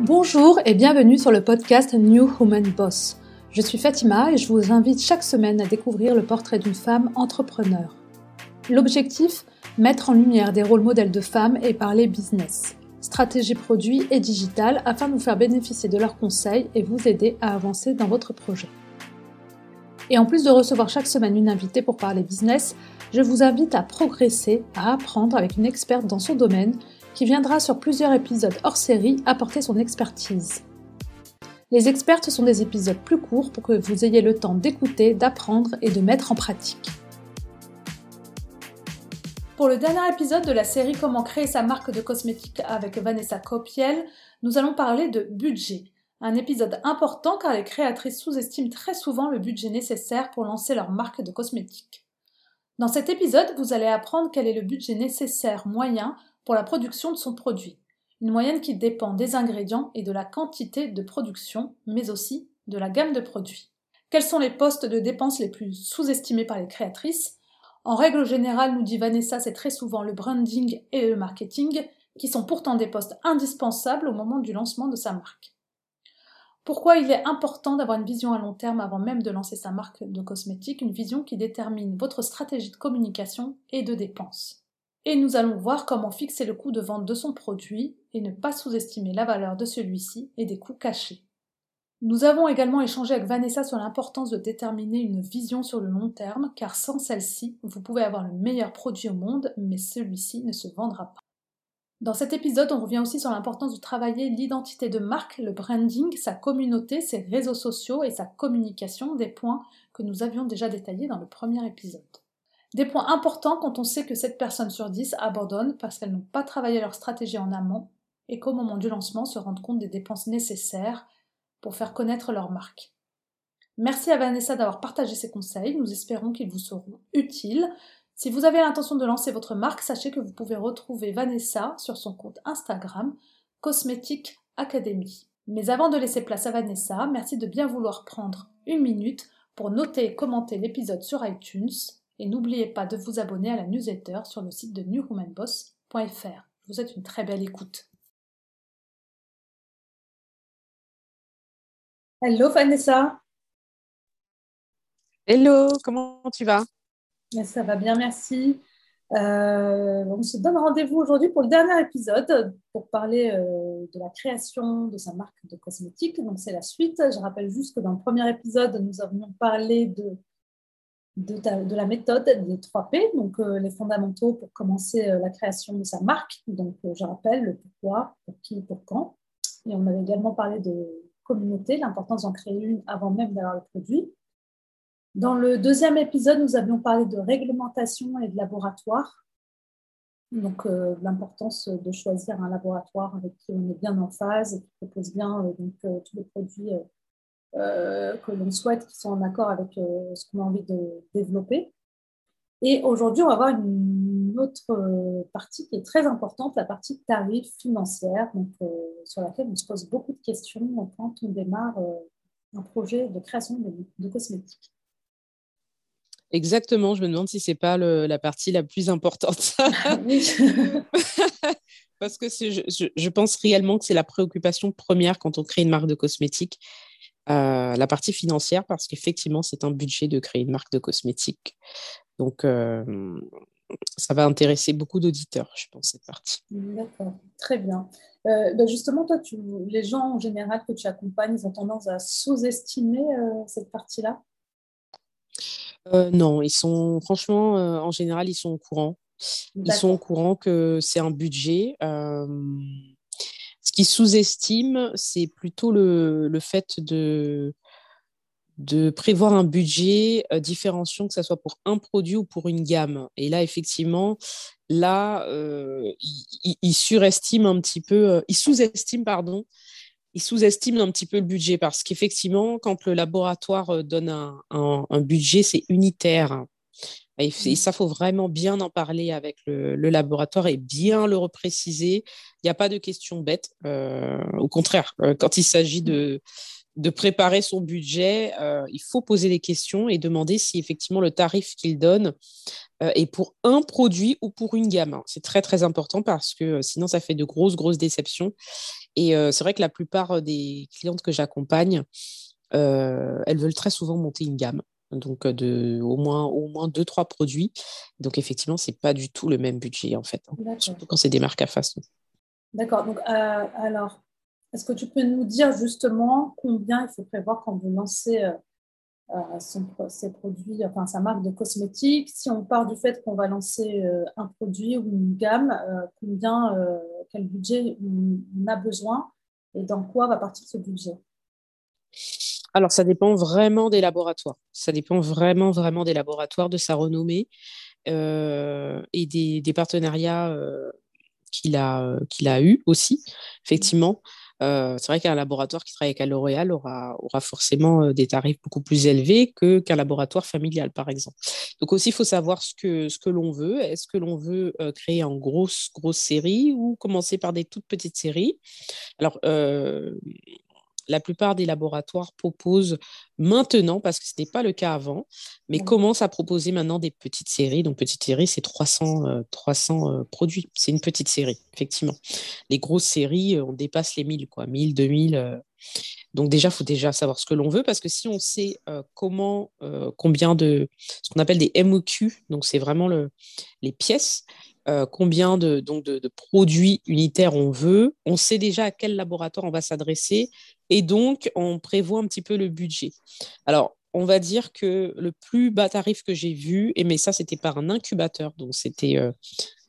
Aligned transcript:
Bonjour 0.00 0.60
et 0.64 0.74
bienvenue 0.74 1.18
sur 1.18 1.32
le 1.32 1.42
podcast 1.42 1.92
New 1.92 2.30
Human 2.38 2.62
Boss. 2.62 3.16
Je 3.50 3.60
suis 3.60 3.78
Fatima 3.78 4.30
et 4.30 4.36
je 4.36 4.46
vous 4.46 4.70
invite 4.70 5.02
chaque 5.02 5.24
semaine 5.24 5.60
à 5.60 5.66
découvrir 5.66 6.14
le 6.14 6.22
portrait 6.22 6.60
d'une 6.60 6.72
femme 6.74 7.10
entrepreneur. 7.16 7.96
L'objectif 8.70 9.44
Mettre 9.76 10.10
en 10.10 10.12
lumière 10.12 10.52
des 10.52 10.62
rôles 10.62 10.82
modèles 10.82 11.10
de 11.10 11.20
femmes 11.20 11.58
et 11.62 11.74
parler 11.74 12.06
business, 12.06 12.76
stratégie 13.00 13.56
produit 13.56 14.06
et 14.12 14.20
digital 14.20 14.82
afin 14.84 15.08
de 15.08 15.14
vous 15.14 15.18
faire 15.18 15.36
bénéficier 15.36 15.88
de 15.88 15.98
leurs 15.98 16.16
conseils 16.16 16.70
et 16.76 16.84
vous 16.84 17.08
aider 17.08 17.36
à 17.40 17.52
avancer 17.52 17.92
dans 17.92 18.06
votre 18.06 18.32
projet. 18.32 18.68
Et 20.10 20.18
en 20.18 20.26
plus 20.26 20.44
de 20.44 20.50
recevoir 20.50 20.88
chaque 20.88 21.08
semaine 21.08 21.36
une 21.36 21.48
invitée 21.48 21.82
pour 21.82 21.96
parler 21.96 22.22
business, 22.22 22.76
je 23.12 23.20
vous 23.20 23.42
invite 23.42 23.74
à 23.74 23.82
progresser, 23.82 24.62
à 24.76 24.92
apprendre 24.92 25.36
avec 25.36 25.56
une 25.56 25.66
experte 25.66 26.06
dans 26.06 26.20
son 26.20 26.36
domaine 26.36 26.74
qui 27.14 27.24
viendra 27.24 27.60
sur 27.60 27.80
plusieurs 27.80 28.12
épisodes 28.12 28.54
hors 28.64 28.76
série 28.76 29.16
apporter 29.26 29.62
son 29.62 29.76
expertise. 29.76 30.62
Les 31.70 31.88
expertes 31.88 32.30
sont 32.30 32.44
des 32.44 32.62
épisodes 32.62 32.96
plus 32.96 33.20
courts 33.20 33.52
pour 33.52 33.62
que 33.62 33.78
vous 33.78 34.04
ayez 34.04 34.22
le 34.22 34.34
temps 34.34 34.54
d'écouter, 34.54 35.14
d'apprendre 35.14 35.76
et 35.82 35.90
de 35.90 36.00
mettre 36.00 36.32
en 36.32 36.34
pratique. 36.34 36.88
Pour 39.58 39.68
le 39.68 39.76
dernier 39.76 40.08
épisode 40.12 40.46
de 40.46 40.52
la 40.52 40.64
série 40.64 40.92
Comment 40.92 41.24
créer 41.24 41.46
sa 41.46 41.62
marque 41.62 41.90
de 41.90 42.00
cosmétiques 42.00 42.62
avec 42.64 42.96
Vanessa 42.96 43.38
Copiel, 43.38 44.06
nous 44.42 44.56
allons 44.56 44.72
parler 44.72 45.08
de 45.08 45.26
budget. 45.30 45.84
Un 46.20 46.36
épisode 46.36 46.80
important 46.84 47.36
car 47.38 47.52
les 47.52 47.64
créatrices 47.64 48.20
sous-estiment 48.20 48.70
très 48.70 48.94
souvent 48.94 49.28
le 49.28 49.38
budget 49.38 49.68
nécessaire 49.70 50.30
pour 50.30 50.44
lancer 50.44 50.74
leur 50.74 50.90
marque 50.90 51.22
de 51.22 51.32
cosmétiques. 51.32 52.04
Dans 52.78 52.88
cet 52.88 53.08
épisode, 53.08 53.52
vous 53.58 53.72
allez 53.72 53.86
apprendre 53.86 54.30
quel 54.32 54.46
est 54.46 54.52
le 54.52 54.62
budget 54.62 54.94
nécessaire 54.94 55.66
moyen 55.66 56.16
pour 56.48 56.54
la 56.54 56.62
production 56.62 57.12
de 57.12 57.18
son 57.18 57.34
produit. 57.34 57.76
Une 58.22 58.30
moyenne 58.30 58.62
qui 58.62 58.74
dépend 58.74 59.12
des 59.12 59.34
ingrédients 59.34 59.90
et 59.94 60.02
de 60.02 60.12
la 60.12 60.24
quantité 60.24 60.88
de 60.88 61.02
production, 61.02 61.74
mais 61.86 62.08
aussi 62.08 62.48
de 62.68 62.78
la 62.78 62.88
gamme 62.88 63.12
de 63.12 63.20
produits. 63.20 63.68
Quels 64.08 64.22
sont 64.22 64.38
les 64.38 64.48
postes 64.48 64.86
de 64.86 64.98
dépenses 64.98 65.40
les 65.40 65.50
plus 65.50 65.74
sous-estimés 65.74 66.46
par 66.46 66.58
les 66.58 66.66
créatrices? 66.66 67.36
En 67.84 67.96
règle 67.96 68.24
générale, 68.24 68.74
nous 68.74 68.82
dit 68.82 68.96
Vanessa, 68.96 69.40
c'est 69.40 69.52
très 69.52 69.68
souvent 69.68 70.02
le 70.02 70.14
branding 70.14 70.80
et 70.90 71.10
le 71.10 71.16
marketing, 71.16 71.86
qui 72.18 72.28
sont 72.28 72.46
pourtant 72.46 72.76
des 72.76 72.86
postes 72.86 73.18
indispensables 73.24 74.08
au 74.08 74.14
moment 74.14 74.38
du 74.38 74.54
lancement 74.54 74.88
de 74.88 74.96
sa 74.96 75.12
marque. 75.12 75.52
Pourquoi 76.64 76.96
il 76.96 77.10
est 77.10 77.26
important 77.26 77.76
d'avoir 77.76 77.98
une 77.98 78.06
vision 78.06 78.32
à 78.32 78.38
long 78.38 78.54
terme 78.54 78.80
avant 78.80 78.98
même 78.98 79.22
de 79.22 79.30
lancer 79.30 79.56
sa 79.56 79.70
marque 79.70 80.02
de 80.02 80.22
cosmétiques, 80.22 80.80
une 80.80 80.92
vision 80.92 81.22
qui 81.22 81.36
détermine 81.36 81.98
votre 81.98 82.22
stratégie 82.22 82.70
de 82.70 82.76
communication 82.76 83.58
et 83.68 83.82
de 83.82 83.92
dépenses 83.92 84.64
et 85.08 85.16
nous 85.16 85.36
allons 85.36 85.56
voir 85.56 85.86
comment 85.86 86.10
fixer 86.10 86.44
le 86.44 86.52
coût 86.52 86.70
de 86.70 86.82
vente 86.82 87.06
de 87.06 87.14
son 87.14 87.32
produit 87.32 87.96
et 88.12 88.20
ne 88.20 88.30
pas 88.30 88.52
sous-estimer 88.52 89.14
la 89.14 89.24
valeur 89.24 89.56
de 89.56 89.64
celui-ci 89.64 90.30
et 90.36 90.44
des 90.44 90.58
coûts 90.58 90.74
cachés. 90.74 91.24
Nous 92.02 92.24
avons 92.24 92.46
également 92.46 92.82
échangé 92.82 93.14
avec 93.14 93.26
Vanessa 93.26 93.64
sur 93.64 93.78
l'importance 93.78 94.28
de 94.28 94.36
déterminer 94.36 95.00
une 95.00 95.22
vision 95.22 95.62
sur 95.62 95.80
le 95.80 95.88
long 95.88 96.10
terme, 96.10 96.52
car 96.56 96.76
sans 96.76 96.98
celle-ci, 96.98 97.56
vous 97.62 97.80
pouvez 97.80 98.02
avoir 98.02 98.28
le 98.28 98.34
meilleur 98.34 98.70
produit 98.70 99.08
au 99.08 99.14
monde, 99.14 99.54
mais 99.56 99.78
celui-ci 99.78 100.44
ne 100.44 100.52
se 100.52 100.68
vendra 100.68 101.06
pas. 101.14 101.20
Dans 102.02 102.12
cet 102.12 102.34
épisode, 102.34 102.70
on 102.70 102.80
revient 102.80 102.98
aussi 102.98 103.18
sur 103.18 103.30
l'importance 103.30 103.74
de 103.74 103.80
travailler 103.80 104.28
l'identité 104.28 104.90
de 104.90 104.98
marque, 104.98 105.38
le 105.38 105.52
branding, 105.52 106.14
sa 106.18 106.34
communauté, 106.34 107.00
ses 107.00 107.20
réseaux 107.20 107.54
sociaux 107.54 108.04
et 108.04 108.10
sa 108.10 108.26
communication, 108.26 109.14
des 109.14 109.28
points 109.28 109.62
que 109.94 110.02
nous 110.02 110.22
avions 110.22 110.44
déjà 110.44 110.68
détaillés 110.68 111.08
dans 111.08 111.18
le 111.18 111.26
premier 111.26 111.66
épisode. 111.66 112.02
Des 112.74 112.84
points 112.84 113.08
importants 113.08 113.56
quand 113.56 113.78
on 113.78 113.84
sait 113.84 114.04
que 114.04 114.14
7 114.14 114.36
personnes 114.36 114.70
sur 114.70 114.90
10 114.90 115.16
abandonnent 115.18 115.76
parce 115.78 115.98
qu'elles 115.98 116.12
n'ont 116.12 116.26
pas 116.32 116.42
travaillé 116.42 116.80
leur 116.80 116.94
stratégie 116.94 117.38
en 117.38 117.52
amont 117.52 117.88
et 118.28 118.38
qu'au 118.38 118.52
moment 118.52 118.76
du 118.76 118.88
lancement 118.88 119.24
se 119.24 119.38
rendent 119.38 119.62
compte 119.62 119.78
des 119.78 119.88
dépenses 119.88 120.26
nécessaires 120.26 121.06
pour 121.60 121.74
faire 121.74 121.94
connaître 121.94 122.32
leur 122.32 122.50
marque. 122.50 122.92
Merci 123.78 124.10
à 124.10 124.18
Vanessa 124.18 124.56
d'avoir 124.56 124.80
partagé 124.80 125.14
ses 125.14 125.30
conseils, 125.30 125.76
nous 125.76 125.92
espérons 125.92 126.32
qu'ils 126.32 126.50
vous 126.50 126.58
seront 126.58 127.00
utiles. 127.14 127.68
Si 128.14 128.28
vous 128.28 128.44
avez 128.44 128.58
l'intention 128.58 128.96
de 128.96 129.06
lancer 129.06 129.30
votre 129.30 129.54
marque, 129.54 129.80
sachez 129.80 130.10
que 130.10 130.20
vous 130.20 130.32
pouvez 130.32 130.56
retrouver 130.56 131.12
Vanessa 131.12 131.74
sur 131.78 131.96
son 131.96 132.12
compte 132.12 132.40
Instagram 132.44 133.14
Cosmetic 133.60 134.36
Academy. 134.56 135.28
Mais 135.46 135.70
avant 135.70 135.88
de 135.88 135.96
laisser 135.96 136.22
place 136.22 136.46
à 136.46 136.50
Vanessa, 136.50 137.06
merci 137.06 137.38
de 137.38 137.46
bien 137.46 137.66
vouloir 137.66 138.04
prendre 138.04 138.50
une 138.66 138.82
minute 138.82 139.30
pour 139.54 139.70
noter 139.70 140.04
et 140.04 140.14
commenter 140.14 140.58
l'épisode 140.58 141.02
sur 141.02 141.24
iTunes 141.24 141.70
et 142.18 142.26
n'oubliez 142.26 142.66
pas 142.66 142.86
de 142.86 142.96
vous 142.96 143.20
abonner 143.20 143.50
à 143.50 143.56
la 143.56 143.66
newsletter 143.66 144.20
sur 144.24 144.42
le 144.42 144.50
site 144.50 144.74
de 144.74 144.82
newhumanboss.fr. 144.82 145.94
Je 145.94 146.68
vous 146.68 146.74
souhaite 146.74 146.96
une 146.96 147.02
très 147.02 147.24
belle 147.24 147.42
écoute. 147.42 147.88
Hello 152.20 152.50
Vanessa. 152.50 153.20
Hello, 155.26 155.68
comment 155.84 156.22
tu 156.32 156.44
vas? 156.44 156.64
Ça 157.44 157.62
va 157.62 157.76
bien, 157.76 157.94
merci. 157.94 158.60
Euh, 159.12 160.04
on 160.04 160.22
se 160.22 160.36
donne 160.36 160.58
rendez-vous 160.58 160.96
aujourd'hui 160.96 161.30
pour 161.30 161.42
le 161.42 161.48
dernier 161.48 161.80
épisode 161.80 162.54
pour 162.72 162.90
parler 162.90 163.30
euh, 163.30 163.86
de 163.94 163.98
la 163.98 164.10
création 164.10 164.88
de 164.88 164.98
sa 164.98 165.14
marque 165.14 165.38
de 165.44 165.56
cosmétiques. 165.56 166.22
Donc 166.22 166.38
c'est 166.38 166.52
la 166.52 166.62
suite. 166.62 166.98
Je 166.98 167.18
rappelle 167.18 167.50
juste 167.50 167.74
que 167.74 167.80
dans 167.80 167.92
le 167.92 167.98
premier 167.98 168.28
épisode, 168.28 168.74
nous 168.82 169.00
avions 169.00 169.32
parlé 169.38 169.86
de 169.86 170.18
de, 171.18 171.74
la 171.74 171.86
méthode 171.86 172.24
des 172.24 172.56
3P, 172.56 173.16
donc 173.16 173.38
euh, 173.40 173.58
les 173.58 173.70
fondamentaux 173.70 174.34
pour 174.34 174.52
commencer 174.52 175.08
euh, 175.08 175.18
la 175.18 175.30
création 175.30 175.74
de 175.74 175.84
sa 175.84 176.00
marque. 176.00 176.42
Donc, 176.46 176.76
euh, 176.84 176.94
je 176.94 177.04
rappelle 177.04 177.44
le 177.44 177.56
pourquoi, 177.56 178.16
pour 178.24 178.40
qui, 178.42 178.62
pour 178.62 178.84
quand. 178.84 179.16
Et 179.66 179.74
on 179.74 179.86
avait 179.86 180.00
également 180.00 180.32
parlé 180.32 180.60
de 180.60 180.88
communauté, 181.24 181.76
l'importance 181.76 182.22
d'en 182.22 182.32
créer 182.32 182.60
une 182.60 182.82
avant 182.86 183.10
même 183.10 183.34
d'avoir 183.34 183.56
le 183.56 183.62
produit. 183.72 184.12
Dans 185.14 185.34
le 185.34 185.58
deuxième 185.58 185.96
épisode, 185.96 186.38
nous 186.38 186.56
avions 186.56 186.78
parlé 186.78 187.04
de 187.04 187.18
réglementation 187.18 188.18
et 188.20 188.28
de 188.28 188.36
laboratoire. 188.36 189.24
Donc, 190.30 190.66
l'importance 191.02 191.68
de 191.68 191.90
choisir 191.90 192.40
un 192.42 192.50
laboratoire 192.50 193.16
avec 193.16 193.36
qui 193.38 193.52
on 193.52 193.70
est 193.70 193.80
bien 193.80 193.98
en 193.98 194.10
phase 194.10 194.54
et 194.54 194.60
qui 194.60 194.70
propose 194.80 195.14
bien 195.14 195.42
donc, 195.58 195.72
tous 195.80 196.16
les 196.16 196.24
produits 196.24 196.70
que 197.54 198.32
l'on 198.32 198.50
souhaite, 198.50 198.86
qui 198.86 198.96
sont 198.96 199.10
en 199.10 199.22
accord 199.22 199.50
avec 199.50 199.76
euh, 199.78 200.14
ce 200.14 200.26
qu'on 200.30 200.40
a 200.40 200.44
envie 200.44 200.64
de 200.64 201.04
développer. 201.14 201.72
Et 202.60 202.82
aujourd'hui, 202.82 203.22
on 203.22 203.28
va 203.28 203.36
voir 203.36 203.50
une 203.50 204.34
autre 204.38 204.70
euh, 204.70 205.22
partie 205.32 205.68
qui 205.68 205.76
est 205.76 205.86
très 205.86 206.06
importante, 206.06 206.56
la 206.56 206.64
partie 206.64 207.00
tarif 207.06 207.46
financière, 207.58 208.28
donc, 208.34 208.48
sur 209.04 209.22
laquelle 209.22 209.46
on 209.50 209.56
se 209.56 209.66
pose 209.66 209.88
beaucoup 209.88 210.12
de 210.12 210.20
questions 210.24 210.92
quand 210.96 211.14
on 211.22 211.28
démarre 211.28 211.78
un 212.56 212.62
projet 212.62 213.08
de 213.08 213.20
création 213.20 213.58
de, 213.98 214.08
cosmétiques. 214.08 214.72
Exactement, 216.30 216.94
je 216.94 217.02
me 217.02 217.08
demande 217.08 217.28
si 217.28 217.40
ce 217.40 217.50
n'est 217.50 217.54
pas 217.54 217.78
la 217.78 218.18
partie 218.18 218.52
la 218.52 218.62
plus 218.62 218.90
importante. 218.90 219.56
Parce 221.98 222.18
que 222.18 222.28
je, 222.28 222.88
je, 222.94 223.08
pense 223.08 223.36
réellement 223.36 223.78
que 223.78 223.84
c'est 223.84 223.94
la 223.94 224.04
préoccupation 224.04 224.70
première 224.70 225.18
quand 225.18 225.38
on 225.38 225.42
crée 225.42 225.62
une 225.62 225.70
marque 225.70 225.86
de 225.86 225.94
cosmétiques 225.94 226.60
la 227.28 227.86
partie 227.86 228.12
financière 228.12 228.64
parce 228.64 228.86
qu'effectivement, 228.86 229.42
c'est 229.42 229.64
un 229.64 229.70
budget 229.70 230.08
de 230.08 230.18
créer 230.18 230.42
une 230.42 230.50
marque 230.50 230.72
de 230.72 230.78
cosmétiques. 230.78 231.56
Donc, 232.18 232.44
ça 233.96 234.14
va 234.14 234.24
intéresser 234.24 234.72
beaucoup 234.72 235.00
d'auditeurs, 235.00 235.50
je 235.54 235.66
pense, 235.70 235.90
cette 235.90 236.04
partie. 236.06 236.42
D'accord, 236.50 237.14
très 237.38 237.58
bien. 237.58 237.88
Euh, 238.26 238.54
ben, 238.54 238.66
justement, 238.66 239.04
toi, 239.04 239.18
tu, 239.18 239.38
les 239.68 239.84
gens 239.84 240.14
en 240.14 240.18
général 240.18 240.62
que 240.66 240.72
tu 240.72 240.86
accompagnes, 240.86 241.36
ils 241.38 241.46
ont 241.46 241.52
tendance 241.52 241.86
à 241.88 241.98
sous-estimer 241.98 243.00
euh, 243.00 243.44
cette 243.46 243.70
partie-là? 243.70 244.22
Euh, 245.92 246.10
Non, 246.10 246.42
ils 246.42 246.50
sont, 246.50 247.00
franchement, 247.00 247.54
en 247.54 247.90
général, 247.90 248.28
ils 248.28 248.34
sont 248.34 248.50
au 248.50 248.58
courant. 248.58 248.96
Ils 249.54 249.72
sont 249.72 249.90
au 249.90 249.98
courant 249.98 250.36
que 250.36 250.78
c'est 250.80 251.00
un 251.00 251.10
budget 251.10 251.74
sous-estime, 253.84 254.90
c'est 254.94 255.26
plutôt 255.28 255.72
le, 255.72 256.38
fait 256.40 256.78
de, 256.78 257.54
prévoir 258.96 259.34
un 259.34 259.44
budget 259.44 260.24
euh, 260.32 260.40
différenciant, 260.40 261.08
que 261.08 261.14
ce 261.14 261.22
soit 261.22 261.40
pour 261.40 261.58
un 261.64 261.78
produit 261.78 262.16
ou 262.16 262.24
pour 262.24 262.48
une 262.48 262.62
gamme. 262.62 263.08
Et 263.16 263.28
là, 263.28 263.42
effectivement, 263.42 264.18
là, 264.68 265.26
euh, 265.28 265.92
il, 266.62 266.74
surestime 266.74 267.46
un 267.46 267.60
petit 267.60 267.80
peu, 267.80 268.10
euh, 268.10 268.20
il 268.28 268.36
sous-estime, 268.36 269.04
pardon, 269.04 269.44
il 270.14 270.22
sous-estime 270.22 270.78
un 270.78 270.90
petit 270.90 271.06
peu 271.06 271.18
le 271.18 271.24
budget 271.24 271.58
parce 271.58 271.82
qu'effectivement, 271.82 272.58
quand 272.58 272.84
le 272.86 272.94
laboratoire 272.94 273.84
donne 273.84 274.08
un, 274.08 274.42
un 274.50 275.00
budget, 275.00 275.42
c'est 275.42 275.64
unitaire. 275.68 276.44
Et, 277.18 277.28
mmh. 277.28 277.56
ça, 277.56 277.72
faut 277.72 277.88
vraiment 277.88 278.28
bien 278.28 278.60
en 278.60 278.70
parler 278.70 279.10
avec 279.12 279.38
le, 279.46 279.74
laboratoire 279.76 280.46
et 280.46 280.56
bien 280.56 281.06
le 281.06 281.16
repréciser. 281.16 282.04
Il 282.42 282.46
n'y 282.46 282.50
a 282.50 282.54
pas 282.54 282.68
de 282.68 282.78
questions 282.78 283.20
bêtes. 283.20 283.50
Euh, 283.66 284.22
au 284.38 284.48
contraire, 284.48 284.94
euh, 285.02 285.14
quand 285.18 285.36
il 285.36 285.42
s'agit 285.42 285.82
de, 285.82 286.20
de 286.76 286.90
préparer 286.90 287.42
son 287.42 287.60
budget, 287.60 288.32
euh, 288.40 288.64
il 288.72 288.80
faut 288.80 289.00
poser 289.00 289.28
des 289.28 289.40
questions 289.40 289.88
et 289.88 289.98
demander 289.98 290.38
si 290.38 290.58
effectivement 290.58 291.00
le 291.00 291.10
tarif 291.10 291.56
qu'il 291.56 291.76
donne 291.78 292.14
euh, 292.84 292.92
est 292.94 293.06
pour 293.06 293.34
un 293.42 293.62
produit 293.62 294.16
ou 294.22 294.30
pour 294.30 294.54
une 294.54 294.68
gamme. 294.68 295.02
C'est 295.06 295.22
très 295.22 295.42
très 295.42 295.64
important 295.64 296.02
parce 296.02 296.34
que 296.34 296.62
sinon 296.62 296.86
ça 296.86 297.00
fait 297.00 297.14
de 297.14 297.24
grosses 297.24 297.56
grosses 297.56 297.78
déceptions. 297.78 298.32
Et 298.94 299.10
c'est 299.30 299.44
vrai 299.44 299.54
que 299.54 299.60
la 299.60 299.68
plupart 299.68 300.22
des 300.22 300.66
clientes 300.76 301.02
que 301.02 301.12
j'accompagne, 301.12 301.84
elles 302.50 303.38
veulent 303.38 303.54
très 303.54 303.70
souvent 303.70 303.96
monter 303.96 304.24
une 304.24 304.36
gamme. 304.36 304.60
Donc 304.90 305.26
de 305.26 305.80
au 305.82 305.96
moins 305.96 306.24
au 306.24 306.48
moins 306.48 306.68
deux 306.68 306.84
trois 306.84 307.06
produits. 307.06 307.52
Donc 308.00 308.18
effectivement 308.18 308.56
c'est 308.56 308.80
pas 308.80 308.94
du 308.94 309.10
tout 309.10 309.28
le 309.28 309.38
même 309.38 309.58
budget 309.58 309.96
en 309.96 310.02
fait, 310.02 310.22
hein, 310.28 310.56
surtout 310.58 310.86
quand 310.86 310.96
c'est 310.96 311.10
des 311.10 311.20
marques 311.20 311.42
à 311.42 311.46
façon. 311.46 311.80
D'accord. 312.54 312.84
Donc 312.84 312.98
alors 313.04 314.00
est-ce 314.52 314.64
que 314.64 314.72
tu 314.72 314.86
peux 314.86 315.02
nous 315.02 315.24
dire 315.24 315.52
justement 315.52 316.34
combien 316.38 316.86
il 316.86 316.88
faut 316.88 317.04
prévoir 317.04 317.42
quand 317.44 317.56
vous 317.56 317.70
lancez 317.70 318.24
euh, 318.24 318.32
euh, 319.10 319.88
ses 319.88 320.12
produits, 320.12 320.64
enfin 320.64 320.86
sa 320.86 321.00
marque 321.00 321.22
de 321.22 321.30
cosmétiques? 321.30 322.08
Si 322.08 322.30
on 322.30 322.44
part 322.44 322.66
du 322.66 322.74
fait 322.76 323.02
qu'on 323.04 323.14
va 323.14 323.28
lancer 323.28 323.84
euh, 323.84 324.04
un 324.16 324.26
produit 324.26 324.78
ou 324.78 324.88
une 324.90 325.16
gamme, 325.16 325.52
combien, 326.00 326.56
quel 327.10 327.26
budget 327.26 327.76
on, 327.84 328.46
a 328.46 328.56
besoin 328.56 329.10
et 329.54 329.64
dans 329.64 329.82
quoi 329.82 330.06
va 330.06 330.16
partir 330.16 330.46
ce 330.46 330.56
budget? 330.56 330.98
Alors, 332.58 332.72
ça 332.72 332.84
dépend 332.84 333.14
vraiment 333.14 333.70
des 333.70 333.80
laboratoires. 333.80 334.36
Ça 334.52 334.72
dépend 334.72 335.00
vraiment, 335.00 335.50
vraiment 335.50 335.84
des 335.84 335.94
laboratoires, 335.94 336.48
de 336.48 336.56
sa 336.56 336.74
renommée 336.74 337.28
et 337.86 339.06
des, 339.06 339.52
partenariats 339.54 340.36
qu'il 341.32 341.56
a, 341.56 341.98
qu'il 342.10 342.28
a 342.28 342.42
eu 342.42 342.62
aussi, 342.66 343.02
effectivement. 343.46 344.02
Euh, 344.42 344.76
c'est 344.78 344.86
vrai 344.92 345.00
qu'un 345.00 345.14
laboratoire 345.14 345.64
qui 345.64 345.74
travaille 345.74 345.94
avec 345.98 346.08
L'Oréal 346.08 346.52
aura, 346.52 346.96
aura 347.00 347.20
forcément 347.20 347.82
euh, 347.82 347.92
des 347.92 348.06
tarifs 348.06 348.40
beaucoup 348.42 348.60
plus 348.60 348.86
élevés 348.86 349.32
que, 349.34 349.58
qu'un 349.58 349.76
laboratoire 349.76 350.26
familial, 350.26 350.70
par 350.70 350.88
exemple. 350.88 351.16
Donc 351.60 351.72
aussi, 351.72 351.88
il 351.88 351.92
faut 351.92 352.04
savoir 352.04 352.42
ce 352.42 352.54
que, 352.54 352.88
ce 352.88 352.98
que 352.98 353.10
l'on 353.10 353.32
veut. 353.32 353.60
Est-ce 353.60 353.86
que 353.88 353.98
l'on 353.98 354.16
veut 354.16 354.54
euh, 354.60 354.70
créer 354.72 355.02
en 355.02 355.16
grosse, 355.16 355.70
grosse 355.74 355.98
série 355.98 356.52
ou 356.54 356.76
commencer 356.76 357.18
par 357.18 357.32
des 357.32 357.44
toutes 357.44 357.66
petites 357.66 357.96
séries? 357.96 358.38
Alors, 358.98 359.18
la 360.88 361.00
plupart 361.00 361.34
des 361.34 361.44
laboratoires 361.44 362.12
proposent 362.14 362.78
maintenant, 363.18 363.80
parce 363.80 363.98
que 363.98 364.06
ce 364.06 364.12
n'était 364.18 364.30
pas 364.30 364.42
le 364.42 364.52
cas 364.52 364.74
avant, 364.74 365.06
mais 365.48 365.58
commencent 365.58 366.02
à 366.02 366.08
proposer 366.08 366.52
maintenant 366.52 366.78
des 366.78 366.90
petites 366.90 367.28
séries. 367.28 367.62
Donc, 367.62 367.76
petite 367.76 368.02
série, 368.02 368.26
c'est 368.26 368.40
300, 368.40 369.24
300 369.30 369.88
euh, 369.88 370.00
euh, 370.00 370.04
produits. 370.10 370.50
C'est 370.54 370.70
une 370.70 370.80
petite 370.80 371.08
série, 371.08 371.38
effectivement. 371.54 371.94
Les 372.48 372.58
grosses 372.58 372.84
séries, 372.84 373.36
euh, 373.36 373.44
on 373.44 373.52
dépasse 373.52 373.96
les 373.96 374.04
1000, 374.04 374.28
quoi. 374.28 374.46
1000, 374.46 374.74
2000. 374.74 375.42
Donc, 376.14 376.30
déjà, 376.30 376.48
il 376.48 376.52
faut 376.52 376.64
déjà 376.64 376.92
savoir 376.92 377.18
ce 377.18 377.26
que 377.26 377.34
l'on 377.34 377.48
veut, 377.48 377.62
parce 377.62 377.80
que 377.80 377.88
si 377.88 378.08
on 378.08 378.18
sait 378.18 378.56
comment, 378.94 379.50
combien 379.96 380.34
de, 380.34 380.68
ce 381.02 381.10
qu'on 381.10 381.20
appelle 381.20 381.38
des 381.38 381.52
MOQ, 381.62 382.24
donc 382.30 382.46
c'est 382.46 382.58
vraiment 382.58 382.88
le, 382.88 383.10
les 383.60 383.72
pièces, 383.72 384.24
combien 384.90 385.36
de, 385.36 385.60
donc 385.60 385.84
de, 385.84 385.98
de, 385.98 386.08
produits 386.08 386.80
unitaires 386.86 387.34
on 387.34 387.50
veut, 387.50 387.94
on 388.06 388.16
sait 388.16 388.38
déjà 388.38 388.64
à 388.64 388.70
quel 388.70 388.96
laboratoire 388.96 389.44
on 389.44 389.50
va 389.50 389.60
s'adresser 389.60 390.30
et 390.70 390.82
donc, 390.82 391.30
on 391.34 391.58
prévoit 391.58 392.00
un 392.00 392.06
petit 392.06 392.22
peu 392.22 392.36
le 392.36 392.48
budget. 392.48 392.92
Alors, 393.46 393.76
on 393.94 394.04
va 394.04 394.18
dire 394.18 394.52
que 394.52 394.94
le 394.96 395.12
plus 395.12 395.50
bas 395.50 395.68
tarif 395.68 396.02
que 396.02 396.14
j'ai 396.14 396.32
vu, 396.32 396.72
et 396.76 396.84
mais 396.84 396.98
ça, 396.98 397.12
c'était 397.12 397.36
par 397.36 397.58
un 397.58 397.70
incubateur, 397.70 398.32
donc 398.36 398.54
c'était 398.54 398.96
euh, 398.96 399.12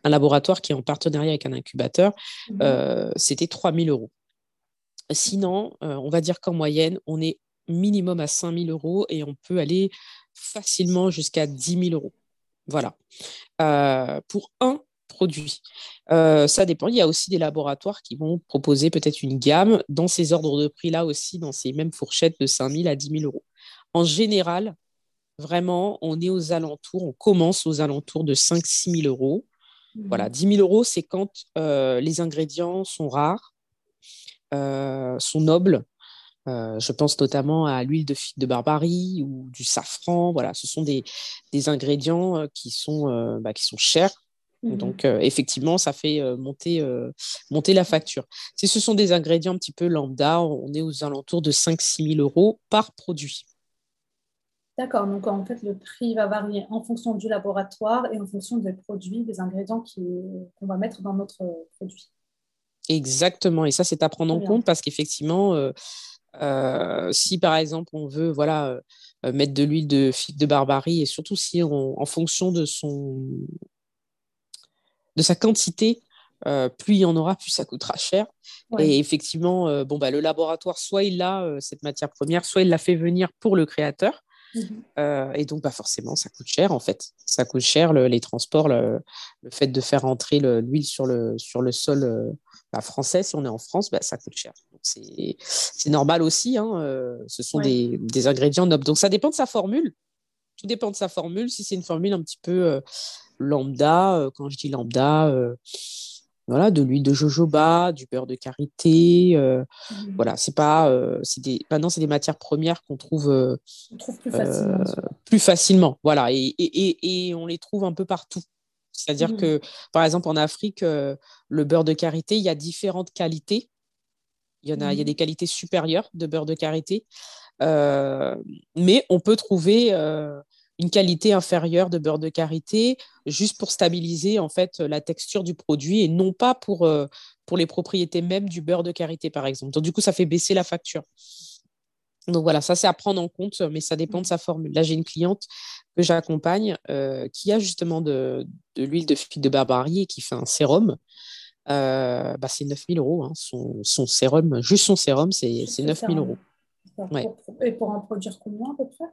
un 0.03 0.09
laboratoire 0.09 0.61
qui 0.61 0.71
est 0.71 0.75
en 0.75 0.81
partenariat 0.81 1.31
avec 1.31 1.45
un 1.45 1.53
incubateur, 1.53 2.13
mhm. 2.49 2.59
euh, 2.61 3.11
c'était 3.15 3.47
3 3.47 3.73
000 3.73 3.87
euros. 3.87 4.11
Sinon, 5.11 5.75
euh, 5.83 5.95
on 5.95 6.09
va 6.09 6.21
dire 6.21 6.39
qu'en 6.41 6.53
moyenne, 6.53 6.99
on 7.07 7.21
est 7.21 7.39
minimum 7.67 8.19
à 8.19 8.27
5 8.27 8.57
000 8.57 8.69
euros 8.69 9.05
et 9.09 9.23
on 9.23 9.35
peut 9.47 9.59
aller 9.59 9.89
facilement 10.33 11.09
jusqu'à 11.09 11.47
10 11.47 11.89
000 11.89 11.93
euros. 11.93 12.13
Voilà. 12.67 12.95
pour 14.27 14.51
un 14.59 14.79
produit. 15.19 15.61
Euh, 16.11 16.47
ça 16.47 16.65
dépend. 16.65 16.87
Il 16.87 16.95
y 16.95 17.01
a 17.01 17.07
aussi 17.07 17.29
des 17.29 17.37
laboratoires 17.37 18.01
qui 18.01 18.15
vont 18.15 18.39
proposer 18.47 18.89
peut-être 18.89 19.21
une 19.21 19.37
gamme 19.37 19.83
dans 19.89 20.07
ces 20.07 20.31
ordres 20.31 20.61
de 20.61 20.69
prix-là 20.69 21.05
aussi, 21.05 21.39
dans 21.39 21.51
ces 21.51 21.73
mêmes 21.73 21.91
fourchettes 21.91 22.39
de 22.39 22.45
5 22.45 22.69
000 22.69 22.87
à 22.87 22.95
10 22.95 23.19
000 23.19 23.23
euros. 23.25 23.43
En 23.93 24.05
général, 24.05 24.75
vraiment, 25.37 25.97
on 26.01 26.17
est 26.21 26.29
aux 26.29 26.53
alentours, 26.53 27.03
on 27.03 27.11
commence 27.11 27.67
aux 27.67 27.81
alentours 27.81 28.23
de 28.23 28.33
5-6 28.33 29.01
000 29.01 29.13
euros. 29.13 29.45
Mmh. 29.95 30.07
Voilà, 30.07 30.29
10 30.29 30.55
000 30.55 30.61
euros, 30.61 30.85
c'est 30.85 31.03
quand 31.03 31.31
euh, 31.57 31.99
les 31.99 32.21
ingrédients 32.21 32.85
sont 32.85 33.09
rares, 33.09 33.53
euh, 34.53 35.19
sont 35.19 35.41
nobles. 35.41 35.83
je 36.47 36.91
pense 36.93 37.19
notamment 37.19 37.65
à 37.65 37.83
l'huile 37.83 38.05
de 38.05 38.13
figue 38.13 38.39
de 38.39 38.45
barbarie 38.45 39.21
ou 39.25 39.49
du 39.51 39.65
safran. 39.65 40.31
Voilà, 40.31 40.53
ce 40.53 40.65
sont 40.65 40.83
des, 40.83 41.03
ingrédients 41.67 42.47
qui 42.53 42.71
sont, 42.71 43.01
bah, 43.41 43.53
qui 43.53 43.65
sont 43.65 43.77
chers 43.77 44.13
Mmh 44.63 44.75
Donc, 44.75 45.05
euh, 45.05 45.19
effectivement, 45.19 45.77
ça 45.77 45.93
fait 45.93 46.19
euh, 46.19 46.35
monter, 46.35 46.81
euh, 46.81 47.11
monter 47.49 47.73
la 47.73 47.83
facture. 47.83 48.25
Si 48.55 48.67
ce 48.67 48.79
sont 48.79 48.93
des 48.93 49.13
ingrédients 49.13 49.53
un 49.53 49.57
petit 49.57 49.71
peu 49.71 49.87
lambda, 49.87 50.41
on 50.41 50.73
est 50.73 50.81
aux 50.81 51.03
alentours 51.03 51.41
de 51.41 51.51
5-6 51.51 52.15
000 52.15 52.21
euros 52.21 52.59
par 52.69 52.91
produit. 52.93 53.45
D'accord, 54.77 55.07
donc 55.07 55.27
en 55.27 55.45
fait, 55.45 55.61
le 55.61 55.77
prix 55.77 56.15
va 56.15 56.27
varier 56.27 56.65
en 56.69 56.81
fonction 56.81 57.13
du 57.15 57.27
laboratoire 57.27 58.05
et 58.13 58.19
en 58.19 58.25
fonction 58.25 58.57
des 58.57 58.73
produits, 58.73 59.23
des 59.23 59.41
ingrédients 59.41 59.83
qu'on 59.95 60.65
va 60.65 60.77
mettre 60.77 61.01
dans 61.01 61.13
notre 61.13 61.43
produit. 61.75 62.09
Exactement, 62.87 63.65
et 63.65 63.71
ça, 63.71 63.83
c'est 63.83 64.03
à 64.03 64.09
prendre 64.09 64.33
en 64.33 64.39
compte 64.39 64.63
parce 64.65 64.79
qu'effectivement, 64.79 65.53
si 67.11 67.39
par 67.39 67.55
exemple 67.55 67.89
on 67.91 68.07
veut 68.07 68.31
voilà, 68.31 68.79
mettre 69.21 69.53
de 69.53 69.63
l'huile 69.63 69.87
de 69.87 70.11
figue 70.13 70.37
de 70.37 70.45
barbarie 70.45 71.01
et 71.01 71.05
surtout 71.05 71.35
si 71.35 71.61
en 71.61 72.05
fonction 72.05 72.53
de 72.53 72.63
son, 72.63 73.27
de 75.19 75.23
sa 75.23 75.35
quantité, 75.35 76.01
euh, 76.47 76.69
plus 76.69 76.95
il 76.95 76.99
y 76.99 77.05
en 77.05 77.15
aura, 77.17 77.35
plus 77.35 77.51
ça 77.51 77.65
coûtera 77.65 77.97
cher. 77.97 78.25
Et 78.77 78.99
effectivement, 78.99 79.67
euh, 79.67 79.83
bon, 79.83 79.97
bah, 79.97 80.11
le 80.11 80.21
laboratoire, 80.21 80.77
soit 80.77 81.03
il 81.03 81.21
a 81.21 81.43
euh, 81.43 81.57
cette 81.59 81.83
matière 81.83 82.09
première, 82.09 82.45
soit 82.45 82.61
il 82.61 82.69
l'a 82.69 82.77
fait 82.77 82.95
venir 82.95 83.29
pour 83.39 83.55
le 83.55 83.65
créateur. 83.65 84.23
Mhm. 84.55 85.35
et 85.35 85.45
donc, 85.45 85.61
pas 85.61 85.69
bah, 85.69 85.73
forcément, 85.73 86.15
ça 86.15 86.27
coûte 86.29 86.47
cher 86.47 86.71
en 86.71 86.79
fait. 86.79 87.09
Ça 87.23 87.45
coûte 87.45 87.61
cher 87.61 87.93
les 87.93 88.19
transports, 88.19 88.67
le, 88.67 88.99
fait 89.51 89.67
de 89.67 89.79
faire 89.79 90.05
entrer 90.05 90.39
l'huile 90.39 90.85
sur 90.85 91.05
le, 91.05 91.37
sur 91.37 91.61
le 91.61 91.71
sol 91.71 92.35
bah, 92.73 92.81
français, 92.81 93.21
si 93.21 93.35
on 93.35 93.45
est 93.45 93.49
en 93.49 93.59
France, 93.59 93.91
bah, 93.91 93.99
ça 94.01 94.17
coûte 94.17 94.35
cher. 94.35 94.53
C'est 94.81 95.89
normal 95.89 96.23
aussi, 96.23 96.57
hein, 96.57 97.19
ce 97.27 97.43
sont 97.43 97.59
des, 97.59 97.99
des, 97.99 98.25
ingrédients 98.25 98.65
nobles. 98.65 98.85
Donc, 98.85 98.97
ça 98.97 99.09
dépend 99.09 99.29
de 99.29 99.35
sa 99.35 99.45
formule. 99.45 99.93
Tout 100.57 100.65
dépend 100.65 100.89
de 100.89 100.95
sa 100.95 101.09
formule. 101.09 101.51
Si 101.51 101.63
c'est 101.63 101.75
une 101.75 101.83
formule 101.83 102.13
un 102.13 102.23
petit 102.23 102.39
peu 102.41 102.81
lambda, 103.39 104.15
euh, 104.15 104.29
quand 104.35 104.49
je 104.49 104.57
dis 104.57 104.69
lambda, 104.69 105.27
euh, 105.27 105.55
voilà, 106.47 106.71
de 106.71 106.81
l'huile 106.81 107.03
de 107.03 107.13
jojoba, 107.13 107.91
du 107.91 108.05
beurre 108.11 108.27
de 108.27 108.35
karité. 108.35 109.31
Euh, 109.35 109.63
mmh. 109.91 109.95
Voilà, 110.15 110.37
c'est 110.37 110.55
pas. 110.55 110.91
c'est 111.23 111.41
des, 111.41 111.59
maintenant, 111.71 111.89
c'est 111.89 112.01
des 112.01 112.07
matières 112.07 112.37
premières 112.37 112.83
qu'on 112.83 112.97
trouve, 112.97 113.57
plus, 114.21 114.31
facilement, 114.31 114.83
plus, 115.25 115.39
facilement. 115.39 115.99
Voilà, 116.03 116.31
et, 116.31 116.37
et, 116.57 117.27
et, 117.27 117.35
on 117.35 117.45
les 117.45 117.59
trouve 117.59 117.83
un 117.83 117.93
peu 117.93 118.05
partout. 118.05 118.41
C'est-à-dire 118.91 119.31
mmh. 119.31 119.37
que, 119.37 119.61
par 119.93 120.03
exemple, 120.03 120.27
en 120.27 120.35
Afrique, 120.35 120.81
le 120.81 121.63
beurre 121.63 121.83
de 121.83 121.93
karité, 121.93 122.35
il 122.35 122.43
y 122.43 122.49
a 122.49 122.55
différentes 122.55 123.13
qualités. 123.13 123.69
Il 124.63 124.69
y, 124.69 124.73
en 124.73 124.81
a, 124.81 124.91
il 124.91 124.97
y 124.97 125.01
a 125.01 125.03
mmh. 125.03 125.05
des 125.05 125.15
qualités 125.15 125.45
supérieures 125.45 126.09
de 126.15 126.25
beurre 126.25 126.47
de 126.47 126.55
karité. 126.55 127.05
mais 127.61 129.05
on 129.09 129.19
peut 129.19 129.35
trouver 129.35 129.93
une 130.79 130.89
qualité 130.89 131.33
inférieure 131.33 131.89
de 131.89 131.97
beurre 131.97 132.19
de 132.19 132.29
karité 132.29 132.97
juste 133.25 133.59
pour 133.59 133.69
stabiliser 133.69 134.39
en 134.39 134.49
fait 134.49 134.79
la 134.79 135.01
texture 135.01 135.43
du 135.43 135.53
produit 135.53 136.01
et 136.03 136.07
non 136.07 136.33
pas 136.33 136.55
pour, 136.55 136.85
euh, 136.85 137.05
pour 137.45 137.57
les 137.57 137.65
propriétés 137.65 138.21
même 138.21 138.47
du 138.47 138.61
beurre 138.61 138.83
de 138.83 138.91
karité 138.91 139.29
par 139.29 139.45
exemple. 139.45 139.73
Donc 139.73 139.83
du 139.83 139.91
coup 139.91 140.01
ça 140.01 140.13
fait 140.13 140.25
baisser 140.25 140.53
la 140.53 140.63
facture. 140.63 141.03
Donc 142.27 142.43
voilà, 142.43 142.61
ça 142.61 142.75
c'est 142.75 142.87
à 142.87 142.93
prendre 142.93 143.21
en 143.21 143.27
compte, 143.27 143.59
mais 143.71 143.81
ça 143.81 143.95
dépend 143.95 144.21
de 144.21 144.25
sa 144.25 144.37
formule. 144.37 144.71
Là 144.73 144.83
j'ai 144.83 144.93
une 144.93 145.03
cliente 145.03 145.43
que 145.97 146.01
j'accompagne 146.01 146.77
euh, 146.89 147.27
qui 147.33 147.51
a 147.51 147.59
justement 147.59 148.01
de, 148.01 148.47
de 148.75 148.83
l'huile 148.83 149.05
de 149.05 149.15
figue 149.15 149.43
de 149.43 149.49
barbarie 149.49 150.01
et 150.01 150.05
qui 150.05 150.21
fait 150.21 150.35
un 150.35 150.45
sérum. 150.45 150.95
Euh, 151.69 152.35
bah, 152.37 152.47
c'est 152.47 152.65
9000 152.65 152.99
euros. 152.99 153.23
Hein. 153.23 153.31
Son, 153.35 153.79
son, 153.83 154.07
sérum, 154.07 154.61
juste 154.61 154.85
son 154.85 154.95
sérum, 154.95 155.31
c'est 155.31 155.65
9000 155.79 156.17
euros. 156.17 156.37
Et 157.61 157.71
pour 157.73 157.89
en 157.89 157.99
produire 158.01 158.39
combien 158.39 158.71
à 158.71 158.75
peu 158.77 158.87
près? 158.89 159.05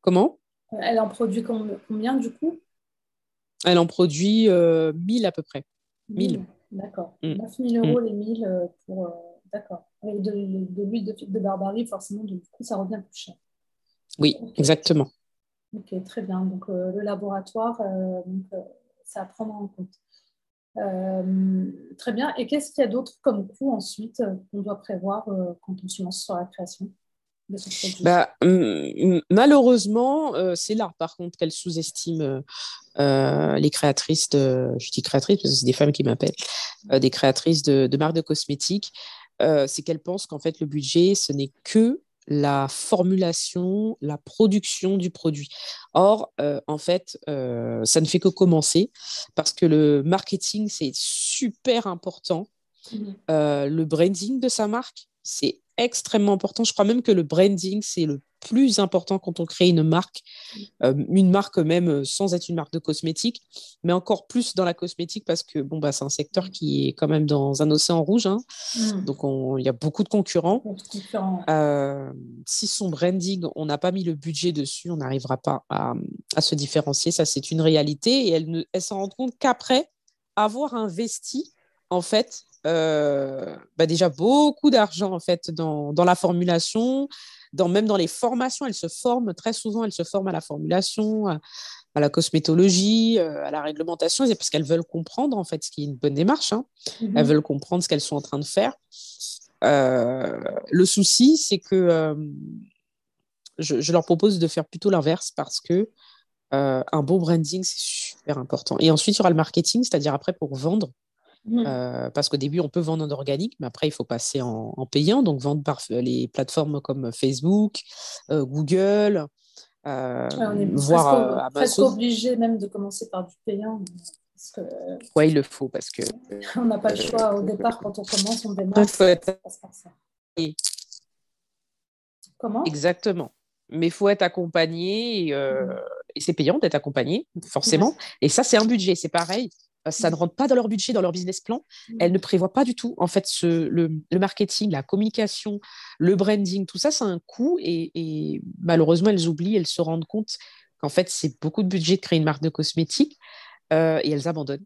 Comment? 0.00 0.38
Elle 0.80 1.00
en 1.00 1.08
produit 1.08 1.42
combien 1.42 2.16
du 2.16 2.30
coup? 2.32 2.60
Elle 3.64 3.78
en 3.78 3.86
produit 3.86 4.48
euh, 4.48 4.92
1000 4.94 5.26
à 5.26 5.32
peu 5.32 5.42
près. 5.42 5.64
1000. 6.08 6.44
D'accord. 6.70 7.16
9000 7.22 7.80
mm. 7.80 7.84
euros 7.84 8.00
mm. 8.00 8.04
les 8.04 8.12
1000 8.12 8.44
euh, 8.44 8.66
pour. 8.86 9.06
Euh, 9.06 9.10
d'accord. 9.52 9.84
Avec 10.02 10.22
de, 10.22 10.30
l'huile 10.30 11.04
de, 11.04 11.14
de, 11.26 11.38
barbarie, 11.38 11.86
forcément, 11.86 12.22
du 12.22 12.40
coup, 12.52 12.62
ça 12.62 12.76
revient 12.76 13.00
plus 13.02 13.18
cher. 13.18 13.34
Oui, 14.18 14.36
exactement. 14.56 15.08
Ok, 15.76 15.92
très 16.04 16.22
bien. 16.22 16.44
Donc, 16.44 16.68
euh, 16.68 16.92
le 16.92 17.00
laboratoire, 17.00 17.78
donc, 18.26 18.44
ça 19.04 19.22
à 19.22 19.26
prendre 19.26 19.54
en 19.54 19.68
compte. 19.68 19.94
très 21.96 22.12
bien. 22.12 22.34
Et 22.36 22.46
qu'est-ce 22.46 22.72
qu'il 22.72 22.82
y 22.82 22.86
a 22.86 22.90
d'autre 22.90 23.14
comme 23.22 23.48
coût 23.48 23.72
ensuite 23.72 24.22
qu'on 24.50 24.62
doit 24.62 24.80
prévoir 24.80 25.24
quand 25.62 25.76
on 25.82 25.88
se 25.88 26.02
lance 26.02 26.22
sur 26.22 26.36
la 26.36 26.44
création? 26.44 26.90
Bah, 28.00 28.34
malheureusement, 29.30 30.34
c'est 30.54 30.74
là, 30.74 30.92
par 30.98 31.16
contre, 31.16 31.38
qu'elle 31.38 31.52
sous-estime 31.52 32.42
les 32.96 33.70
créatrices 33.70 34.28
de, 34.30 34.72
je 34.78 34.90
dis 34.90 35.02
créatrices 35.02 35.40
parce 35.42 35.54
que 35.54 35.58
c'est 35.60 35.66
des 35.66 35.72
femmes 35.72 35.92
qui 35.92 36.04
m'appellent, 36.04 36.36
des 36.90 37.10
créatrices 37.10 37.62
de, 37.62 37.86
de, 37.86 37.96
marques 37.96 38.14
de 38.14 38.20
cosmétiques, 38.20 38.92
c'est 39.40 39.82
qu'elles 39.82 40.02
pensent 40.02 40.26
qu'en 40.26 40.38
fait 40.38 40.60
le 40.60 40.66
budget, 40.66 41.14
ce 41.14 41.32
n'est 41.32 41.52
que 41.64 42.02
la 42.28 42.68
formulation, 42.68 43.96
la 44.00 44.18
production 44.18 44.98
du 44.98 45.10
produit. 45.10 45.48
Or, 45.94 46.32
euh, 46.40 46.60
en 46.66 46.78
fait, 46.78 47.18
euh, 47.28 47.84
ça 47.84 48.00
ne 48.00 48.06
fait 48.06 48.20
que 48.20 48.28
commencer 48.28 48.90
parce 49.34 49.52
que 49.52 49.66
le 49.66 50.02
marketing, 50.02 50.68
c'est 50.68 50.92
super 50.94 51.86
important. 51.86 52.48
Mmh. 52.92 52.96
Euh, 53.30 53.66
le 53.66 53.84
branding 53.84 54.40
de 54.40 54.48
sa 54.48 54.68
marque, 54.68 55.08
c'est 55.22 55.62
extrêmement 55.78 56.32
important. 56.32 56.64
Je 56.64 56.72
crois 56.72 56.84
même 56.84 57.02
que 57.02 57.12
le 57.12 57.22
branding, 57.22 57.80
c'est 57.82 58.04
le 58.04 58.20
plus 58.40 58.78
important 58.78 59.18
quand 59.18 59.40
on 59.40 59.46
crée 59.46 59.68
une 59.68 59.82
marque, 59.82 60.22
euh, 60.82 60.94
une 61.08 61.30
marque 61.30 61.58
même 61.58 61.88
euh, 61.88 62.04
sans 62.04 62.34
être 62.34 62.48
une 62.48 62.54
marque 62.54 62.72
de 62.72 62.78
cosmétiques, 62.78 63.42
mais 63.82 63.92
encore 63.92 64.26
plus 64.26 64.54
dans 64.54 64.64
la 64.64 64.74
cosmétique 64.74 65.24
parce 65.24 65.42
que 65.42 65.60
bon, 65.60 65.78
bah, 65.78 65.92
c'est 65.92 66.04
un 66.04 66.08
secteur 66.08 66.50
qui 66.50 66.88
est 66.88 66.92
quand 66.92 67.08
même 67.08 67.26
dans 67.26 67.62
un 67.62 67.70
océan 67.70 68.02
rouge. 68.02 68.26
Hein. 68.26 68.38
Mm. 68.76 69.04
Donc, 69.04 69.18
il 69.58 69.64
y 69.64 69.68
a 69.68 69.72
beaucoup 69.72 70.04
de 70.04 70.08
concurrents. 70.08 70.62
Euh, 71.48 72.12
si 72.46 72.66
son 72.66 72.90
branding, 72.90 73.46
on 73.56 73.66
n'a 73.66 73.78
pas 73.78 73.92
mis 73.92 74.04
le 74.04 74.14
budget 74.14 74.52
dessus, 74.52 74.90
on 74.90 74.96
n'arrivera 74.96 75.36
pas 75.36 75.64
à, 75.68 75.94
se 76.40 76.54
différencier. 76.54 77.12
Ça, 77.12 77.24
c'est 77.24 77.50
une 77.50 77.60
réalité. 77.60 78.28
Et 78.28 78.30
elle, 78.30 78.66
elle 78.72 78.82
s'en 78.82 78.98
rend 78.98 79.08
compte 79.08 79.32
qu'après 79.38 79.90
avoir 80.36 80.74
investi, 80.74 81.52
en 81.90 82.00
fait, 82.00 82.44
bah 82.64 83.86
déjà 83.86 84.08
beaucoup 84.08 84.70
d'argent 84.70 85.12
en 85.12 85.20
fait 85.20 85.50
dans, 85.50 85.92
dans 85.92 86.04
la 86.04 86.14
formulation, 86.14 87.08
même 87.52 87.86
dans 87.86 87.96
les 87.96 88.06
formations, 88.06 88.66
elles 88.66 88.74
se 88.74 88.88
forment 88.88 89.34
très 89.34 89.52
souvent, 89.52 89.84
elles 89.84 89.92
se 89.92 90.04
forment 90.04 90.28
à 90.28 90.32
la 90.32 90.40
formulation, 90.40 91.26
à, 91.26 91.40
la 91.94 92.10
cosmétologie, 92.10 93.18
euh, 93.18 93.44
à 93.44 93.50
la 93.50 93.60
réglementation, 93.60 94.24
c'est 94.26 94.36
parce 94.36 94.50
qu'elles 94.50 94.64
veulent 94.64 94.84
comprendre 94.84 95.36
en 95.36 95.42
fait 95.42 95.64
ce 95.64 95.70
qui 95.70 95.82
est 95.82 95.86
une 95.86 95.96
bonne 95.96 96.14
démarche. 96.14 96.52
Hein. 96.52 96.64
Mhm. 97.00 97.16
Elles 97.16 97.26
veulent 97.26 97.42
comprendre 97.42 97.82
ce 97.82 97.88
qu'elles 97.88 98.00
sont 98.00 98.14
en 98.14 98.20
train 98.20 98.38
de 98.38 98.44
faire. 98.44 98.74
Euh, 99.64 100.40
le 100.70 100.86
souci, 100.86 101.36
c'est 101.36 101.58
que 101.58 101.74
euh, 101.74 102.14
je, 103.58 103.90
leur 103.90 104.04
propose 104.04 104.38
de 104.38 104.46
faire 104.46 104.64
plutôt 104.64 104.90
l'inverse 104.90 105.32
parce 105.34 105.60
que 105.60 105.90
un 106.50 107.02
bon 107.02 107.18
branding, 107.18 107.62
c'est 107.62 107.78
super 107.78 108.38
important. 108.38 108.76
Et 108.78 108.90
ensuite, 108.90 109.16
il 109.16 109.18
y 109.18 109.20
aura 109.22 109.28
le 109.28 109.36
marketing, 109.36 109.82
c'est-à-dire 109.82 110.14
après 110.14 110.32
pour 110.32 110.54
vendre. 110.54 110.92
Mmh. 111.44 111.64
Euh, 111.66 112.10
parce 112.10 112.28
qu'au 112.28 112.36
début, 112.36 112.60
on 112.60 112.68
peut 112.68 112.80
vendre 112.80 113.04
en 113.04 113.10
organique, 113.10 113.56
mais 113.60 113.66
après, 113.66 113.88
il 113.88 113.90
faut 113.90 114.04
passer 114.04 114.40
en, 114.42 114.86
payant, 114.90 115.22
donc 115.22 115.40
vendre 115.40 115.62
par 115.62 115.80
les 115.88 116.28
plateformes 116.28 116.80
comme 116.80 117.12
Facebook, 117.12 117.80
euh, 118.30 118.44
Google, 118.44 119.26
euh, 119.86 120.28
on 120.36 120.58
est 120.58 120.66
voire 120.74 121.50
presque, 121.52 121.78
obligé 121.78 122.36
même 122.36 122.58
de 122.58 122.66
commencer 122.66 123.08
par 123.08 123.26
du 123.26 123.34
payant. 123.44 123.80
Que... 124.54 124.60
Oui, 125.16 125.28
il 125.28 125.34
le 125.34 125.42
faut 125.42 125.68
parce 125.68 125.90
que. 125.90 126.02
on 126.56 126.64
n'a 126.64 126.78
pas 126.78 126.90
le 126.90 126.96
choix 126.96 127.34
au 127.34 127.42
départ 127.42 127.78
quand 127.78 127.98
on 127.98 128.04
commence, 128.04 128.44
on 128.44 128.52
démarre. 128.52 128.88
Faut 128.88 129.04
être... 129.04 129.40
Comment? 132.36 132.64
Exactement. 132.64 133.32
Mais 133.70 133.88
il 133.88 133.90
faut 133.90 134.08
être 134.08 134.22
accompagné 134.22 135.28
et, 135.28 135.34
mmh. 135.34 135.80
et 136.14 136.20
c'est 136.20 136.32
payant 136.32 136.58
d'être 136.58 136.74
accompagné, 136.74 137.26
forcément. 137.46 137.94
Et 138.20 138.28
ça, 138.28 138.44
c'est 138.44 138.56
un 138.56 138.64
budget, 138.64 138.94
c'est 138.94 139.08
pareil. 139.08 139.50
Euh, 139.86 139.90
ça 139.90 140.10
ne 140.10 140.14
rentre 140.14 140.34
pas 140.34 140.48
dans 140.48 140.54
leur 140.54 140.68
budget, 140.68 140.92
dans 140.92 141.00
leur 141.00 141.12
business 141.12 141.40
plan. 141.40 141.64
Mmh. 141.88 141.96
Elles 142.00 142.12
ne 142.12 142.18
prévoient 142.18 142.52
pas 142.52 142.64
du 142.64 142.74
tout. 142.74 142.94
En 142.98 143.06
fait, 143.06 143.26
le, 143.42 144.02
marketing, 144.12 144.70
la 144.70 144.82
communication, 144.82 145.60
le 145.98 146.16
branding, 146.16 146.66
tout 146.66 146.78
ça, 146.78 146.90
c'est 146.90 147.04
un 147.04 147.20
coût. 147.26 147.58
Et, 147.60 148.40
malheureusement, 148.60 149.10
elles 149.10 149.28
oublient, 149.28 149.56
elles 149.56 149.66
se 149.66 149.80
rendent 149.80 150.06
compte 150.06 150.36
qu'en 150.78 150.88
fait, 150.88 151.08
c'est 151.08 151.40
beaucoup 151.40 151.62
de 151.62 151.68
budget 151.68 151.96
de 151.96 152.00
créer 152.00 152.18
une 152.18 152.24
marque 152.24 152.42
de 152.42 152.48
cosmétiques 152.48 153.18
euh, 153.72 154.00
et 154.02 154.10
elles 154.10 154.28
abandonnent. 154.28 154.64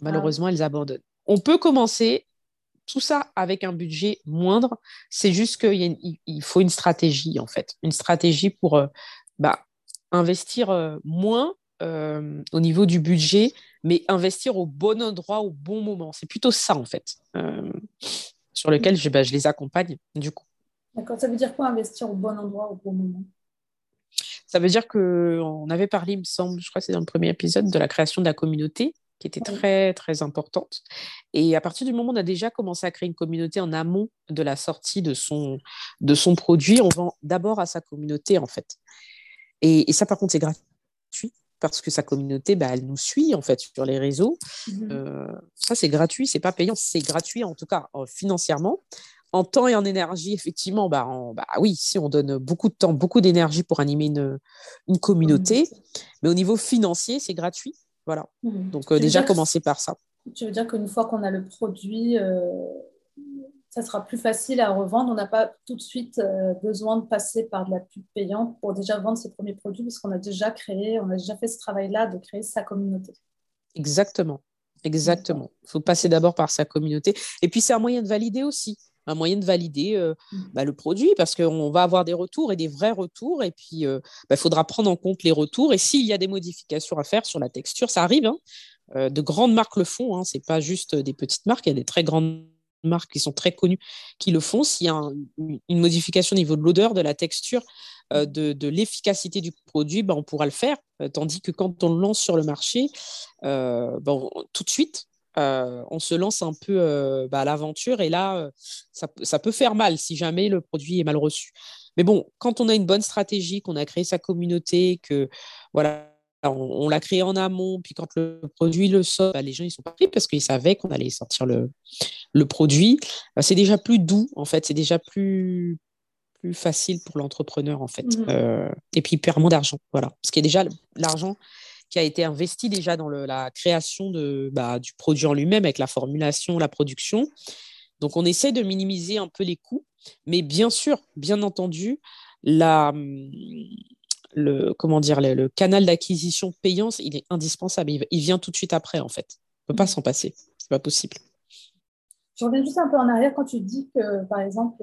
Malheureusement, 0.00 0.48
elles 0.48 0.62
abandonnent. 0.62 1.02
On 1.26 1.38
peut 1.38 1.58
commencer 1.58 2.26
tout 2.86 3.00
ça 3.00 3.30
avec 3.36 3.62
un 3.62 3.72
budget 3.72 4.18
moindre. 4.26 4.78
C'est 5.08 5.32
juste 5.32 5.60
qu'il 5.60 6.42
faut 6.42 6.60
une 6.60 6.68
stratégie, 6.68 7.38
en 7.38 7.46
fait. 7.46 7.76
Une 7.82 7.92
stratégie 7.92 8.50
pour 8.50 8.76
euh, 8.76 8.86
bah, 9.38 9.64
investir 10.10 10.98
moins 11.04 11.54
au 11.82 12.60
niveau 12.60 12.86
du 12.86 13.00
budget 13.00 13.52
mais 13.84 14.04
investir 14.08 14.56
au 14.56 14.66
bon 14.66 15.02
endroit, 15.02 15.40
au 15.40 15.50
bon 15.50 15.82
moment. 15.82 16.12
C'est 16.12 16.26
plutôt 16.26 16.50
ça, 16.50 16.76
en 16.76 16.84
fait, 16.84 17.16
euh, 17.36 17.72
sur 18.52 18.70
lequel 18.70 18.96
je, 18.96 19.08
bah, 19.08 19.22
je, 19.22 19.32
les 19.32 19.46
accompagne, 19.46 19.96
du 20.14 20.30
coup. 20.30 20.44
D'accord. 20.94 21.18
Ça 21.18 21.28
veut 21.28 21.36
dire 21.36 21.54
quoi, 21.56 21.68
investir 21.68 22.10
au 22.10 22.14
bon 22.14 22.36
endroit, 22.36 22.70
au 22.70 22.76
bon 22.76 22.92
moment? 22.92 23.24
Ça 24.46 24.58
veut 24.58 24.68
dire 24.68 24.86
qu'on 24.86 25.68
avait 25.70 25.86
parlé, 25.86 26.12
il 26.12 26.18
me 26.18 26.24
semble, 26.24 26.60
je 26.60 26.68
crois 26.68 26.80
que 26.80 26.86
c'est 26.86 26.92
dans 26.92 27.00
le 27.00 27.06
premier 27.06 27.30
épisode, 27.30 27.70
de 27.70 27.78
la 27.78 27.88
création 27.88 28.20
de 28.20 28.26
la 28.26 28.34
communauté 28.34 28.94
qui 29.18 29.28
était 29.28 29.40
très, 29.40 29.94
très 29.94 30.22
importante. 30.22 30.82
Et 31.32 31.54
à 31.54 31.60
partir 31.60 31.86
du 31.86 31.92
moment 31.92 32.10
où 32.10 32.12
on 32.12 32.16
a 32.16 32.24
déjà 32.24 32.50
commencé 32.50 32.84
à 32.86 32.90
créer 32.90 33.06
une 33.06 33.14
communauté 33.14 33.60
en 33.60 33.72
amont 33.72 34.08
de 34.30 34.42
la 34.42 34.56
sortie 34.56 35.00
de 35.00 35.14
son, 35.14 35.58
de 36.00 36.14
son 36.14 36.34
produit, 36.34 36.80
on 36.82 36.88
vend 36.88 37.14
d'abord 37.22 37.60
à 37.60 37.66
sa 37.66 37.80
communauté, 37.80 38.36
en 38.38 38.48
fait. 38.48 38.76
Et, 39.60 39.88
et 39.88 39.92
ça, 39.92 40.06
par 40.06 40.18
contre, 40.18 40.32
c'est 40.32 40.40
gratuit 40.40 41.32
parce 41.68 41.80
que 41.80 41.90
sa 41.90 42.02
communauté, 42.02 42.56
bah, 42.56 42.68
elle 42.70 42.84
nous 42.84 42.96
suit 42.96 43.34
en 43.34 43.40
fait 43.40 43.60
sur 43.60 43.84
les 43.84 43.98
réseaux. 43.98 44.36
Mhm. 44.68 44.88
Euh, 44.90 45.26
ça, 45.54 45.74
c'est 45.74 45.88
gratuit, 45.88 46.26
c'est 46.26 46.40
pas 46.40 46.52
payant, 46.52 46.74
c'est 46.76 47.00
gratuit 47.00 47.44
en 47.44 47.54
tout 47.54 47.66
cas 47.66 47.88
euh, 47.94 48.04
financièrement. 48.06 48.80
En 49.34 49.44
temps 49.44 49.66
et 49.66 49.74
en 49.74 49.84
énergie, 49.86 50.34
effectivement, 50.34 50.90
bah, 50.90 51.08
bah, 51.34 51.46
oui, 51.58 51.74
si 51.74 51.98
on 51.98 52.10
donne 52.10 52.36
beaucoup 52.36 52.68
de 52.68 52.74
temps, 52.74 52.92
beaucoup 52.92 53.22
d'énergie 53.22 53.62
pour 53.62 53.80
animer 53.80 54.06
une, 54.06 54.38
une 54.88 54.98
communauté, 54.98 55.70
mais 56.22 56.28
au 56.28 56.34
niveau 56.34 56.56
financier, 56.56 57.18
c'est 57.18 57.32
gratuit. 57.32 57.74
Voilà. 58.04 58.26
Mhm. 58.42 58.70
Donc 58.70 58.92
euh, 58.92 58.98
déjà, 58.98 59.22
commencer 59.22 59.60
par 59.60 59.80
ça. 59.80 59.96
Tu 60.34 60.44
veux 60.44 60.50
dire 60.50 60.66
qu'une 60.66 60.86
fois 60.86 61.06
qu'on 61.06 61.22
a 61.22 61.30
le 61.30 61.44
produit, 61.44 62.18
ça 63.72 63.80
sera 63.80 64.04
plus 64.04 64.18
facile 64.18 64.60
à 64.60 64.70
revendre. 64.70 65.10
On 65.10 65.14
n'a 65.14 65.26
pas 65.26 65.50
tout 65.66 65.74
de 65.74 65.80
suite 65.80 66.18
euh, 66.18 66.52
besoin 66.62 66.98
de 66.98 67.06
passer 67.06 67.44
par 67.44 67.64
de 67.64 67.70
la 67.70 67.80
pub 67.80 68.02
payante 68.14 68.60
pour 68.60 68.74
déjà 68.74 68.98
vendre 68.98 69.16
ses 69.16 69.32
premiers 69.32 69.54
produits 69.54 69.82
parce 69.82 69.98
qu'on 69.98 70.10
a 70.12 70.18
déjà 70.18 70.50
créé, 70.50 71.00
on 71.00 71.08
a 71.08 71.16
déjà 71.16 71.38
fait 71.38 71.48
ce 71.48 71.58
travail-là 71.58 72.06
de 72.06 72.18
créer 72.18 72.42
sa 72.42 72.62
communauté. 72.62 73.14
Exactement. 73.74 74.42
Exactement. 74.84 75.50
Il 75.62 75.70
faut 75.70 75.80
passer 75.80 76.10
d'abord 76.10 76.34
par 76.34 76.50
sa 76.50 76.66
communauté. 76.66 77.14
Et 77.40 77.48
puis, 77.48 77.62
c'est 77.62 77.72
un 77.72 77.78
moyen 77.78 78.02
de 78.02 78.08
valider 78.08 78.42
aussi 78.42 78.76
un 79.08 79.16
moyen 79.16 79.36
de 79.36 79.44
valider 79.44 79.96
euh, 79.96 80.14
mm. 80.30 80.42
bah, 80.52 80.64
le 80.64 80.72
produit 80.72 81.10
parce 81.16 81.34
qu'on 81.34 81.72
va 81.72 81.82
avoir 81.82 82.04
des 82.04 82.12
retours 82.12 82.52
et 82.52 82.56
des 82.56 82.68
vrais 82.68 82.92
retours. 82.92 83.42
Et 83.42 83.50
puis, 83.50 83.78
il 83.78 83.86
euh, 83.86 83.98
bah, 84.30 84.36
faudra 84.36 84.64
prendre 84.64 84.88
en 84.88 84.94
compte 84.94 85.24
les 85.24 85.32
retours. 85.32 85.72
Et 85.72 85.78
s'il 85.78 86.06
y 86.06 86.12
a 86.12 86.18
des 86.18 86.28
modifications 86.28 86.96
à 86.98 87.02
faire 87.02 87.26
sur 87.26 87.40
la 87.40 87.48
texture, 87.48 87.90
ça 87.90 88.04
arrive. 88.04 88.26
Hein. 88.26 89.08
de 89.10 89.20
grandes 89.20 89.54
marques 89.54 89.76
le 89.76 89.82
font. 89.82 90.16
Hein. 90.16 90.22
Ce 90.22 90.36
n'est 90.36 90.42
pas 90.46 90.60
juste 90.60 90.94
des 90.94 91.14
petites 91.14 91.46
marques, 91.46 91.66
il 91.66 91.70
y 91.70 91.72
a 91.72 91.74
des 91.74 91.84
très 91.84 92.04
grandes 92.04 92.46
marques 92.82 93.12
qui 93.12 93.20
sont 93.20 93.32
très 93.32 93.52
connues 93.52 93.78
qui 94.18 94.30
le 94.30 94.40
font. 94.40 94.62
S'il 94.62 94.86
y 94.86 94.90
a 94.90 95.00
une 95.38 95.80
modification 95.80 96.34
au 96.34 96.38
niveau 96.38 96.56
de 96.56 96.62
l'odeur, 96.62 96.94
de 96.94 97.00
la 97.00 97.14
texture, 97.14 97.62
euh, 98.12 98.26
de, 98.26 98.68
l'efficacité 98.68 99.40
du 99.40 99.52
produit, 99.66 100.02
ben, 100.02 100.14
on 100.14 100.22
pourra 100.22 100.44
le 100.44 100.50
faire. 100.50 100.76
Euh, 101.00 101.08
tandis 101.08 101.40
que 101.40 101.50
quand 101.50 101.82
on 101.82 101.94
le 101.94 102.00
lance 102.00 102.18
sur 102.18 102.36
le 102.36 102.42
marché, 102.42 102.88
euh, 103.44 103.98
ben, 104.00 104.28
tout 104.52 104.64
de 104.64 104.70
suite, 104.70 105.06
on 105.36 105.98
se 105.98 106.14
lance 106.14 106.42
un 106.42 106.52
peu 106.52 107.26
bah, 107.30 107.40
à 107.40 107.44
l'aventure 107.46 108.02
et 108.02 108.10
là, 108.10 108.50
ça, 108.92 109.08
ça, 109.22 109.38
peut 109.38 109.50
faire 109.50 109.74
mal 109.74 109.96
si 109.96 110.14
jamais 110.14 110.50
le 110.50 110.60
produit 110.60 111.00
est 111.00 111.04
mal 111.04 111.16
reçu. 111.16 111.52
Mais 111.96 112.04
bon, 112.04 112.30
quand 112.36 112.60
on 112.60 112.68
a 112.68 112.74
une 112.74 112.84
bonne 112.84 113.00
stratégie, 113.00 113.62
qu'on 113.62 113.76
a 113.76 113.86
créé 113.86 114.04
sa 114.04 114.18
communauté, 114.18 115.00
que 115.02 115.30
voilà, 115.72 116.11
on, 116.44 116.88
l'a 116.88 117.00
créé 117.00 117.22
en 117.22 117.36
amont, 117.36 117.80
puis 117.80 117.94
quand 117.94 118.08
le 118.16 118.40
produit 118.56 118.88
le 118.88 119.02
sort, 119.02 119.32
bah, 119.32 119.42
les 119.42 119.52
gens 119.52 119.64
ils 119.64 119.70
sont 119.70 119.82
pas 119.82 119.92
pris 119.92 120.08
parce 120.08 120.26
qu'ils 120.26 120.42
savaient 120.42 120.76
qu'on 120.76 120.90
allait 120.90 121.10
sortir 121.10 121.46
le, 121.46 121.70
le 122.32 122.46
produit. 122.46 122.98
Bah, 123.36 123.42
c'est 123.42 123.54
déjà 123.54 123.78
plus 123.78 123.98
doux 123.98 124.28
en 124.36 124.44
fait, 124.44 124.66
c'est 124.66 124.74
déjà 124.74 124.98
plus 124.98 125.78
plus 126.40 126.54
facile 126.54 127.00
pour 127.04 127.18
l'entrepreneur 127.18 127.82
en 127.82 127.86
fait. 127.86 128.02
Mmh 128.02 128.24
euh, 128.28 128.68
et 128.94 129.02
puis 129.02 129.16
il 129.16 129.18
perd 129.18 129.38
moins 129.38 129.50
d'argent, 129.50 129.78
voilà, 129.92 130.08
parce 130.22 130.30
qu'il 130.32 130.40
y 130.40 130.44
a 130.44 130.48
déjà 130.48 130.64
l'argent 130.96 131.36
qui 131.88 131.98
a 131.98 132.02
été 132.02 132.24
investi 132.24 132.70
déjà 132.70 132.96
dans 132.96 133.08
la 133.10 133.50
création 133.50 134.10
de, 134.10 134.50
bah, 134.52 134.78
du 134.78 134.94
produit 134.94 135.26
en 135.26 135.34
lui-même 135.34 135.64
avec 135.64 135.76
la 135.76 135.86
formulation, 135.86 136.58
la 136.58 136.68
production. 136.68 137.28
Donc 138.00 138.16
on 138.16 138.24
essaie 138.24 138.50
de 138.50 138.62
minimiser 138.62 139.18
un 139.18 139.28
peu 139.28 139.44
les 139.44 139.56
coûts, 139.56 139.84
mais 140.26 140.40
bien 140.40 140.70
sûr, 140.70 140.98
bien 141.16 141.42
entendu, 141.42 142.00
la, 142.42 142.92
le, 144.32 144.72
comment 144.74 145.00
dire, 145.00 145.20
le, 145.20 145.48
canal 145.48 145.86
d'acquisition 145.86 146.52
payant, 146.62 146.90
il 146.98 147.16
est 147.16 147.24
indispensable. 147.30 147.90
Il, 147.90 148.20
vient 148.20 148.38
tout 148.38 148.50
de 148.50 148.56
suite 148.56 148.72
après, 148.72 149.00
en 149.00 149.08
fait. 149.08 149.26
On 149.68 149.72
ne 149.72 149.74
peut 149.74 149.76
pas 149.76 149.86
s'en 149.86 150.02
passer. 150.02 150.34
C'est 150.58 150.68
pas 150.68 150.78
possible. 150.78 151.16
Je 152.36 152.44
reviens 152.44 152.64
juste 152.64 152.78
un 152.78 152.88
peu 152.88 152.96
en 152.96 153.08
arrière 153.08 153.34
quand 153.34 153.44
tu 153.44 153.60
dis 153.60 153.90
que, 153.94 154.24
par 154.24 154.40
exemple, 154.40 154.82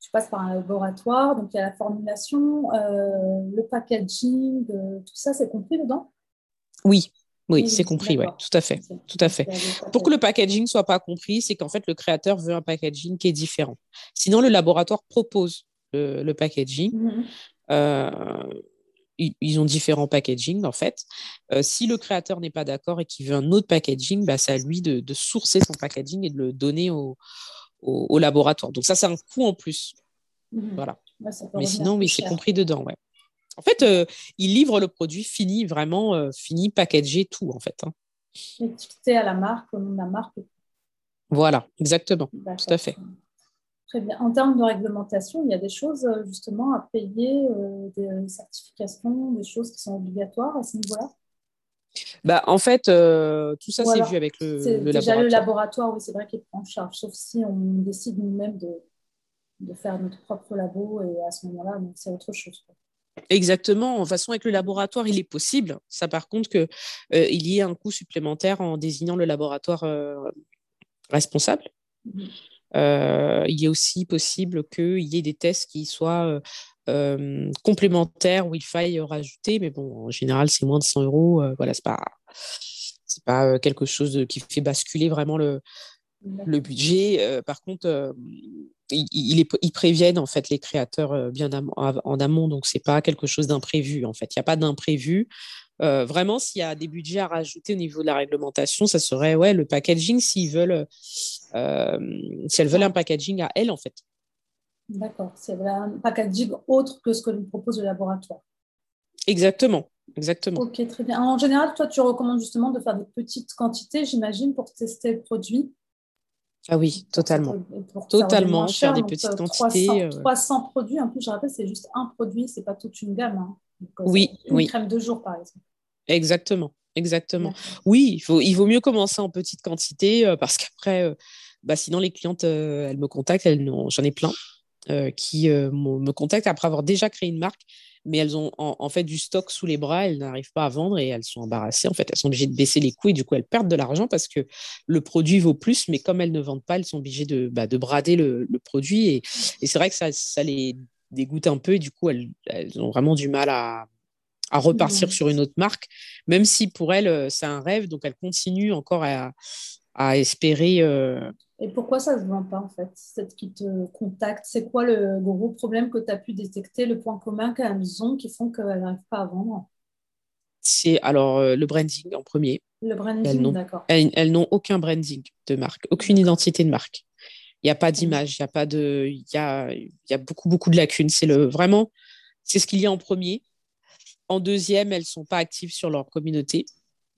tu 0.00 0.10
passes 0.10 0.28
par 0.28 0.40
un 0.40 0.54
laboratoire, 0.54 1.34
donc 1.34 1.50
il 1.52 1.56
y 1.56 1.60
a 1.60 1.66
la 1.66 1.72
formulation, 1.72 2.72
euh, 2.72 3.40
le 3.52 3.66
packaging, 3.68 4.66
tout 4.66 5.14
ça, 5.14 5.34
c'est 5.34 5.50
compris 5.50 5.78
dedans? 5.78 6.12
Oui, 6.84 7.10
Oui, 7.48 7.68
c'est 7.68 7.84
compris, 7.84 8.18
oui, 8.18 8.26
tout 8.38 8.56
à 8.56 8.60
fait. 8.60 8.80
Tout 9.08 9.18
à 9.20 9.28
fait. 9.28 9.48
Pour 9.92 10.02
que 10.02 10.10
le 10.10 10.18
packaging 10.18 10.62
ne 10.62 10.66
soit 10.66 10.84
pas 10.84 10.98
compris, 10.98 11.42
c'est 11.42 11.56
qu'en 11.56 11.68
fait, 11.68 11.84
le 11.86 11.94
créateur 11.94 12.38
veut 12.38 12.54
un 12.54 12.62
packaging 12.62 13.18
qui 13.18 13.28
est 13.28 13.32
différent. 13.32 13.76
Sinon, 14.14 14.40
le 14.40 14.48
laboratoire 14.48 15.02
propose 15.08 15.66
le, 15.92 16.32
packaging. 16.32 16.92
Mhm. 16.94 17.10
Euh, 17.10 17.22
ils, 19.18 19.60
ont 19.60 19.64
différents 19.64 20.08
packaging, 20.08 20.64
en 20.64 20.72
fait. 20.72 21.04
Euh, 21.52 21.62
si 21.62 21.86
le 21.86 21.96
créateur 21.96 22.40
n'est 22.40 22.50
pas 22.50 22.64
d'accord 22.64 23.00
et 23.00 23.04
qu'il 23.04 23.26
veut 23.26 23.34
un 23.34 23.50
autre 23.52 23.66
packaging, 23.66 24.24
bah, 24.24 24.38
c'est 24.38 24.52
à 24.52 24.58
lui 24.58 24.82
de, 24.82 25.14
sourcer 25.14 25.60
son 25.60 25.72
packaging 25.74 26.24
et 26.24 26.30
de 26.30 26.38
le 26.38 26.52
donner 26.52 26.90
au, 26.90 27.16
laboratoire. 28.18 28.72
Donc, 28.72 28.84
ça, 28.84 28.94
c'est 28.94 29.06
un 29.06 29.16
coût 29.16 29.44
en 29.44 29.54
plus. 29.54 29.94
Mhm. 30.52 30.74
Voilà. 30.74 31.00
Mais 31.54 31.66
sinon, 31.66 31.96
oui, 31.96 32.08
c'est 32.08 32.22
compris 32.22 32.52
dedans, 32.52 32.82
ouais. 32.84 32.96
En 33.56 33.62
fait, 33.62 33.82
euh, 33.82 34.04
il 34.36 34.52
livre 34.52 34.80
le 34.80 34.88
produit 34.88 35.24
fini, 35.24 35.64
vraiment 35.64 36.14
euh, 36.14 36.30
fini, 36.36 36.68
packagé, 36.68 37.24
tout 37.24 37.50
en 37.54 37.58
fait. 37.58 37.74
Hein. 37.84 37.92
Étiqueté 38.60 39.16
à 39.16 39.22
la 39.22 39.32
marque, 39.32 39.72
au 39.72 39.78
nom 39.78 39.92
de 39.92 39.96
la 39.96 40.04
marque. 40.04 40.38
Voilà, 41.30 41.66
exactement, 41.78 42.28
tout 42.30 42.66
à 42.68 42.76
fait. 42.76 42.96
Très 43.88 44.00
bien. 44.00 44.18
En 44.18 44.32
termes 44.32 44.58
de 44.58 44.64
réglementation, 44.64 45.44
il 45.44 45.50
y 45.50 45.54
a 45.54 45.58
des 45.58 45.68
choses 45.68 46.04
euh, 46.04 46.24
justement 46.24 46.74
à 46.74 46.88
payer, 46.92 47.46
des 47.96 48.28
certifications, 48.28 49.32
des 49.32 49.44
choses 49.44 49.70
qui 49.72 49.80
sont 49.80 49.96
obligatoires 49.96 50.56
à 50.56 50.62
ce 50.62 50.76
niveau-là? 50.76 51.08
Bah, 52.24 52.42
en 52.46 52.58
fait, 52.58 52.82
tout 52.82 53.70
ça, 53.70 53.84
c'est 53.84 54.02
vu 54.02 54.16
avec 54.16 54.38
le, 54.40 54.80
le 54.80 54.92
déjà 54.92 55.16
le 55.16 55.28
laboratoire, 55.28 55.94
oui, 55.94 56.00
c'est 56.00 56.12
vrai 56.12 56.26
qu'il 56.26 56.42
prend 56.42 56.60
en 56.60 56.64
charge, 56.64 56.96
sauf 56.96 57.14
si 57.14 57.42
on 57.44 57.54
décide 57.54 58.18
nous-mêmes 58.18 58.58
de, 58.58 58.68
de, 59.60 59.72
faire 59.72 59.98
notre 59.98 60.20
propre 60.22 60.56
labo, 60.56 61.00
et 61.02 61.22
à 61.26 61.30
ce 61.30 61.46
moment-là, 61.46 61.80
c'est 61.94 62.10
autre 62.10 62.32
chose. 62.32 62.66
Exactement. 63.30 63.98
En 63.98 64.04
façon, 64.04 64.32
avec 64.32 64.44
le 64.44 64.50
laboratoire, 64.50 65.08
il 65.08 65.18
est 65.18 65.24
possible. 65.24 65.78
Ça, 65.88 66.08
par 66.08 66.28
contre, 66.28 66.48
qu'il 66.48 66.68
euh, 67.14 67.26
il 67.30 67.46
y 67.46 67.58
ait 67.58 67.62
un 67.62 67.74
coût 67.74 67.90
supplémentaire 67.90 68.60
en 68.60 68.76
désignant 68.76 69.16
le 69.16 69.24
laboratoire 69.24 69.84
euh, 69.84 70.30
responsable. 71.10 71.64
Mmh. 72.04 72.24
Euh, 72.74 73.44
il 73.48 73.64
est 73.64 73.68
aussi 73.68 74.04
possible 74.04 74.64
qu'il 74.68 75.02
y 75.02 75.16
ait 75.16 75.22
des 75.22 75.34
tests 75.34 75.70
qui 75.70 75.86
soient 75.86 76.40
complémentaires 77.64 78.46
où 78.46 78.54
il 78.54 78.62
faille 78.62 79.00
rajouter, 79.00 79.58
mais 79.58 79.70
bon, 79.70 80.06
en 80.06 80.10
général, 80.10 80.48
c'est 80.48 80.64
moins 80.66 80.78
de 80.78 80.84
100 80.84 81.02
euros. 81.02 81.42
voilà, 81.56 81.74
c'est 81.74 81.82
pas, 81.82 82.02
pas 83.24 83.58
quelque 83.58 83.86
chose 83.86 84.24
qui 84.28 84.40
fait 84.40 84.60
basculer 84.60 85.08
vraiment 85.08 85.36
le, 85.36 85.60
le 86.22 86.60
budget. 86.60 87.42
par 87.44 87.60
contre, 87.60 88.14
ils, 88.90 89.72
préviennent 89.72 90.18
en 90.18 90.26
fait 90.26 90.48
les 90.48 90.58
créateurs 90.58 91.12
euh, 91.12 91.30
bien 91.30 91.50
en 91.76 92.20
amont, 92.20 92.48
donc 92.48 92.66
c'est 92.66 92.82
pas 92.82 93.02
quelque 93.02 93.26
chose 93.26 93.46
d'imprévu. 93.46 94.04
En 94.04 94.12
fait, 94.12 94.34
il 94.34 94.38
n'y 94.38 94.40
a 94.40 94.44
pas 94.44 94.56
d'imprévu. 94.56 95.28
Euh, 95.82 96.04
vraiment, 96.06 96.38
s'il 96.38 96.60
y 96.60 96.62
a 96.62 96.74
des 96.74 96.88
budgets 96.88 97.20
à 97.20 97.26
rajouter 97.26 97.74
au 97.74 97.76
niveau 97.76 98.00
de 98.00 98.06
la 98.06 98.14
réglementation, 98.14 98.86
ça 98.86 98.98
serait 98.98 99.34
ouais 99.34 99.52
le 99.52 99.66
packaging 99.66 100.20
s'ils 100.20 100.50
veulent, 100.50 100.86
euh, 101.54 101.98
si 102.48 102.62
elles 102.62 102.68
veulent 102.68 102.82
un 102.82 102.90
packaging 102.90 103.42
à 103.42 103.50
elles 103.54 103.70
en 103.70 103.76
fait. 103.76 103.94
D'accord, 104.88 105.32
c'est 105.34 105.52
un 105.52 105.98
packaging 106.02 106.52
autre 106.68 107.00
que 107.02 107.12
ce 107.12 107.22
que 107.22 107.30
nous 107.30 107.44
propose 107.44 107.78
le 107.78 107.84
laboratoire. 107.84 108.40
Exactement, 109.26 109.90
exactement. 110.16 110.60
Ok, 110.60 110.86
très 110.86 111.04
bien. 111.04 111.20
En 111.20 111.36
général, 111.36 111.74
toi, 111.74 111.88
tu 111.88 112.00
recommandes 112.00 112.38
justement 112.38 112.70
de 112.70 112.80
faire 112.80 112.96
des 112.96 113.04
petites 113.16 113.52
quantités, 113.54 114.04
j'imagine, 114.04 114.54
pour 114.54 114.72
tester 114.72 115.12
le 115.12 115.22
produit. 115.22 115.72
Ah 116.68 116.78
oui, 116.78 117.06
totalement. 117.12 117.54
totalement, 118.08 118.66
faire, 118.66 118.92
des 118.92 119.02
petites 119.02 119.36
quantités. 119.36 120.08
300, 120.10 120.66
euh. 120.66 120.70
produits, 120.70 121.00
en 121.00 121.08
plus, 121.08 121.20
je 121.22 121.30
rappelle, 121.30 121.50
c'est 121.50 121.66
juste 121.66 121.88
un 121.94 122.12
produit, 122.16 122.48
c'est 122.48 122.62
pas 122.62 122.74
toute 122.74 123.00
une 123.02 123.14
gamme. 123.14 123.38
Hein. 123.38 123.56
Euh, 124.00 124.04
oui, 124.06 124.30
une 124.46 124.56
oui. 124.56 124.66
crème 124.66 124.88
de 124.88 124.98
jour, 124.98 125.22
par 125.22 125.34
exemple. 125.34 125.64
Exactement, 126.08 126.72
exactement. 126.96 127.52
Oui, 127.84 128.14
il, 128.14 128.20
faut, 128.20 128.40
il 128.40 128.54
vaut 128.54 128.66
mieux 128.66 128.80
commencer 128.80 129.20
en 129.20 129.30
petite 129.30 129.62
quantité 129.62 130.26
euh, 130.26 130.36
parce 130.36 130.56
qu'après, 130.56 131.16
bah, 131.62 131.76
sinon, 131.76 132.00
les 132.00 132.10
clientes, 132.10 132.42
elles 132.42 132.98
me 132.98 133.06
contactent, 133.06 133.48
j'en 133.88 134.02
ai 134.02 134.12
plein 134.12 134.32
qui 135.16 135.48
me 135.48 136.10
contactent 136.12 136.46
après 136.46 136.66
avoir 136.66 136.82
déjà 136.82 137.10
créé 137.10 137.28
une 137.28 137.38
marque 137.38 137.62
mais 138.06 138.18
elles 138.18 138.36
ont 138.36 138.50
en, 138.58 138.88
fait 138.88 139.04
du 139.04 139.18
stock 139.18 139.50
sous 139.50 139.66
les 139.66 139.76
bras, 139.76 140.06
elles 140.06 140.18
n'arrivent 140.18 140.52
pas 140.52 140.64
à 140.64 140.68
vendre 140.68 140.98
et 140.98 141.08
elles 141.08 141.24
sont 141.24 141.42
embarrassées. 141.42 141.88
En 141.88 141.94
fait, 141.94 142.08
elles 142.10 142.18
sont 142.18 142.28
obligées 142.28 142.46
de 142.46 142.54
baisser 142.54 142.80
les 142.80 142.92
coûts 142.92 143.08
et 143.08 143.12
du 143.12 143.24
coup, 143.24 143.34
elles 143.34 143.44
perdent 143.44 143.68
de 143.68 143.76
l'argent 143.76 144.06
parce 144.08 144.28
que 144.28 144.46
le 144.86 145.00
produit 145.00 145.38
vaut 145.38 145.54
plus, 145.54 145.88
mais 145.88 145.98
comme 145.98 146.20
elles 146.20 146.32
ne 146.32 146.40
vendent 146.40 146.64
pas, 146.64 146.76
elles 146.76 146.84
sont 146.84 146.98
obligées 146.98 147.26
de, 147.26 147.48
bah, 147.48 147.66
de 147.66 147.76
brader 147.76 148.16
le, 148.16 148.48
produit. 148.64 149.08
Et, 149.08 149.22
c'est 149.66 149.78
vrai 149.78 149.90
que 149.90 149.96
ça, 149.96 150.12
ça, 150.12 150.42
les 150.42 150.76
dégoûte 151.10 151.46
un 151.46 151.58
peu 151.58 151.74
et 151.74 151.78
du 151.78 151.90
coup, 151.90 152.10
elles, 152.10 152.30
elles 152.46 152.80
ont 152.80 152.90
vraiment 152.90 153.14
du 153.14 153.28
mal 153.28 153.48
à, 153.48 153.86
à 154.50 154.58
repartir 154.58 155.12
sur 155.12 155.28
une 155.28 155.40
autre 155.40 155.54
marque, 155.56 155.86
même 156.26 156.44
si 156.44 156.68
pour 156.68 156.94
elles, 156.94 157.30
c'est 157.30 157.46
un 157.46 157.60
rêve, 157.60 157.88
donc 157.88 158.00
elles 158.04 158.14
continuent 158.14 158.72
encore 158.72 159.04
à, 159.04 159.32
à 159.96 160.18
espérer. 160.18 160.82
Euh, 160.82 161.32
et 161.58 161.68
pourquoi 161.68 161.98
ça 161.98 162.16
ne 162.16 162.20
se 162.20 162.26
vend 162.26 162.44
pas 162.44 162.60
en 162.60 162.68
fait 162.68 162.90
Celle 162.94 163.28
qui 163.28 163.52
te 163.52 163.86
contacte, 163.86 164.44
c'est 164.46 164.70
quoi 164.70 164.84
le 164.84 165.18
gros 165.20 165.48
problème 165.50 165.90
que 165.90 165.98
tu 165.98 166.12
as 166.12 166.18
pu 166.18 166.34
détecter, 166.34 166.86
le 166.86 167.00
point 167.00 167.18
commun 167.18 167.54
qu'elles 167.54 168.02
ont 168.02 168.16
qui 168.16 168.28
font 168.28 168.50
qu'elles 168.50 168.80
n'arrivent 168.80 168.98
pas 169.08 169.22
à 169.22 169.26
vendre? 169.26 169.68
C'est 170.60 171.00
alors 171.00 171.38
euh, 171.38 171.56
le 171.56 171.66
branding 171.66 172.14
en 172.14 172.22
premier. 172.22 172.60
Le 172.82 172.94
branding, 172.94 173.52
d'accord. 173.52 173.84
Elles, 173.88 174.32
n'ont 174.32 174.46
aucun 174.50 174.78
branding 174.78 175.22
de 175.46 175.56
marque, 175.56 175.86
aucune 175.90 176.18
identité 176.18 176.62
de 176.62 176.68
marque. 176.68 177.06
Il 177.62 177.68
n'y 177.68 177.70
a 177.70 177.74
pas 177.74 177.90
d'image, 177.90 178.38
il 178.38 178.42
y 178.42 178.44
a 178.44 178.48
pas 178.48 178.66
de, 178.66 179.06
il 179.08 179.24
y 179.32 179.38
a, 179.38 179.72
il 179.72 179.92
y 180.10 180.14
a 180.14 180.18
beaucoup 180.18 180.50
beaucoup 180.50 180.68
de 180.70 180.76
lacunes. 180.76 181.08
C'est 181.08 181.26
le 181.26 181.46
vraiment, 181.46 181.90
c'est 182.44 182.58
ce 182.58 182.66
qu'il 182.66 182.80
y 182.80 182.86
a 182.86 182.92
en 182.92 182.98
premier. 182.98 183.42
En 184.28 184.40
deuxième, 184.40 184.92
elles 184.92 185.06
sont 185.06 185.24
pas 185.24 185.38
actives 185.38 185.72
sur 185.72 185.88
leur 185.88 186.06
communauté. 186.10 186.66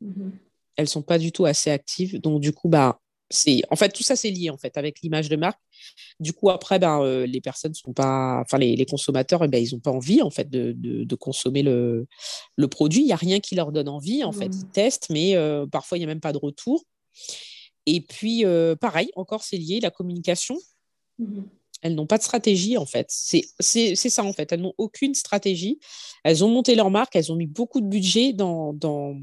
Mhm 0.01 0.33
elles 0.79 0.89
sont 0.89 1.03
pas 1.03 1.19
du 1.19 1.33
tout 1.33 1.45
assez 1.45 1.71
actives. 1.71 2.21
Donc, 2.21 2.41
du 2.41 2.53
coup, 2.53 2.69
bah, 2.69 3.01
c'est 3.31 3.61
en 3.71 3.77
fait 3.77 3.91
tout 3.91 4.03
ça 4.03 4.17
c'est 4.17 4.31
lié 4.31 4.49
en 4.49 4.57
fait 4.57 4.79
avec 4.79 5.01
l'image 5.03 5.29
de 5.29 5.37
marque. 5.37 5.61
Du 6.19 6.33
coup 6.33 6.49
après 6.49 6.79
ben 6.79 7.03
euh, 7.03 7.27
les 7.27 7.43
personnes 7.43 7.75
sont 7.75 7.93
pas 7.93 8.41
enfin 8.41 8.57
les, 8.57 8.87
consommateurs 8.87 9.45
eh 9.45 9.49
ben, 9.49 9.63
ils 9.63 9.75
ont 9.75 9.81
pas 9.81 9.91
envie 9.91 10.23
en 10.23 10.31
fait 10.31 10.49
de, 10.49 10.73
de, 10.75 11.15
consommer 11.15 11.63
le, 11.63 12.07
le 12.57 12.69
produit. 12.69 13.03
Il 13.03 13.07
y 13.07 13.13
a 13.13 13.17
rien 13.17 13.39
qui 13.39 13.55
leur 13.55 13.71
donne 13.71 13.91
envie 13.91 14.25
en 14.25 14.33
fait. 14.33 14.49
Mmh. 14.49 14.61
ils 14.61 14.69
testent 14.71 15.11
mais 15.11 15.37
euh, 15.37 15.67
parfois 15.67 15.99
il 15.99 16.01
y 16.01 16.05
a 16.05 16.07
même 16.07 16.21
pas 16.21 16.33
de 16.33 16.39
retour. 16.39 16.85
Et 17.85 18.01
puis 18.01 18.47
euh, 18.47 18.75
pareil 18.75 19.11
encore 19.15 19.43
c'est 19.43 19.59
lié 19.59 19.81
la 19.81 19.91
communication. 19.91 20.57
Mmh. 21.19 21.43
elles 21.83 21.95
n'ont 21.95 22.07
pas 22.07 22.17
de 22.17 22.23
stratégie 22.23 22.79
en 22.79 22.87
fait. 22.87 23.09
C'est 23.11 23.43
ça 23.95 24.25
en 24.25 24.33
fait. 24.33 24.53
Elles 24.53 24.63
n'ont 24.63 24.75
aucune 24.79 25.15
stratégie. 25.15 25.81
Elles 26.25 26.45
ont 26.45 26.49
monté 26.49 26.75
leur 26.77 26.91
marque. 26.91 27.15
Elles 27.15 27.31
ont 27.31 27.37
mis 27.37 27.47
beaucoup 27.47 27.83
de 27.83 27.89
budget 27.89 28.33
dans, 28.33 28.73
dans 28.73 29.17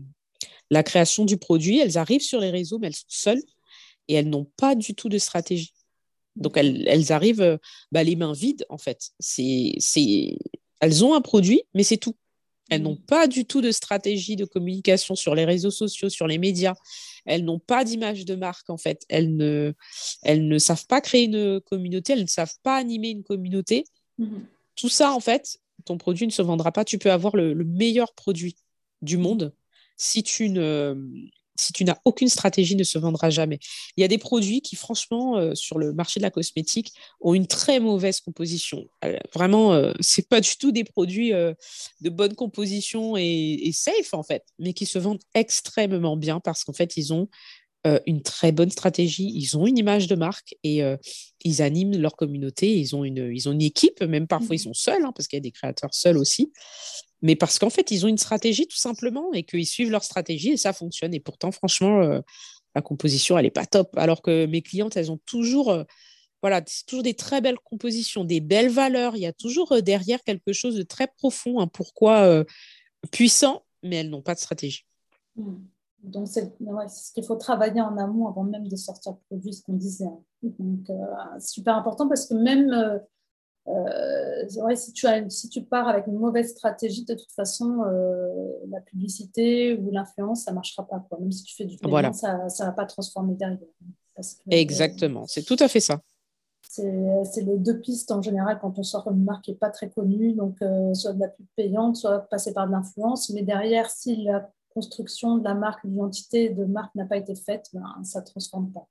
la 0.70 0.84
création 0.84 1.26
du 1.26 1.38
produit. 1.38 1.80
Elles 1.80 1.98
arrivent 1.98 2.22
sur 2.22 2.40
les 2.40 2.50
réseaux, 2.50 2.80
mais 2.80 2.88
elles 2.88 2.96
sont 2.96 3.06
seules 3.08 3.44
et 4.08 4.16
elles 4.16 4.30
n'ont 4.30 4.50
pas 4.58 4.76
du 4.76 4.96
tout 4.96 5.10
de 5.10 5.18
stratégie. 5.18 5.74
Donc, 6.36 6.58
elles, 6.58 7.12
arrivent 7.12 7.42
euh, 7.42 7.58
bah, 7.92 8.04
les 8.04 8.16
mains 8.16 8.34
vides, 8.34 8.66
en 8.70 8.78
fait. 8.78 9.12
C'est, 9.20 9.78
Elles 10.82 11.06
ont 11.06 11.14
un 11.14 11.22
produit, 11.22 11.64
mais 11.74 11.84
c'est 11.84 11.98
tout. 11.98 12.16
Elles 12.70 12.82
n'ont 12.82 12.98
pas 12.98 13.28
du 13.28 13.46
tout 13.46 13.62
de 13.62 13.72
stratégie 13.72 14.36
de 14.36 14.44
communication 14.44 15.16
sur 15.16 15.36
les 15.36 15.46
réseaux 15.46 15.72
sociaux, 15.72 16.10
sur 16.10 16.28
les 16.28 16.38
médias. 16.38 16.74
Elles 17.26 17.46
n'ont 17.46 17.60
pas 17.60 17.84
d'image 17.84 18.26
de 18.26 18.36
marque, 18.36 18.70
en 18.70 18.78
fait. 18.78 19.06
Elles 19.08 19.36
ne, 19.36 19.74
elles 20.24 20.48
ne 20.48 20.58
savent 20.58 20.88
pas 20.88 21.00
créer 21.00 21.26
une 21.26 21.62
communauté, 21.62 22.14
elles 22.14 22.24
ne 22.24 22.28
savent 22.28 22.58
pas 22.64 22.76
animer 22.76 23.10
une 23.10 23.24
communauté. 23.24 23.86
Mm-hmm. 24.20 24.42
Tout 24.76 24.90
ça, 24.90 25.14
en 25.14 25.20
fait, 25.20 25.60
ton 25.86 25.98
produit 25.98 26.26
ne 26.26 26.32
se 26.32 26.42
vendra 26.42 26.72
pas. 26.72 26.84
Tu 26.84 26.98
peux 26.98 27.12
avoir 27.12 27.36
le 27.36 27.54
meilleur 27.64 28.14
produit 28.14 28.58
du 29.02 29.18
monde 29.18 29.54
si 29.98 30.24
tu 30.24 30.50
ne 30.50 30.96
si 31.58 31.74
tu 31.74 31.84
n'as 31.86 31.98
aucune 32.06 32.28
stratégie, 32.28 32.76
ne 32.76 32.84
se 32.84 32.98
vendra 32.98 33.30
jamais. 33.30 33.60
Il 33.98 34.02
y 34.02 34.04
a 34.04 34.08
des 34.08 34.18
produits 34.18 34.62
qui, 34.62 34.76
franchement, 34.76 35.38
euh, 35.38 35.56
sur 35.56 35.78
le 35.78 35.94
marché 35.94 36.20
de 36.20 36.24
la 36.24 36.32
cosmétique, 36.32 36.94
ont 37.22 37.34
une 37.34 37.48
très 37.48 37.80
mauvaise 37.80 38.20
composition. 38.20 38.86
Euh, 39.04 39.18
vraiment, 39.34 39.74
euh, 39.74 39.94
c'est 40.00 40.28
pas 40.28 40.42
du 40.42 40.58
tout 40.58 40.72
des 40.72 40.84
produits 40.84 41.32
de 41.32 42.10
bonne 42.10 42.36
composition 42.36 43.18
et, 43.18 43.24
et, 43.24 43.72
safe, 43.72 44.14
en 44.14 44.24
fait, 44.24 44.44
mais 44.60 44.74
qui 44.74 44.86
se 44.86 45.00
vendent 45.00 45.22
extrêmement 45.34 46.18
bien 46.18 46.40
parce 46.40 46.64
qu'en 46.64 46.74
fait, 46.74 46.98
ils 46.98 47.14
ont 47.14 47.30
euh, 47.86 48.00
une 48.08 48.22
très 48.22 48.52
bonne 48.52 48.72
stratégie, 48.72 49.32
ils 49.36 49.58
ont 49.58 49.68
une 49.68 49.78
image 49.78 50.08
de 50.08 50.16
marque 50.16 50.56
et 50.64 50.84
euh, 50.84 50.98
ils 51.44 51.62
animent 51.62 51.98
leur 51.98 52.16
communauté, 52.16 52.78
ils 52.78 52.96
ont 52.96 53.04
une, 53.04 53.32
ils 53.32 53.48
ont 53.48 53.52
une 53.52 53.62
équipe, 53.62 54.02
même 54.02 54.28
parfois 54.28 54.56
ils 54.56 54.60
mmh. 54.60 54.64
sont 54.64 54.74
seuls, 54.74 55.04
hein, 55.06 55.12
parce 55.16 55.28
qu'il 55.28 55.38
y 55.38 55.42
a 55.42 55.44
des 55.44 55.52
créateurs 55.52 55.94
seuls 55.94 56.18
aussi, 56.18 56.52
mais 57.22 57.36
parce 57.36 57.60
qu'en 57.60 57.70
fait, 57.70 57.92
ils 57.92 58.06
ont 58.06 58.08
une 58.08 58.18
stratégie 58.18 58.68
tout 58.68 58.78
simplement 58.78 59.32
et 59.34 59.44
qu'ils 59.44 59.68
suivent 59.68 59.92
leur 59.92 60.04
stratégie 60.04 60.50
et 60.50 60.58
ça 60.58 60.74
fonctionne. 60.74 61.14
Et 61.14 61.20
pourtant, 61.20 61.52
franchement, 61.52 62.02
euh, 62.02 62.22
la 62.74 62.82
composition, 62.82 63.38
elle 63.38 63.46
n'est 63.46 63.52
pas 63.52 63.66
top, 63.66 63.96
alors 63.98 64.22
que 64.22 64.46
mes 64.48 64.62
clientes, 64.62 64.98
elles 64.98 65.12
ont 65.12 65.20
toujours... 65.26 65.86
voilà, 66.42 66.62
c'est 66.66 66.86
toujours 66.86 67.04
des 67.04 67.14
très 67.14 67.40
belles 67.40 67.60
compositions, 67.64 68.26
des 68.26 68.42
belles 68.42 68.70
valeurs. 68.70 69.16
Il 69.16 69.22
y 69.22 69.28
a 69.28 69.34
toujours 69.34 69.82
derrière 69.82 70.24
quelque 70.24 70.54
chose 70.54 70.76
de 70.76 70.84
très 70.84 71.08
profond, 71.08 71.60
un 71.60 71.68
pourquoi 71.68 72.44
puissant, 73.12 73.64
mais 73.82 73.98
elles 73.98 74.10
n'ont 74.10 74.22
pas 74.22 74.36
de 74.36 74.40
stratégie. 74.40 74.86
Mmh. 75.38 75.56
Donc, 76.06 76.28
c'est 76.28 76.54
ce 76.90 77.14
qu'il 77.14 77.24
faut 77.24 77.36
travailler 77.36 77.82
en 77.82 77.98
amont 77.98 78.28
avant 78.28 78.44
même 78.44 78.68
de 78.68 78.76
sortir 78.76 79.14
le 79.14 79.18
produit, 79.28 79.54
ce 79.54 79.64
qu'on 79.64 79.74
disait. 79.74 80.06
Hein. 80.06 80.20
Donc, 80.60 80.90
euh, 80.90 81.40
super 81.40 81.76
important 81.76 82.08
parce 82.08 82.28
que 82.28 82.34
même, 82.34 82.72
euh, 82.72 83.00
euh, 83.68 84.76
si, 84.76 84.94
tu 84.94 85.08
as 85.08 85.28
si 85.30 85.50
tu 85.50 85.64
pars 85.64 85.88
avec 85.88 86.06
une 86.08 86.20
mauvaise 86.20 86.52
stratégie, 86.52 87.04
de 87.06 87.16
toute 87.16 87.32
façon, 87.32 87.84
euh, 87.86 88.28
la 88.70 88.80
publicité 88.82 89.78
ou 89.78 89.90
l'influence, 89.92 90.44
ça 90.44 90.52
ne 90.52 90.56
marchera 90.56 90.88
pas. 90.88 91.04
Quoi. 91.10 91.20
Même 91.20 91.32
si 91.32 91.44
tu 91.44 91.56
fais 91.56 91.66
du 91.66 91.78
paiement, 91.78 92.14
ça 92.14 92.46
ne 92.46 92.66
va 92.66 92.72
pas 92.72 92.86
transformer 92.86 93.34
derrière. 93.36 93.60
Exactement, 94.50 95.26
c'est 95.28 95.44
tout 95.44 95.58
à 95.60 95.68
fait 95.68 95.80
ça. 95.80 96.00
C'est 96.68 97.42
les 97.42 97.58
deux 97.58 97.80
pistes 97.80 98.12
en 98.12 98.22
général 98.22 98.60
quand 98.60 98.78
on 98.78 98.84
sort 98.84 99.10
une 99.10 99.24
marque 99.24 99.46
qui 99.46 99.52
n'est 99.52 99.58
pas 99.58 99.70
très 99.70 99.90
connue, 99.90 100.34
donc 100.34 100.62
euh, 100.62 100.94
soit 100.94 101.14
de 101.14 101.20
la 101.22 101.30
pub 101.30 101.46
payante, 101.56 101.96
soit 101.96 102.20
passer 102.30 102.54
par 102.54 102.68
de 102.68 102.74
l'influence. 102.74 103.30
Mais 103.30 103.44
derrière, 103.44 103.90
si 103.90 104.24
la 104.24 104.50
construction 104.76 105.38
de 105.38 105.44
la 105.44 105.56
marque, 105.56 105.84
l'identité 105.84 106.50
de 106.50 106.66
marque 106.66 106.94
n'a 106.96 107.06
pas 107.06 107.18
été 107.18 107.34
faite, 107.34 107.70
ben, 107.74 107.84
ça 108.04 108.22
ne 108.22 108.26
transforme 108.26 108.72
pas. 108.72 108.88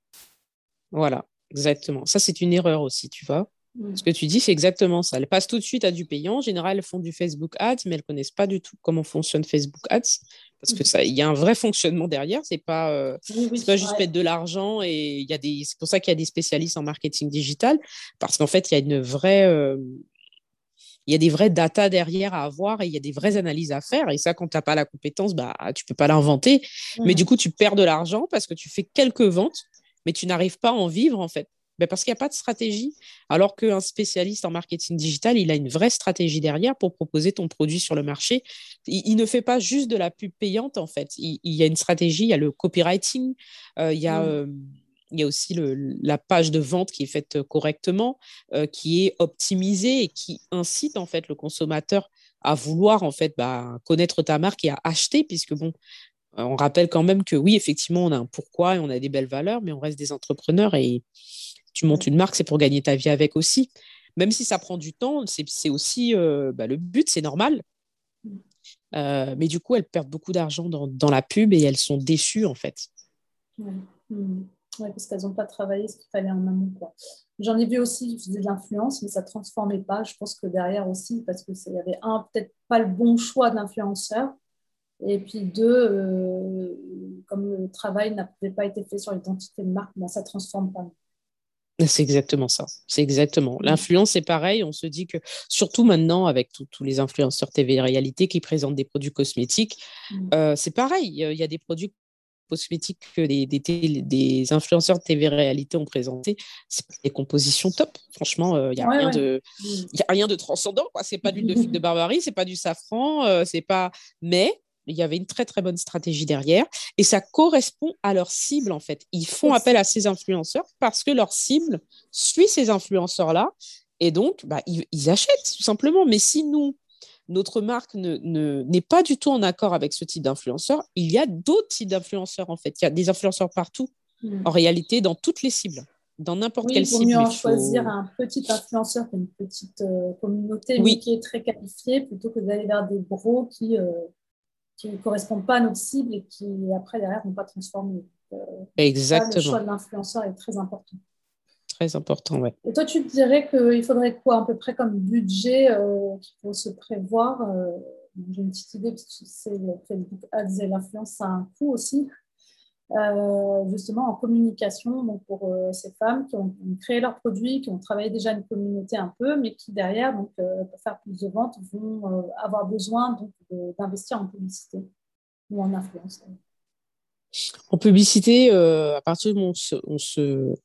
Voilà, 0.91 1.25
exactement. 1.51 2.05
Ça, 2.05 2.19
c'est 2.19 2.41
une 2.41 2.51
erreur 2.51 2.81
aussi, 2.81 3.09
tu 3.09 3.25
vois. 3.25 3.49
Ce 3.93 4.03
que 4.03 4.09
tu 4.09 4.25
dis, 4.27 4.39
c'est 4.39 4.53
exactement 4.53 5.03
ça. 5.03 5.17
Elles 5.17 5.27
passent 5.27 5.47
tout 5.47 5.57
de 5.57 5.63
suite 5.63 5.83
à 5.83 5.91
du 5.91 6.05
payant. 6.05 6.37
En 6.37 6.41
général, 6.41 6.77
elles 6.77 6.83
font 6.83 6.99
du 6.99 7.11
Facebook 7.11 7.55
Ads, 7.59 7.83
mais 7.85 7.95
elles 7.95 8.01
ne 8.01 8.07
connaissent 8.07 8.31
pas 8.31 8.47
du 8.47 8.61
tout 8.61 8.77
comment 8.81 9.03
fonctionne 9.03 9.43
Facebook 9.43 9.83
Ads. 9.89 10.19
Parce 10.61 10.73
que 10.73 10.85
ça, 10.85 11.03
il 11.03 11.13
y 11.13 11.21
a 11.21 11.27
un 11.27 11.33
vrai 11.33 11.55
fonctionnement 11.55 12.07
derrière. 12.07 12.39
C'est 12.43 12.57
pas, 12.57 12.91
euh, 12.91 13.17
pas 13.65 13.75
juste 13.75 13.99
mettre 13.99 14.13
de 14.13 14.21
l'argent 14.21 14.81
et 14.81 15.17
il 15.19 15.29
y 15.29 15.33
a 15.33 15.37
des. 15.37 15.63
C'est 15.65 15.77
pour 15.77 15.89
ça 15.89 15.99
qu'il 15.99 16.11
y 16.11 16.13
a 16.13 16.15
des 16.15 16.25
spécialistes 16.25 16.77
en 16.77 16.83
marketing 16.83 17.29
digital, 17.29 17.77
parce 18.17 18.37
qu'en 18.37 18.47
fait, 18.47 18.71
il 18.71 18.75
y 18.75 18.77
a 18.77 18.79
une 18.79 19.01
vraie. 19.01 19.45
Euh, 19.45 19.77
il 21.07 21.11
y 21.11 21.15
a 21.15 21.17
des 21.17 21.29
vraies 21.29 21.49
data 21.49 21.89
derrière 21.89 22.33
à 22.33 22.43
avoir 22.43 22.81
et 22.81 22.87
il 22.87 22.91
y 22.91 22.97
a 22.97 23.01
des 23.01 23.11
vraies 23.11 23.37
analyses 23.37 23.71
à 23.71 23.81
faire. 23.81 24.09
Et 24.09 24.17
ça, 24.17 24.33
quand 24.33 24.47
tu 24.47 24.57
n'as 24.57 24.61
pas 24.61 24.75
la 24.75 24.85
compétence, 24.85 25.35
bah, 25.35 25.53
tu 25.75 25.83
ne 25.83 25.87
peux 25.87 25.95
pas 25.95 26.07
l'inventer. 26.07 26.61
Mais 27.03 27.13
du 27.13 27.25
coup, 27.25 27.37
tu 27.37 27.51
perds 27.51 27.75
de 27.75 27.83
l'argent 27.83 28.27
parce 28.29 28.47
que 28.47 28.53
tu 28.53 28.69
fais 28.69 28.83
quelques 28.83 29.21
ventes, 29.21 29.65
mais 30.05 30.13
tu 30.13 30.27
n'arrives 30.27 30.59
pas 30.59 30.69
à 30.69 30.73
en 30.73 30.87
vivre, 30.87 31.19
en 31.19 31.27
fait. 31.27 31.47
Ben, 31.77 31.87
parce 31.87 32.05
qu'il 32.05 32.11
n'y 32.11 32.17
a 32.17 32.19
pas 32.19 32.29
de 32.29 32.33
stratégie, 32.33 32.93
alors 33.27 33.55
qu'un 33.55 33.81
spécialiste 33.81 34.45
en 34.45 34.51
marketing 34.51 34.95
digital, 34.95 35.37
il 35.37 35.51
a 35.51 35.55
une 35.55 35.67
vraie 35.67 35.89
stratégie 35.89 36.39
derrière 36.39 36.73
pour 36.75 36.95
proposer 36.95 37.33
ton 37.33 37.49
produit 37.49 37.81
sur 37.81 37.95
le 37.95 38.03
marché. 38.03 38.43
Il, 38.87 39.15
ne 39.17 39.25
fait 39.25 39.41
pas 39.41 39.59
juste 39.59 39.89
de 39.89 39.97
la 39.97 40.09
pub 40.09 40.31
payante, 40.39 40.77
en 40.77 40.87
fait. 40.87 41.09
Il, 41.17 41.39
y 41.43 41.63
a 41.63 41.65
une 41.65 41.75
stratégie, 41.75 42.23
il 42.23 42.29
y 42.29 42.33
a 42.33 42.37
le 42.37 42.51
copywriting, 42.51 43.35
euh, 43.77 43.93
il, 43.93 43.99
y 43.99 44.07
a, 44.07 44.23
euh, 44.23 44.47
il 45.11 45.19
y 45.19 45.23
a 45.23 45.27
aussi 45.27 45.55
la 46.01 46.17
page 46.17 46.51
de 46.51 46.59
vente 46.59 46.91
qui 46.91 47.03
est 47.03 47.07
faite 47.07 47.41
correctement, 47.43 48.19
euh, 48.53 48.65
qui 48.65 49.05
est 49.05 49.15
optimisée 49.19 50.03
et 50.03 50.07
qui 50.07 50.41
incite, 50.51 50.97
en 50.97 51.05
fait, 51.05 51.27
le 51.27 51.35
consommateur 51.35 52.09
à 52.41 52.55
vouloir, 52.55 53.03
en 53.03 53.11
fait, 53.11 53.33
bah, 53.37 53.79
connaître 53.85 54.21
ta 54.21 54.39
marque 54.39 54.65
et 54.65 54.69
à 54.69 54.79
acheter, 54.83 55.23
puisque, 55.23 55.53
bon, 55.53 55.73
on 56.37 56.55
rappelle 56.55 56.89
quand 56.89 57.03
même 57.03 57.23
que 57.23 57.35
oui, 57.35 57.55
effectivement, 57.55 58.05
on 58.05 58.11
a 58.11 58.17
un 58.17 58.25
pourquoi 58.25 58.75
et 58.75 58.79
on 58.79 58.89
a 58.89 58.99
des 58.99 59.09
belles 59.09 59.27
valeurs, 59.27 59.61
mais 59.61 59.71
on 59.71 59.79
reste 59.79 59.97
des 59.97 60.11
entrepreneurs 60.11 60.75
et 60.75 61.01
tu 61.73 61.85
montes 61.85 62.07
une 62.07 62.15
marque, 62.15 62.35
c'est 62.35 62.43
pour 62.43 62.57
gagner 62.57 62.81
ta 62.81 62.95
vie 62.95 63.09
avec 63.09 63.35
aussi. 63.35 63.69
Même 64.17 64.31
si 64.31 64.45
ça 64.45 64.59
prend 64.59 64.77
du 64.77 64.93
temps, 64.93 65.23
c'est 65.27 65.69
aussi 65.69 66.15
euh, 66.15 66.51
bah, 66.53 66.67
le 66.67 66.77
but, 66.77 67.09
c'est 67.09 67.21
normal. 67.21 67.61
Euh, 68.95 69.35
mais 69.37 69.47
du 69.47 69.59
coup, 69.59 69.75
elles 69.75 69.85
perdent 69.85 70.09
beaucoup 70.09 70.31
d'argent 70.31 70.69
dans, 70.69 71.09
la 71.09 71.21
pub 71.21 71.53
et 71.53 71.61
elles 71.61 71.77
sont 71.77 71.97
déçues 71.97 72.45
en 72.45 72.55
fait. 72.55 72.87
Oui, 74.79 74.89
parce 74.89 75.07
qu'elles 75.07 75.21
n'ont 75.21 75.33
pas 75.33 75.45
travaillé 75.45 75.87
ce 75.87 75.97
qu'il 75.97 76.09
fallait 76.11 76.31
en 76.31 76.47
amont. 76.47 76.71
J'en 77.39 77.57
ai 77.57 77.65
vu 77.65 77.79
aussi 77.79 78.17
qui 78.17 78.27
faisaient 78.27 78.39
de 78.39 78.45
l'influence, 78.45 79.01
mais 79.01 79.09
ça 79.09 79.21
ne 79.21 79.27
transformait 79.27 79.79
pas. 79.79 80.03
Je 80.03 80.13
pense 80.17 80.35
que 80.35 80.47
derrière 80.47 80.87
aussi, 80.89 81.23
parce 81.23 81.43
qu'il 81.43 81.55
y 81.73 81.79
avait 81.79 81.99
un, 82.01 82.27
peut-être 82.31 82.53
pas 82.67 82.79
le 82.79 82.87
bon 82.87 83.17
choix 83.17 83.49
d'influenceur. 83.51 84.29
Et 85.05 85.19
puis 85.19 85.41
deux, 85.41 85.89
euh, 85.89 87.23
comme 87.27 87.51
le 87.51 87.69
travail 87.69 88.15
n'avait 88.15 88.53
pas 88.55 88.65
été 88.65 88.83
fait 88.85 88.97
sur 88.97 89.13
l'identité 89.13 89.63
de 89.63 89.69
marque, 89.69 89.91
ben, 89.95 90.07
ça 90.07 90.21
ne 90.21 90.25
transforme 90.25 90.71
pas. 90.71 90.89
C'est 91.85 92.03
exactement 92.03 92.47
ça. 92.47 92.65
C'est 92.87 93.01
exactement. 93.01 93.55
Mmh. 93.55 93.65
L'influence, 93.65 94.11
c'est 94.11 94.21
pareil. 94.21 94.63
On 94.63 94.71
se 94.71 94.87
dit 94.87 95.07
que, 95.07 95.17
surtout 95.49 95.83
maintenant, 95.83 96.25
avec 96.25 96.49
tous 96.71 96.83
les 96.85 97.01
influenceurs 97.01 97.51
TV 97.51 97.81
réalité 97.81 98.29
qui 98.29 98.39
présentent 98.39 98.75
des 98.75 98.85
produits 98.85 99.11
cosmétiques, 99.11 99.83
mmh. 100.11 100.29
euh, 100.33 100.55
c'est 100.55 100.71
pareil. 100.71 101.09
Il 101.09 101.37
y 101.37 101.43
a 101.43 101.47
des 101.47 101.57
produits 101.57 101.93
cosmétiques 102.49 102.99
que 103.15 103.25
des, 103.25 103.45
des, 103.45 104.53
influenceurs 104.53 104.99
de 104.99 105.03
TV 105.03 105.27
réalité 105.27 105.77
ont 105.77 105.85
présenté. 105.85 106.37
C'est 106.69 106.85
des 107.03 107.09
compositions 107.09 107.71
top. 107.71 107.97
Franchement, 108.11 108.55
euh, 108.55 108.71
il 108.73 108.75
n'y 108.75 108.83
a, 108.83 108.89
rien 108.89 109.09
de, 109.09 109.41
mmh. 109.59 109.65
a 110.07 110.11
rien 110.11 110.27
de 110.27 110.35
transcendant. 110.35 110.85
Ce 111.01 111.15
n'est 111.15 111.19
pas 111.19 111.31
du 111.31 111.41
de 111.41 111.53
de 111.53 111.79
barbarie, 111.79 112.21
c'est 112.21 112.31
pas 112.31 112.45
du 112.45 112.55
safran, 112.55 113.25
euh, 113.25 113.43
c'est 113.45 113.61
pas. 113.61 113.91
Mais 114.21 114.61
il 114.87 114.95
y 114.95 115.01
avait 115.01 115.17
une 115.17 115.25
très 115.25 115.45
très 115.45 115.61
bonne 115.61 115.77
stratégie 115.77 116.25
derrière 116.25 116.65
et 116.97 117.03
ça 117.03 117.21
correspond 117.21 117.93
à 118.03 118.13
leur 118.13 118.31
cible 118.31 118.71
en 118.71 118.79
fait. 118.79 119.05
Ils 119.11 119.25
font 119.25 119.53
appel 119.53 119.77
à 119.77 119.83
ces 119.83 120.07
influenceurs 120.07 120.65
parce 120.79 121.03
que 121.03 121.11
leur 121.11 121.33
cible 121.33 121.79
suit 122.11 122.47
ces 122.47 122.69
influenceurs 122.69 123.33
là 123.33 123.49
et 123.99 124.11
donc 124.11 124.45
bah, 124.45 124.61
ils, 124.67 125.09
achètent 125.09 125.53
tout 125.55 125.63
simplement. 125.63 126.05
Mais 126.05 126.19
si 126.19 126.43
nous 126.43 126.75
notre 127.27 127.61
marque 127.61 127.93
n'est 127.95 128.19
ne, 128.21 128.79
pas 128.79 129.03
du 129.03 129.17
tout 129.17 129.31
en 129.31 129.41
accord 129.41 129.73
avec 129.73 129.93
ce 129.93 130.05
type 130.05 130.23
d'influenceurs, 130.23 130.83
il 130.95 131.11
y 131.11 131.17
a 131.17 131.25
d'autres 131.25 131.67
types 131.69 131.89
d'influenceurs 131.89 132.49
en 132.49 132.57
fait. 132.57 132.81
Il 132.81 132.85
y 132.85 132.87
a 132.87 132.91
des 132.91 133.09
influenceurs 133.09 133.49
partout, 133.49 133.89
mmh. 134.23 134.41
en 134.45 134.51
réalité, 134.51 135.01
dans 135.01 135.15
toutes 135.15 135.41
les 135.41 135.49
cibles 135.49 135.85
dans 136.19 136.35
n'importe 136.35 136.69
quelle 136.69 136.85
cible. 136.85 137.09
Il 137.09 137.15
vaut 137.15 137.23
mieux 137.23 137.29
choisir 137.29 137.87
un 137.87 138.09
petit 138.17 138.45
influenceur 138.49 139.09
qui 139.09 139.15
a 139.15 139.19
une 139.19 139.27
petite 139.27 139.81
euh, 139.81 140.13
communauté, 140.21 140.79
mais 140.79 140.97
qui 140.97 141.13
est 141.13 141.21
très 141.21 141.41
qualifié, 141.41 142.01
plutôt 142.01 142.29
que 142.29 142.39
d'aller 142.39 142.65
vers 142.65 142.87
des 142.87 142.99
gros 142.99 143.45
qui, 143.45 143.77
euh, 143.77 143.91
qui 144.77 144.89
ne 144.89 144.97
correspondent 144.97 145.45
pas 145.45 145.57
à 145.57 145.59
notre 145.59 145.77
cible 145.77 146.15
et 146.15 146.23
qui, 146.23 146.47
après, 146.75 146.99
derrière, 146.99 147.21
ne 147.25 147.29
vont 147.29 147.35
pas 147.35 147.43
transformer. 147.43 148.05
Euh, 148.33 148.37
Exactement. 148.77 149.35
le 149.35 149.41
choix 149.41 149.59
de 149.59 149.67
l'influenceur 149.67 150.23
est 150.23 150.33
très 150.33 150.57
important. 150.57 150.97
Très 151.77 151.95
important, 151.95 152.39
oui. 152.39 152.49
Et 152.63 152.73
toi, 152.73 152.85
tu 152.85 153.03
te 153.03 153.11
dirais 153.11 153.49
qu'il 153.49 153.83
faudrait 153.83 154.19
quoi, 154.21 154.41
à 154.41 154.45
peu 154.45 154.55
près 154.55 154.75
comme 154.75 154.97
budget 154.97 155.71
euh, 155.71 156.17
qu'il 156.21 156.35
faut 156.41 156.53
se 156.53 156.69
prévoir 156.69 157.41
euh, 157.41 157.71
J'ai 158.31 158.41
une 158.41 158.51
petite 158.51 158.73
idée, 158.75 158.91
parce 158.91 159.03
que 159.03 159.25
c'est 159.25 159.59
Facebook 159.87 160.21
Ads 160.31 160.61
et 160.61 160.67
l'influence, 160.67 161.11
ça 161.11 161.25
a 161.25 161.29
un 161.29 161.49
coût 161.57 161.73
aussi. 161.73 162.09
Euh, 162.91 163.67
justement 163.71 164.11
en 164.11 164.13
communication 164.13 165.03
donc 165.03 165.25
pour 165.25 165.51
euh, 165.51 165.73
ces 165.73 165.91
femmes 165.93 166.27
qui 166.27 166.35
ont, 166.35 166.55
créé 166.79 166.99
leurs 166.99 167.15
produits, 167.15 167.61
qui 167.61 167.71
ont 167.71 167.79
travaillé 167.79 168.11
déjà 168.11 168.31
une 168.31 168.43
communauté 168.43 168.95
un 168.95 169.11
peu, 169.17 169.37
mais 169.37 169.55
qui 169.55 169.71
derrière, 169.71 170.15
donc, 170.15 170.29
euh, 170.39 170.63
pour 170.65 170.79
faire 170.81 170.99
plus 171.01 171.19
de 171.19 171.27
ventes, 171.27 171.57
vont 171.73 172.29
avoir 172.43 172.67
besoin 172.67 173.17
d'investir 173.79 174.21
en 174.21 174.27
publicité 174.27 174.85
ou 175.49 175.63
en 175.63 175.73
influence. 175.73 176.23
En 177.71 177.77
publicité, 177.79 178.51
à 178.51 179.01
partir 179.03 179.33
du 179.33 179.39
moment 179.39 179.49
où 179.49 179.93
on, 179.93 179.97
se, 179.97 180.21
on, 180.21 180.55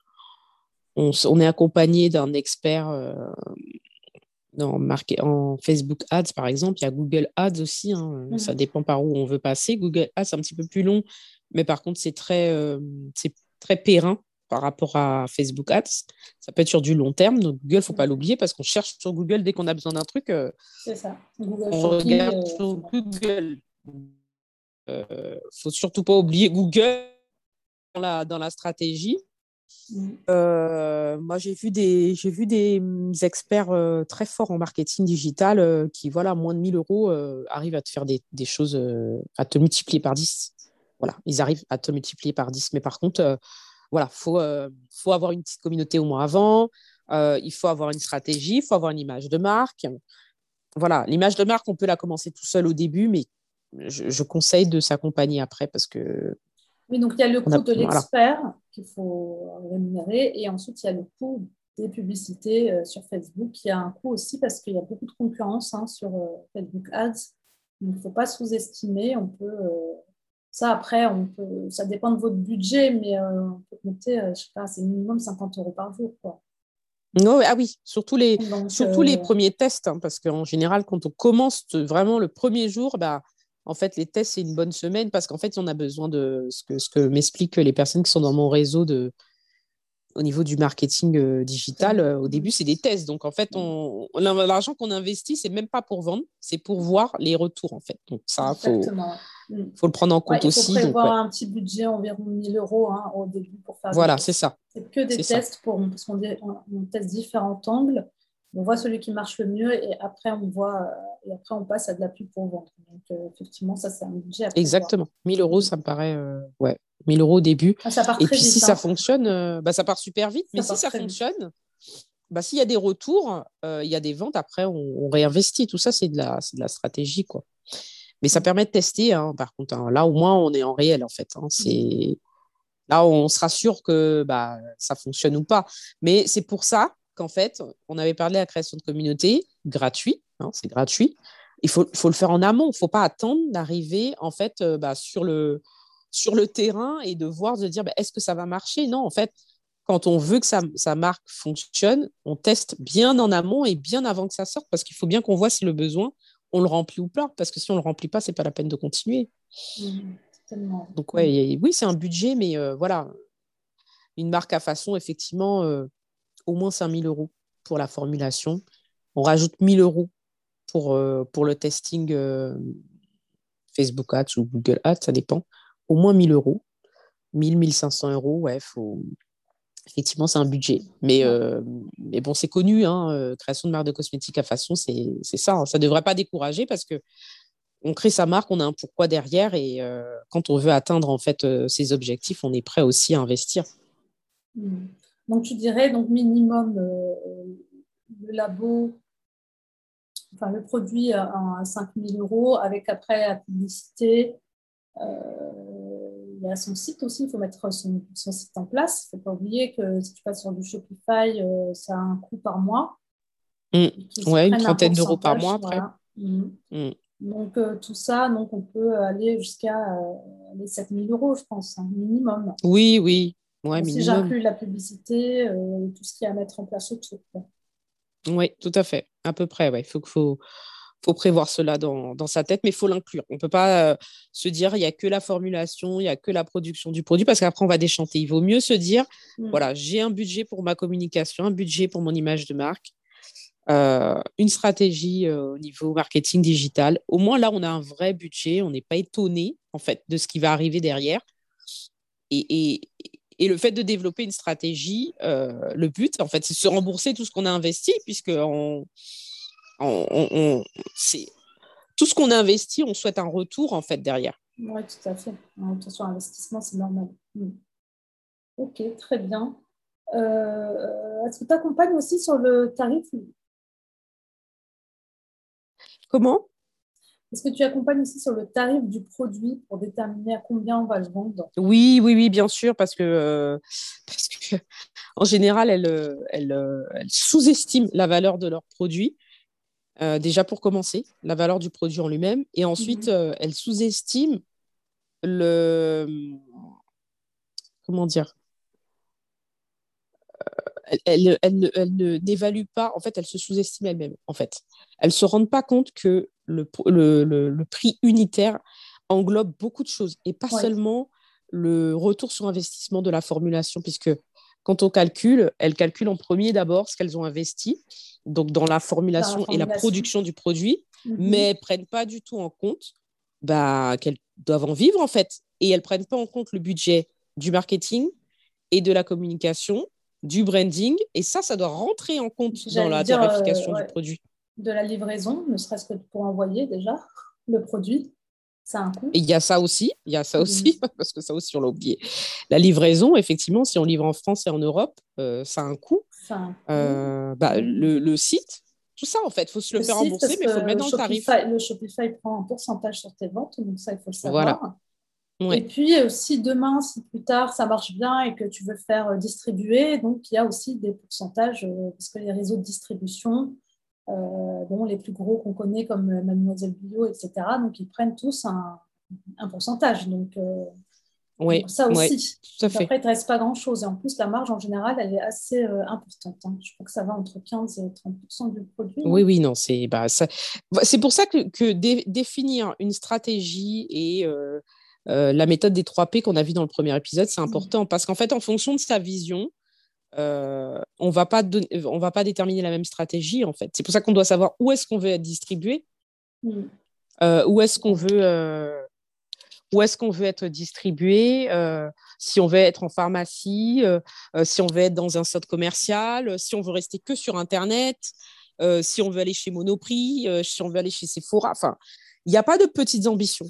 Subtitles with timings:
[1.40, 2.88] est accompagné d'un expert
[4.52, 4.78] dans
[5.20, 7.92] en Facebook Ads, par exemple, il y a Google Ads aussi.
[7.92, 8.38] Hein, mmh.
[8.38, 9.76] Ça dépend par où on veut passer.
[9.76, 11.02] Google Ads, c'est un petit peu plus long,
[11.52, 12.80] mais par contre, c'est très, euh,
[13.60, 16.06] très périn par rapport à Facebook Ads.
[16.40, 17.38] Ça peut être sur du long terme.
[17.38, 19.74] Donc, Google, il ne faut pas l'oublier parce qu'on cherche sur Google dès qu'on a
[19.74, 20.28] besoin d'un truc.
[20.30, 20.50] Euh,
[20.84, 21.16] c'est ça.
[21.38, 23.58] Google on regarde euh, sur Google.
[23.86, 27.04] Il ne faut surtout pas oublier Google
[27.94, 29.18] dans la, dans la stratégie.
[29.90, 31.20] Mm.
[31.20, 36.10] moi, j'ai vu des, j'ai vu des mm, experts très forts en marketing digital qui,
[36.10, 37.10] voilà, moins de 1000 euros,
[37.48, 38.80] arrivent à te faire des, des choses,
[39.36, 40.54] à te multiplier par 10
[41.00, 42.74] voilà, ils arrivent à te multiplier par 10.
[42.74, 43.36] Mais par contre, euh,
[43.90, 46.68] voilà, il faut, euh, faut avoir une petite communauté au moins avant,
[47.10, 49.86] euh, il faut avoir une stratégie, il faut avoir une image de marque.
[50.76, 53.24] Voilà, l'image de marque, on peut la commencer tout seul au début, mais
[53.72, 56.38] je, conseille de s'accompagner après parce que.
[56.88, 60.86] Oui, donc il y a le coût de l'expert qu'il faut rémunérer et ensuite il
[60.86, 61.46] y a le coût
[61.78, 65.12] des publicités sur Facebook qui a un coût aussi parce qu'il y a beaucoup de
[65.12, 66.10] concurrence hein, sur
[66.52, 67.32] Facebook Ads.
[67.80, 69.70] il ne faut pas sous-estimer, on peut
[70.50, 74.34] ça, après, on peut, ça dépend de votre budget, mais euh, on peut compter, euh,
[74.34, 76.14] je sais pas, c'est minimum 50 euros par jour.
[76.22, 76.40] Quoi.
[77.44, 81.10] ah oui, surtout les, surtout les euh, premiers tests, hein, parce qu'en général, quand on
[81.10, 83.22] commence vraiment le premier jour, bah,
[83.66, 86.46] en fait, les tests, c'est une bonne semaine, parce qu'en fait, on a besoin de
[86.50, 89.12] ce que, ce que m'expliquent les personnes qui sont dans mon réseau de,
[90.14, 93.06] au niveau du marketing digital, au début, c'est des tests.
[93.06, 97.14] Donc, en fait, on, l'argent qu'on investit, c'est même pas pour vendre, c'est pour voir
[97.18, 97.98] les retours, en fait.
[98.08, 98.82] Donc, ça, il faut,
[99.76, 100.72] faut, le prendre en compte aussi.
[100.72, 103.92] Il faut prévoir un petit budget, environ 1000 euros hein, au début pour faire.
[103.92, 104.56] Voilà, c'est ça.
[104.68, 108.08] C'est que des tests, pour, parce qu'on on, teste différents angles.
[108.54, 110.90] On voit celui qui marche le mieux et après, on voit,
[111.24, 112.72] et après, on passe à de la pub pour vendre.
[112.90, 114.46] Donc, effectivement, ça, c'est un budget.
[114.46, 115.06] À Exactement.
[115.24, 116.18] 1000 euros, ça me paraît.
[116.58, 117.76] ouais 1000 euros au début.
[117.84, 118.76] Ah, ça part et puis si ça hein.
[118.76, 120.46] fonctionne, euh, bah, ça part super vite.
[120.52, 121.50] mais si ça fonctionne,
[122.30, 125.66] bah, s'il y a des retours, euh, il y a des ventes, après on, réinvestit.
[125.66, 127.24] Tout ça, c'est de, la, de la stratégie.
[127.24, 127.44] quoi.
[128.22, 129.74] Mais ça permet de tester, hein, par contre.
[129.74, 129.90] Hein.
[129.90, 131.28] Là, au moins, on est en réel, en fait.
[131.48, 132.18] c'est...
[132.88, 135.64] Là, on sera sûr que bah, ça fonctionne ou pas.
[136.02, 140.22] Mais c'est pour ça qu'en fait, on avait parlé à la création de communauté, gratuit,
[140.54, 141.18] c'est gratuit.
[141.62, 142.64] Il faut, faut, le faire en amont.
[142.64, 145.60] Il ne faut pas attendre d'arriver en fait euh, bah, sur le,
[146.10, 148.86] sur le terrain et de voir, de dire, bah, est-ce que ça va marcher?
[148.86, 149.30] Non, en fait,
[149.84, 154.26] quand on veut que sa, marque fonctionne, on teste bien en amont et bien avant
[154.26, 156.12] que ça sorte, parce qu'il faut bien qu'on voit si le besoin,
[156.52, 158.44] on le remplit ou pas, parce que si on ne le remplit pas, c'est pas
[158.44, 159.28] la peine de continuer.
[159.78, 160.14] Mmh,
[160.96, 163.08] Donc ouais, oui, c'est un budget, mais euh, voilà,
[164.16, 165.86] une marque à façon, effectivement, euh,
[166.50, 167.30] au moins 5000 euros
[167.64, 168.60] pour la formulation.
[169.14, 170.08] On rajoute 1000 euros
[170.72, 172.14] pour, euh, pour le testing
[173.74, 175.44] Facebook Ads ou Google Ads, ça dépend
[175.90, 176.62] au moins 1000 euros.
[177.34, 179.02] 1000, 1500 euros, ouais, faut...
[179.86, 180.82] effectivement, c'est un budget.
[181.02, 181.60] Mais, euh,
[181.98, 185.54] mais bon, c'est connu, hein, euh, création de marque de cosmétiques à façon, c'est ça.
[185.54, 185.66] Hein.
[185.66, 187.00] Ça ne devrait pas décourager parce que
[187.82, 191.08] on crée sa marque, on a un pourquoi derrière et euh, quand on veut atteindre
[191.08, 193.64] en fait ses objectifs, on est prêt aussi à investir.
[194.54, 194.86] Mmh.
[195.30, 199.00] Donc tu dirais donc minimum le labo,
[200.34, 204.36] enfin le produit à, 5000 euros avec après la publicité,
[206.42, 209.08] il y a son site aussi, il faut mettre son, site en place.
[209.12, 211.98] Il ne faut pas oublier que si tu passes sur du Shopify, euh, ça a
[211.98, 212.96] un coût par mois.
[213.74, 213.86] Mmh.
[214.26, 215.80] Oui, une trentaine d'euros par mois après.
[216.16, 216.44] Mmh.
[216.70, 216.90] Mmh.
[217.20, 220.14] Donc, euh, tout ça, donc on peut aller jusqu'à euh,
[220.56, 222.54] les 7000 euros, je pense, un hein, minimum.
[222.64, 223.36] Oui, oui.
[223.62, 225.46] Ouais, si j'inclus la publicité,
[225.94, 227.20] tout ce qu'il y a à mettre en place autour.
[228.28, 229.70] Oui, tout à fait, à peu près.
[229.78, 230.38] Il faut, faut,
[231.04, 233.24] faut prévoir cela dans, sa tête, mais il faut l'inclure.
[233.30, 233.96] On ne peut pas euh,
[234.32, 237.02] se dire il n'y a que la formulation, il n'y a que la production du
[237.02, 238.18] produit, parce qu'après, on va déchanter.
[238.18, 239.04] Il vaut mieux se dire
[239.38, 239.50] mm.
[239.50, 242.92] voilà, j'ai un budget pour ma communication, un budget pour mon image de marque,
[243.70, 247.00] euh, une stratégie euh, au niveau marketing digital.
[247.08, 250.16] Au moins, là, on a un vrai budget, on n'est pas étonné, en fait, de
[250.16, 251.20] ce qui va arriver derrière.
[252.32, 252.80] Et,
[253.48, 257.24] le fait de développer une stratégie, le but, en fait, c'est de se rembourser tout
[257.24, 258.86] ce qu'on a investi, puisque on
[259.80, 261.26] on, c'est
[261.96, 264.40] tout ce qu'on investit, on souhaite un retour en fait derrière.
[264.58, 265.34] Oui, tout à fait.
[265.88, 267.08] Sur investissement, c'est normal.
[267.34, 267.50] Hmm.
[268.58, 269.56] Ok, très bien.
[270.14, 273.06] Euh, est-ce que tu accompagnes aussi sur le tarif?
[276.08, 276.48] Comment?
[277.32, 280.86] Est-ce que tu accompagnes aussi sur le tarif du produit pour déterminer à combien on
[280.86, 281.48] va le vendre?
[281.56, 283.58] Oui, oui, oui, bien sûr, parce que, euh,
[284.06, 284.56] parce que
[285.16, 289.16] en général, elles, elles, elles sous-estiment la valeur de leurs produits.
[290.02, 292.44] Euh, déjà pour commencer, la valeur du produit en lui-même.
[292.54, 293.14] Et ensuite, mhm.
[293.14, 294.40] euh, elle sous-estime
[295.22, 296.06] le.
[297.84, 298.34] Comment dire
[300.92, 304.62] euh, elle, elle, elle, n'évalue pas, en fait, elle se sous-estime elle-même, en fait.
[305.00, 308.58] Elle ne se rend pas compte que le, le, le, prix unitaire
[309.08, 311.10] englobe beaucoup de choses et pas seulement
[311.50, 314.10] le retour sur investissement de la formulation, puisque
[314.62, 317.84] quand on calcule, elles calculent en premier d'abord ce qu'elles ont investi,
[318.26, 321.16] donc dans la formulation, et la production du produit, mhm.
[321.18, 322.94] mais elles ne prennent pas du tout en compte
[323.42, 325.40] bah, qu'elles doivent en vivre en fait.
[325.60, 328.08] Et elles ne prennent pas en compte le budget du marketing
[328.70, 329.86] et de la communication,
[330.22, 330.96] du branding.
[331.14, 334.20] Et ça, ça doit rentrer en compte dans la tarification euh, du produit.
[334.60, 336.96] De la livraison, ne serait-ce que pour envoyer déjà
[337.48, 338.12] le produit.
[338.62, 339.10] Ça a un coût.
[339.14, 341.60] Il y a ça aussi, il y a ça aussi, parce que ça aussi on
[341.60, 341.98] l'a oublié.
[342.50, 345.76] La livraison, effectivement, si on livre en France et en Europe, euh, ça a un
[345.76, 346.02] coût.
[346.68, 348.62] Euh, bah, le, site,
[348.94, 350.80] tout ça en fait, il faut se le, faire rembourser, mais il faut le mettre
[350.80, 351.28] dans le tarif.
[351.48, 354.76] Le Shopify prend un pourcentage sur tes ventes, donc ça, il faut le savoir.
[355.40, 358.76] Et puis, euh, si demain, si plus tard, ça marche bien et que tu veux
[358.76, 363.56] faire distribuer, donc il y a aussi des pourcentages, parce que les réseaux de distribution,
[364.68, 368.78] bon, les plus gros qu'on connaît comme Mademoiselle Bio, etc., donc ils prennent tous un,
[369.38, 370.08] un pourcentage.
[370.08, 370.36] Donc,
[371.40, 372.36] oui, ça aussi.
[372.58, 372.84] tout à fait.
[372.84, 373.82] Après, il ne te reste pas grand-chose.
[373.82, 376.36] Et en plus, la marge, en général, elle est assez euh, importante.
[376.44, 376.56] Hein.
[376.62, 377.94] Je crois que ça va entre 15 et
[378.28, 379.02] 30 du produit.
[379.06, 379.54] Oui, oui, non.
[379.54, 384.60] C'est bah, c'est pour ça que, que définir une stratégie et euh,
[385.08, 387.44] euh, la méthode des 3 P qu'on a vu dans le premier épisode, c'est mmh.
[387.44, 387.86] important.
[387.86, 389.50] Parce qu'en fait, en fonction de sa vision,
[390.16, 391.42] on va pas
[391.84, 393.70] on va pas déterminer la même stratégie en fait.
[393.74, 395.84] C'est pour ça qu'on doit savoir où est-ce qu'on veut être distribué,
[396.42, 396.62] mm.
[397.46, 398.76] où est-ce qu'on veut
[399.72, 401.48] où est-ce qu'on veut être distribué,
[402.18, 403.84] si on veut être en pharmacie,
[404.42, 407.96] si on veut être dans un centre commercial, si on veut rester que sur Internet,
[408.82, 411.52] si on veut aller chez Monoprix, si on veut aller chez Sephora.
[411.52, 411.76] Enfin,
[412.26, 413.48] il n'y a pas de petites ambitions.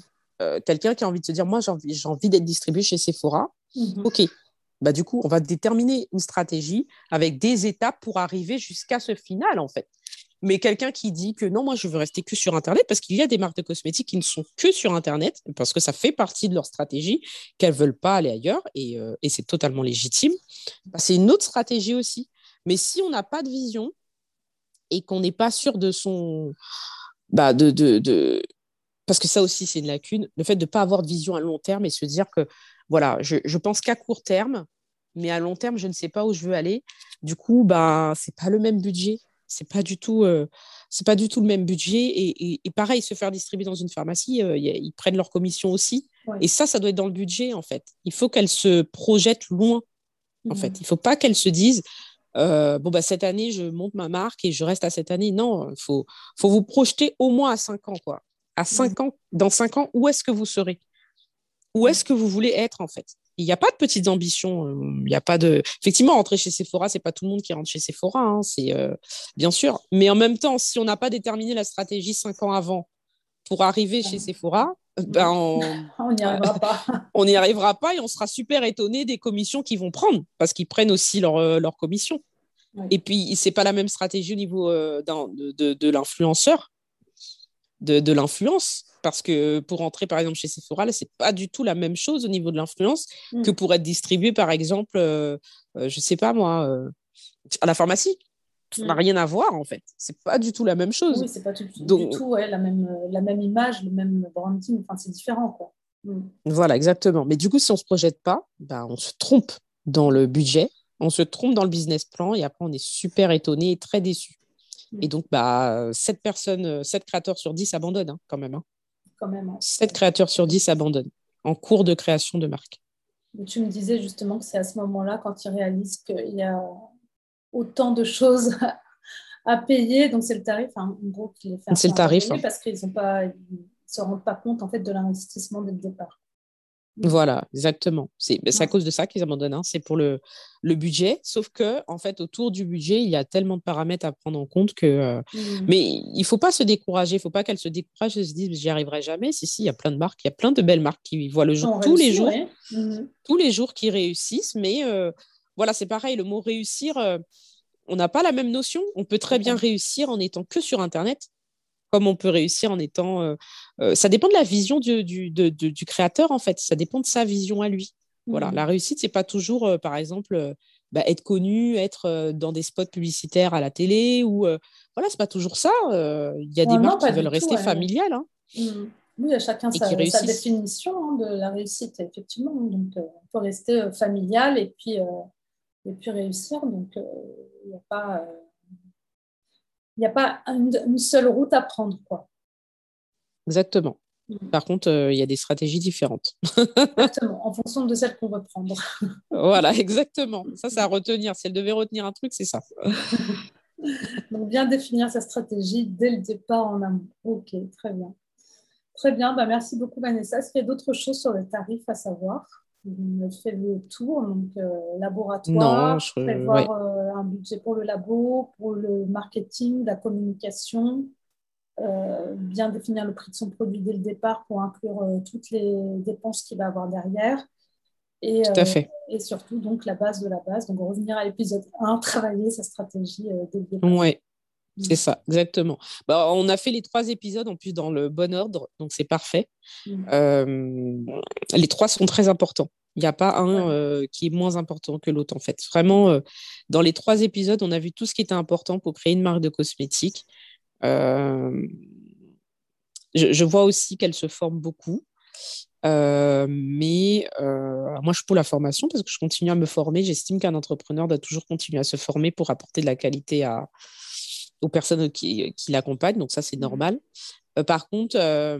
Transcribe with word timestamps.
Quelqu'un 0.65 0.95
qui 0.95 1.03
a 1.03 1.07
envie 1.07 1.19
de 1.19 1.25
se 1.25 1.31
dire, 1.31 1.45
moi, 1.45 1.59
j'ai 1.59 1.71
envie, 1.71 2.01
envie 2.05 2.29
d'être 2.29 2.45
distribué 2.45 2.81
chez 2.83 2.97
Sephora. 2.97 3.47
Mhm. 3.75 4.05
OK. 4.05 4.21
Bah, 4.81 4.91
du 4.91 5.03
coup, 5.03 5.21
on 5.23 5.27
va 5.27 5.39
déterminer 5.39 6.07
une 6.11 6.19
stratégie 6.19 6.87
avec 7.11 7.37
des 7.37 7.67
étapes 7.67 7.99
pour 8.01 8.17
arriver 8.17 8.57
jusqu'à 8.57 8.99
ce 8.99 9.15
final, 9.15 9.59
en 9.59 9.67
fait. 9.67 9.87
Mais 10.41 10.57
quelqu'un 10.57 10.91
qui 10.91 11.11
dit 11.11 11.35
que 11.35 11.45
non, 11.45 11.63
moi, 11.63 11.75
je 11.75 11.87
veux 11.87 11.97
rester 11.97 12.23
que 12.23 12.35
sur 12.35 12.55
Internet, 12.55 12.85
parce 12.87 12.99
qu'il 12.99 13.15
y 13.15 13.21
a 13.21 13.27
des 13.27 13.37
marques 13.37 13.57
de 13.57 13.61
cosmétiques 13.61 14.07
qui 14.07 14.17
ne 14.17 14.23
sont 14.23 14.43
que 14.57 14.71
sur 14.71 14.93
Internet, 14.95 15.41
parce 15.55 15.71
que 15.71 15.79
ça 15.79 15.93
fait 15.93 16.11
partie 16.11 16.49
de 16.49 16.55
leur 16.55 16.65
stratégie, 16.65 17.21
qu'elles 17.59 17.73
ne 17.73 17.77
veulent 17.77 17.97
pas 17.97 18.15
aller 18.15 18.31
ailleurs, 18.31 18.63
et, 18.73 18.99
euh, 18.99 19.15
c'est 19.29 19.45
totalement 19.45 19.83
légitime. 19.83 20.33
Bah, 20.85 20.97
c'est 20.97 21.15
une 21.15 21.29
autre 21.29 21.45
stratégie 21.45 21.93
aussi. 21.93 22.29
Mais 22.65 22.77
si 22.77 23.01
on 23.01 23.09
n'a 23.09 23.23
pas 23.23 23.43
de 23.43 23.49
vision 23.49 23.91
et 24.89 25.03
qu'on 25.03 25.19
n'est 25.19 25.31
pas 25.31 25.51
sûr 25.51 25.77
de 25.77 25.91
son... 25.91 26.53
Bah, 27.29 27.53
de, 27.53 27.69
de, 27.69 28.41
Parce 29.05 29.19
que 29.19 29.27
ça 29.27 29.43
aussi, 29.43 29.67
c'est 29.67 29.79
une 29.79 29.87
lacune, 29.87 30.27
le 30.35 30.43
fait 30.43 30.55
de 30.55 30.65
ne 30.65 30.69
pas 30.69 30.81
avoir 30.81 31.03
de 31.03 31.07
vision 31.07 31.35
à 31.35 31.39
long 31.39 31.59
terme 31.59 31.85
et 31.85 31.89
se 31.91 32.05
dire 32.05 32.25
que, 32.35 32.47
voilà, 32.91 33.17
je, 33.21 33.37
je 33.45 33.57
pense 33.57 33.79
qu'à 33.79 33.95
court 33.95 34.21
terme, 34.21 34.65
mais 35.15 35.31
à 35.31 35.39
long 35.39 35.55
terme, 35.55 35.77
je 35.77 35.87
ne 35.87 35.93
sais 35.93 36.09
pas 36.09 36.25
où 36.25 36.33
je 36.33 36.45
veux 36.45 36.53
aller. 36.53 36.83
Du 37.23 37.35
coup, 37.37 37.63
bah, 37.63 38.13
ce 38.17 38.29
n'est 38.29 38.35
pas 38.37 38.49
le 38.49 38.59
même 38.59 38.81
budget. 38.81 39.17
C'est 39.47 39.67
pas 39.67 39.81
du 39.83 39.97
tout 39.97 40.23
euh, 40.23 40.47
c'est 40.89 41.05
pas 41.05 41.15
du 41.17 41.27
tout 41.27 41.41
le 41.41 41.47
même 41.47 41.65
budget. 41.65 42.13
Et, 42.15 42.61
pareil 42.73 43.01
se 43.01 43.13
faire 43.13 43.31
distribuer 43.31 43.65
dans 43.65 43.75
une 43.75 43.89
pharmacie 43.89 44.41
euh, 44.41 44.57
ils 44.57 44.93
prennent 44.93 45.17
leur 45.17 45.29
commission 45.29 45.71
aussi. 45.71 46.09
Et 46.39 46.47
ça 46.47 46.67
ça 46.67 46.79
doit 46.79 46.91
être 46.91 46.95
dans 46.95 47.07
le 47.07 47.11
budget 47.11 47.53
en 47.53 47.61
fait. 47.61 47.83
Il 48.05 48.13
faut 48.13 48.29
qu'elle 48.29 48.47
se 48.47 48.81
projette 48.81 49.49
loin 49.49 49.81
en 50.49 50.55
fait. 50.55 50.79
Il 50.79 50.85
faut 50.85 50.95
pas 50.95 51.17
qu'elle 51.17 51.35
se 51.35 51.49
dise 51.49 51.83
euh, 52.37 52.79
bon 52.79 52.91
bah 52.91 53.01
cette 53.01 53.25
année 53.25 53.51
je 53.51 53.63
monte 53.63 53.93
ma 53.93 54.07
marque 54.07 54.45
et 54.45 54.53
je 54.53 54.63
reste 54.63 54.85
à 54.85 54.89
cette 54.89 55.11
année. 55.11 55.31
Non 55.31 55.69
il 55.69 55.81
faut 55.81 56.05
faut 56.39 56.49
vous 56.49 56.63
projeter 56.63 57.15
au 57.19 57.29
moins 57.29 57.51
à 57.51 57.57
5 57.57 57.89
ans 57.89 57.97
quoi. 58.05 58.21
À 58.55 58.63
5 58.63 59.01
ans 59.01 59.17
dans 59.33 59.49
5 59.49 59.75
ans 59.75 59.89
où 59.93 60.07
est-ce 60.07 60.23
que 60.23 60.31
vous 60.31 60.45
serez? 60.45 60.79
Où 61.73 61.87
est-ce 61.87 62.03
que 62.03 62.13
vous 62.13 62.27
voulez 62.27 62.53
être 62.55 62.81
en 62.81 62.87
fait? 62.87 63.05
Il 63.37 63.45
n'y 63.45 63.51
a 63.51 63.57
pas 63.57 63.71
de 63.71 63.75
petites 63.75 64.07
ambitions. 64.07 64.67
Euh, 64.67 64.75
il 64.99 65.05
n'y 65.05 65.15
a 65.15 65.21
pas 65.21 65.37
de. 65.37 65.61
Effectivement, 65.81 66.13
rentrer 66.13 66.37
chez 66.37 66.51
Sephora, 66.51 66.89
c'est 66.89 66.99
pas 66.99 67.11
tout 67.11 67.25
le 67.25 67.31
monde 67.31 67.41
qui 67.41 67.53
rentre 67.53 67.69
chez 67.69 67.79
Sephora, 67.79 68.21
hein, 68.21 68.41
c'est 68.43 68.73
euh, 68.73 68.93
bien 69.37 69.51
sûr. 69.51 69.81
Mais 69.91 70.09
en 70.09 70.15
même 70.15 70.37
temps, 70.37 70.57
si 70.57 70.79
on 70.79 70.83
n'a 70.83 70.97
pas 70.97 71.09
déterminé 71.09 71.53
la 71.53 71.63
stratégie 71.63 72.13
cinq 72.13 72.43
ans 72.43 72.51
avant 72.51 72.87
pour 73.47 73.63
arriver 73.63 74.03
chez 74.03 74.19
Sephora, 74.19 74.73
ben 75.07 75.29
on 75.29 75.59
n'y 76.13 76.23
arrivera 76.23 76.59
pas. 76.59 76.85
on 77.13 77.25
n'y 77.25 77.35
arrivera 77.35 77.79
pas 77.79 77.95
et 77.95 77.99
on 77.99 78.07
sera 78.07 78.27
super 78.27 78.63
étonné 78.63 79.05
des 79.05 79.17
commissions 79.17 79.63
qu'ils 79.63 79.79
vont 79.79 79.91
prendre 79.91 80.23
parce 80.37 80.53
qu'ils 80.53 80.67
prennent 80.67 80.91
aussi 80.91 81.19
leur, 81.19 81.37
euh, 81.37 81.59
leur 81.59 81.77
commission. 81.77 82.21
Et 82.89 82.99
puis, 82.99 83.35
c'est 83.35 83.51
pas 83.51 83.65
la 83.65 83.73
même 83.73 83.89
stratégie 83.89 84.31
au 84.31 84.37
niveau 84.37 84.71
de, 84.71 85.51
de, 85.51 85.73
de 85.73 85.89
l'influenceur, 85.89 86.70
de, 87.81 87.99
de 87.99 88.13
l'influence 88.13 88.85
parce 89.01 89.21
que 89.21 89.59
pour 89.59 89.81
entrer 89.81 90.07
par 90.07 90.19
exemple 90.19 90.37
chez 90.37 90.47
Sephora, 90.47 90.89
ce 90.91 91.03
n'est 91.03 91.09
pas 91.17 91.31
du 91.31 91.49
tout 91.49 91.63
la 91.63 91.75
même 91.75 91.95
chose 91.95 92.25
au 92.25 92.27
niveau 92.27 92.51
de 92.51 92.57
l'influence 92.57 93.07
mm. 93.33 93.43
que 93.43 93.51
pour 93.51 93.73
être 93.73 93.83
distribué 93.83 94.31
par 94.31 94.51
exemple, 94.51 94.97
euh, 94.97 95.37
euh, 95.77 95.89
je 95.89 95.97
ne 95.97 96.01
sais 96.01 96.17
pas 96.17 96.33
moi, 96.33 96.67
euh, 96.67 96.89
à 97.61 97.65
la 97.65 97.73
pharmacie. 97.73 98.17
Ça 98.73 98.85
n'a 98.85 98.95
mm. 98.95 98.99
rien 98.99 99.17
à 99.17 99.25
voir 99.25 99.53
en 99.53 99.63
fait. 99.63 99.83
C'est 99.97 100.17
pas 100.23 100.39
du 100.39 100.53
tout 100.53 100.63
la 100.63 100.75
même 100.75 100.93
chose. 100.93 101.21
Oui, 101.21 101.27
c'est 101.27 101.43
pas 101.43 101.51
du 101.51 101.69
tout 101.69 102.35
la, 102.35 102.57
même, 102.57 102.87
la 103.11 103.21
même 103.21 103.41
image, 103.41 103.83
le 103.83 103.91
même 103.91 104.29
branding. 104.33 104.83
Enfin, 104.87 104.97
c'est 104.97 105.11
différent 105.11 105.49
quoi. 105.49 105.73
Mm. 106.03 106.21
Voilà, 106.45 106.75
exactement. 106.75 107.25
Mais 107.25 107.35
du 107.35 107.49
coup, 107.49 107.59
si 107.59 107.71
on 107.71 107.77
se 107.77 107.83
projette 107.83 108.21
pas, 108.21 108.47
bah, 108.59 108.85
on 108.89 108.97
se 108.97 109.11
trompe 109.17 109.51
dans 109.85 110.09
le 110.09 110.27
budget, 110.27 110.69
on 110.99 111.09
se 111.09 111.23
trompe 111.23 111.55
dans 111.55 111.63
le 111.63 111.69
business 111.69 112.05
plan 112.05 112.35
et 112.35 112.43
après 112.43 112.63
on 112.63 112.71
est 112.71 112.83
super 112.83 113.31
étonné 113.31 113.71
et 113.71 113.77
très 113.77 114.01
déçu. 114.01 114.40
Et 114.99 115.07
donc, 115.07 115.25
bah, 115.31 115.89
7 115.93 116.21
personnes, 116.21 116.83
7 116.83 117.05
créateurs 117.05 117.37
sur 117.37 117.53
10 117.53 117.73
abandonnent 117.73 118.09
hein, 118.09 118.19
quand 118.27 118.37
même. 118.37 118.55
Hein 118.55 118.63
quand 119.21 119.27
même. 119.27 119.55
7 119.59 119.89
hein. 119.89 119.93
créateurs 119.93 120.29
sur 120.29 120.47
10 120.47 120.69
abandonnent 120.69 121.11
en 121.43 121.55
cours 121.55 121.83
de 121.83 121.93
création 121.93 122.39
de 122.39 122.47
marque. 122.47 122.81
Tu 123.47 123.61
me 123.61 123.67
disais 123.67 124.01
justement 124.01 124.39
que 124.39 124.45
c'est 124.45 124.57
à 124.57 124.63
ce 124.63 124.77
moment-là, 124.79 125.19
quand 125.23 125.45
ils 125.45 125.49
réalisent 125.49 125.97
qu'il 125.99 126.35
y 126.35 126.43
a 126.43 126.61
autant 127.53 127.91
de 127.91 128.03
choses 128.03 128.57
à 129.45 129.57
payer, 129.57 130.09
donc 130.09 130.23
c'est 130.23 130.35
le 130.35 130.43
tarif, 130.43 130.71
hein, 130.75 130.97
en 131.01 131.07
gros, 131.07 131.29
qui 131.39 131.49
les 131.49 131.57
fait 131.57 131.73
C'est 131.75 131.87
le 131.87 131.93
tarif. 131.93 132.29
Hein. 132.29 132.39
Parce 132.41 132.59
qu'ils 132.59 132.73
ne 132.73 133.29
se 133.87 134.01
rendent 134.01 134.23
pas 134.23 134.35
compte 134.35 134.61
en 134.61 134.67
fait, 134.67 134.79
de 134.79 134.91
l'investissement 134.91 135.61
dès 135.61 135.71
le 135.71 135.77
départ. 135.77 136.19
Voilà, 136.97 137.47
exactement. 137.53 138.09
C'est 138.17 138.39
à 138.59 138.67
cause 138.67 138.83
de 138.83 138.91
ça 138.91 139.07
qu'ils 139.07 139.23
abandonnent. 139.23 139.53
Hein. 139.53 139.61
C'est 139.63 139.79
pour 139.79 139.95
le, 139.95 140.19
le, 140.61 140.75
budget. 140.75 141.19
Sauf 141.23 141.49
que, 141.49 141.81
en 141.87 141.97
fait, 141.97 142.19
autour 142.19 142.51
du 142.51 142.65
budget, 142.65 143.01
il 143.01 143.09
y 143.09 143.15
a 143.15 143.23
tellement 143.23 143.57
de 143.57 143.61
paramètres 143.61 144.05
à 144.05 144.11
prendre 144.11 144.39
en 144.39 144.45
compte 144.45 144.73
que. 144.73 144.85
Euh, 144.85 145.21
mmh. 145.33 145.39
Mais 145.67 145.81
il 145.81 146.19
ne 146.19 146.23
faut 146.23 146.37
pas 146.37 146.51
se 146.51 146.63
décourager. 146.63 147.15
Il 147.15 147.19
ne 147.19 147.21
faut 147.21 147.29
pas 147.29 147.43
qu'elle 147.43 147.57
se 147.57 147.69
décourage 147.69 148.17
et 148.17 148.25
se 148.25 148.33
dise 148.33 148.49
j'y 148.59 148.69
arriverai 148.69 149.01
jamais. 149.01 149.31
Si, 149.31 149.47
si, 149.47 149.63
il 149.63 149.65
y 149.65 149.69
a 149.69 149.73
plein 149.73 149.91
de 149.91 149.97
marques. 149.97 150.19
Il 150.23 150.27
y 150.27 150.31
a 150.31 150.35
plein 150.35 150.51
de 150.51 150.61
belles 150.61 150.81
marques 150.81 151.01
qui 151.03 151.29
voient 151.29 151.45
le 151.45 151.55
jour 151.55 151.79
tous 151.81 151.95
les 151.95 152.13
jours. 152.13 152.31
Mmh. 152.71 152.97
Tous 153.23 153.37
les 153.37 153.51
jours 153.51 153.73
qui 153.73 153.89
réussissent. 153.89 154.55
Mais 154.55 154.83
euh, 154.83 155.11
voilà, 155.55 155.73
c'est 155.73 155.85
pareil. 155.85 156.17
Le 156.17 156.23
mot 156.23 156.41
réussir, 156.41 156.97
euh, 156.97 157.17
on 157.87 157.95
n'a 157.95 158.09
pas 158.09 158.21
la 158.21 158.33
même 158.33 158.51
notion. 158.51 158.81
On 158.95 159.05
peut 159.05 159.19
très 159.19 159.39
bien 159.39 159.55
réussir 159.55 160.09
en 160.09 160.19
étant 160.19 160.43
que 160.43 160.59
sur 160.59 160.81
Internet 160.81 161.29
comme 161.91 162.07
on 162.07 162.15
peut 162.15 162.29
réussir 162.29 162.71
en 162.71 162.79
étant. 162.79 163.21
Euh, 163.21 163.35
euh, 163.81 163.95
ça 163.95 164.09
dépend 164.09 164.27
de 164.29 164.33
la 164.33 164.43
vision 164.43 164.79
du, 164.79 165.03
du, 165.03 165.29
du, 165.29 165.85
créateur, 165.85 166.31
en 166.31 166.39
fait. 166.39 166.57
Ça 166.59 166.75
dépend 166.75 166.99
de 167.01 167.05
sa 167.05 167.25
vision 167.25 167.61
à 167.61 167.69
lui. 167.69 167.93
Voilà. 168.27 168.51
Mmh. 168.51 168.55
La 168.55 168.65
réussite, 168.65 168.99
c'est 168.99 169.09
pas 169.09 169.23
toujours, 169.23 169.67
euh, 169.67 169.77
par 169.77 169.95
exemple, 169.95 170.55
bah, 170.91 171.03
être 171.05 171.21
connu, 171.21 171.75
être 171.75 172.31
dans 172.31 172.51
des 172.51 172.61
spots 172.63 172.85
publicitaires 172.85 173.53
à 173.53 173.61
la 173.61 173.71
télé 173.71 174.23
ou. 174.23 174.39
voilà, 174.39 175.09
c'est 175.09 175.17
pas 175.17 175.27
toujours 175.27 175.57
ça. 175.57 175.71
Il 175.91 176.53
y 176.53 176.61
a 176.61 176.65
des 176.65 176.77
marques 176.77 177.05
qui 177.05 177.11
veulent 177.11 177.27
rester 177.27 177.57
familiales. 177.57 178.13
Hein. 178.13 178.25
Mmh. 178.57 178.85
Oui, 179.17 179.33
a 179.33 179.39
chacun 179.39 179.69
sa, 179.69 179.87
sa, 179.87 180.25
définition 180.25 180.93
hein, 180.95 181.17
de 181.17 181.35
la 181.35 181.49
réussite, 181.51 181.99
effectivement. 181.99 182.55
Donc, 182.55 182.93
on 182.95 183.27
peut 183.31 183.39
rester 183.39 183.91
familial 183.91 184.57
et 184.57 184.73
puis, 184.77 184.97
et 185.85 185.93
puis 185.99 186.11
réussir. 186.11 186.65
Donc, 186.65 186.93
il 186.95 187.69
n'y 187.69 187.75
a 187.75 187.81
pas 187.89 188.25
n'y 190.01 190.07
a 190.07 190.11
pas 190.11 190.41
une, 190.47 190.97
seule 190.97 191.27
route 191.27 191.53
à 191.53 191.61
prendre. 191.61 191.99
Quoi. 192.05 192.27
Exactement. 193.47 193.97
Mm. 194.29 194.49
Par 194.49 194.65
contre, 194.65 194.89
euh, 194.89 195.11
il 195.11 195.19
y 195.19 195.21
a 195.21 195.25
des 195.25 195.35
stratégies 195.35 195.79
différentes. 195.79 196.35
exactement, 196.77 197.45
en 197.47 197.53
fonction 197.53 197.85
de 197.85 197.95
celle 197.95 198.17
qu'on 198.17 198.29
veut 198.29 198.43
prendre. 198.43 198.75
voilà, 199.29 199.73
exactement. 199.75 200.45
Ça, 200.55 200.69
c'est 200.69 200.79
à 200.79 200.87
retenir. 200.87 201.35
Si 201.35 201.47
elle 201.47 201.53
devait 201.53 201.71
retenir 201.71 202.05
un 202.05 202.11
truc, 202.11 202.33
c'est 202.33 202.45
ça. 202.45 202.59
Donc, 204.31 204.47
bien 204.49 204.65
définir 204.65 205.09
sa 205.09 205.21
stratégie 205.21 205.87
dès 205.87 206.11
le 206.11 206.17
départ 206.17 206.67
en 206.67 206.81
amont. 206.81 207.07
Ok, 207.23 207.55
très 207.77 207.93
bien. 207.93 208.13
Très 208.95 209.11
bien, 209.11 209.33
bah, 209.33 209.47
merci 209.47 209.77
beaucoup 209.77 209.99
Vanessa. 209.99 210.37
Est-ce 210.37 210.51
qu'il 210.51 210.61
y 210.61 210.63
a 210.63 210.67
d'autres 210.67 210.93
choses 210.93 211.19
sur 211.19 211.33
le 211.33 211.47
tarif 211.47 211.81
à 211.87 211.95
savoir? 211.95 212.45
On 212.85 213.29
fait 213.29 213.51
le 213.51 213.81
tour, 213.89 214.23
donc 214.23 214.49
euh, 214.57 214.69
laboratoire, 214.99 215.97
prévoir 216.15 216.71
euh, 216.71 217.15
un 217.15 217.23
budget 217.23 217.59
pour 217.59 217.75
le 217.75 217.83
labo, 217.83 218.53
pour 218.57 218.73
le 218.73 219.05
marketing, 219.05 219.85
la 219.85 219.95
communication, 219.95 221.05
euh, 221.79 222.33
bien 222.35 222.69
définir 222.69 223.05
le 223.05 223.13
prix 223.13 223.31
de 223.31 223.35
son 223.35 223.49
produit 223.49 223.79
dès 223.79 223.93
le 223.93 223.99
départ 223.99 224.45
pour 224.47 224.61
inclure 224.61 225.07
toutes 225.29 225.51
les 225.51 225.75
dépenses 225.97 226.43
qu'il 226.43 226.57
va 226.57 226.67
avoir 226.67 226.87
derrière. 226.87 227.45
Et, 228.23 228.43
Tout 228.43 228.59
à 228.59 228.65
fait. 228.65 228.89
et 229.07 229.19
surtout, 229.19 229.57
donc, 229.57 229.85
la 229.85 229.95
base 229.95 230.21
de 230.21 230.29
la 230.29 230.39
base. 230.45 230.67
Donc, 230.67 230.79
revenir 230.79 231.17
à 231.17 231.25
l'épisode 231.25 231.63
1, 231.79 231.97
travailler 231.97 232.51
sa 232.51 232.61
stratégie 232.61 233.29
dès 233.51 233.59
le 233.59 233.65
départ. 233.65 233.91
Oui, 233.91 234.17
c'est 234.81 234.95
ça, 234.95 235.21
exactement. 235.27 235.77
Bah, 236.07 236.31
on 236.31 236.49
a 236.49 236.57
fait 236.57 236.71
les 236.71 236.81
trois 236.81 237.09
épisodes 237.09 237.47
en 237.47 237.55
plus 237.55 237.73
dans 237.73 237.91
le 237.91 238.09
bon 238.09 238.33
ordre, 238.33 238.69
donc 238.79 238.91
c'est 238.93 239.03
parfait. 239.03 239.47
Mm. 239.85 240.05
Euh, 240.11 240.97
les 241.53 241.67
trois 241.67 241.87
sont 241.87 242.05
très 242.05 242.27
importants. 242.27 242.69
Il 242.95 243.01
n'y 243.01 243.07
a 243.07 243.13
pas 243.13 243.37
un 243.37 243.69
euh, 243.69 244.05
qui 244.11 244.27
est 244.27 244.31
moins 244.31 244.57
important 244.57 244.99
que 244.99 245.09
l'autre 245.11 245.35
en 245.35 245.39
fait. 245.39 245.59
Vraiment, 245.71 246.09
euh, 246.09 246.19
dans 246.69 246.81
les 246.81 246.93
trois 246.93 247.21
épisodes, 247.21 247.63
on 247.63 247.71
a 247.71 247.79
vu 247.79 247.91
tout 247.91 248.05
ce 248.05 248.13
qui 248.13 248.21
était 248.21 248.33
important 248.33 248.79
pour 248.79 248.93
créer 248.93 249.13
une 249.13 249.21
marque 249.21 249.41
de 249.41 249.49
cosmétiques. 249.49 250.25
Je, 253.13 253.43
vois 253.43 253.63
aussi 253.63 253.97
qu'elle 253.97 254.13
se 254.13 254.27
forme 254.27 254.59
beaucoup. 254.59 255.05
mais 255.83 257.27
moi, 257.39 258.13
je 258.13 258.17
suis 258.17 258.25
pour 258.25 258.35
la 258.35 258.43
formation 258.43 258.87
parce 258.89 259.03
que 259.03 259.11
je 259.11 259.19
continue 259.19 259.51
à 259.51 259.55
me 259.55 259.65
former. 259.65 260.03
J'estime 260.03 260.39
qu'un 260.39 260.55
entrepreneur 260.55 261.07
doit 261.07 261.17
toujours 261.17 261.45
continuer 261.45 261.79
à 261.79 261.83
se 261.83 261.97
former 261.97 262.31
pour 262.31 262.49
apporter 262.49 262.81
de 262.81 262.87
la 262.87 262.95
qualité 262.95 263.43
à, 263.43 263.69
aux 264.61 264.69
personnes 264.69 265.11
qui, 265.11 265.53
qui 265.55 265.71
l'accompagnent, 265.71 266.17
donc 266.17 266.31
ça 266.31 266.41
c'est 266.41 266.57
mmh. 266.57 266.61
normal. 266.61 266.99
Euh, 267.59 267.63
par 267.63 267.89
contre, 267.89 268.15
euh, 268.17 268.59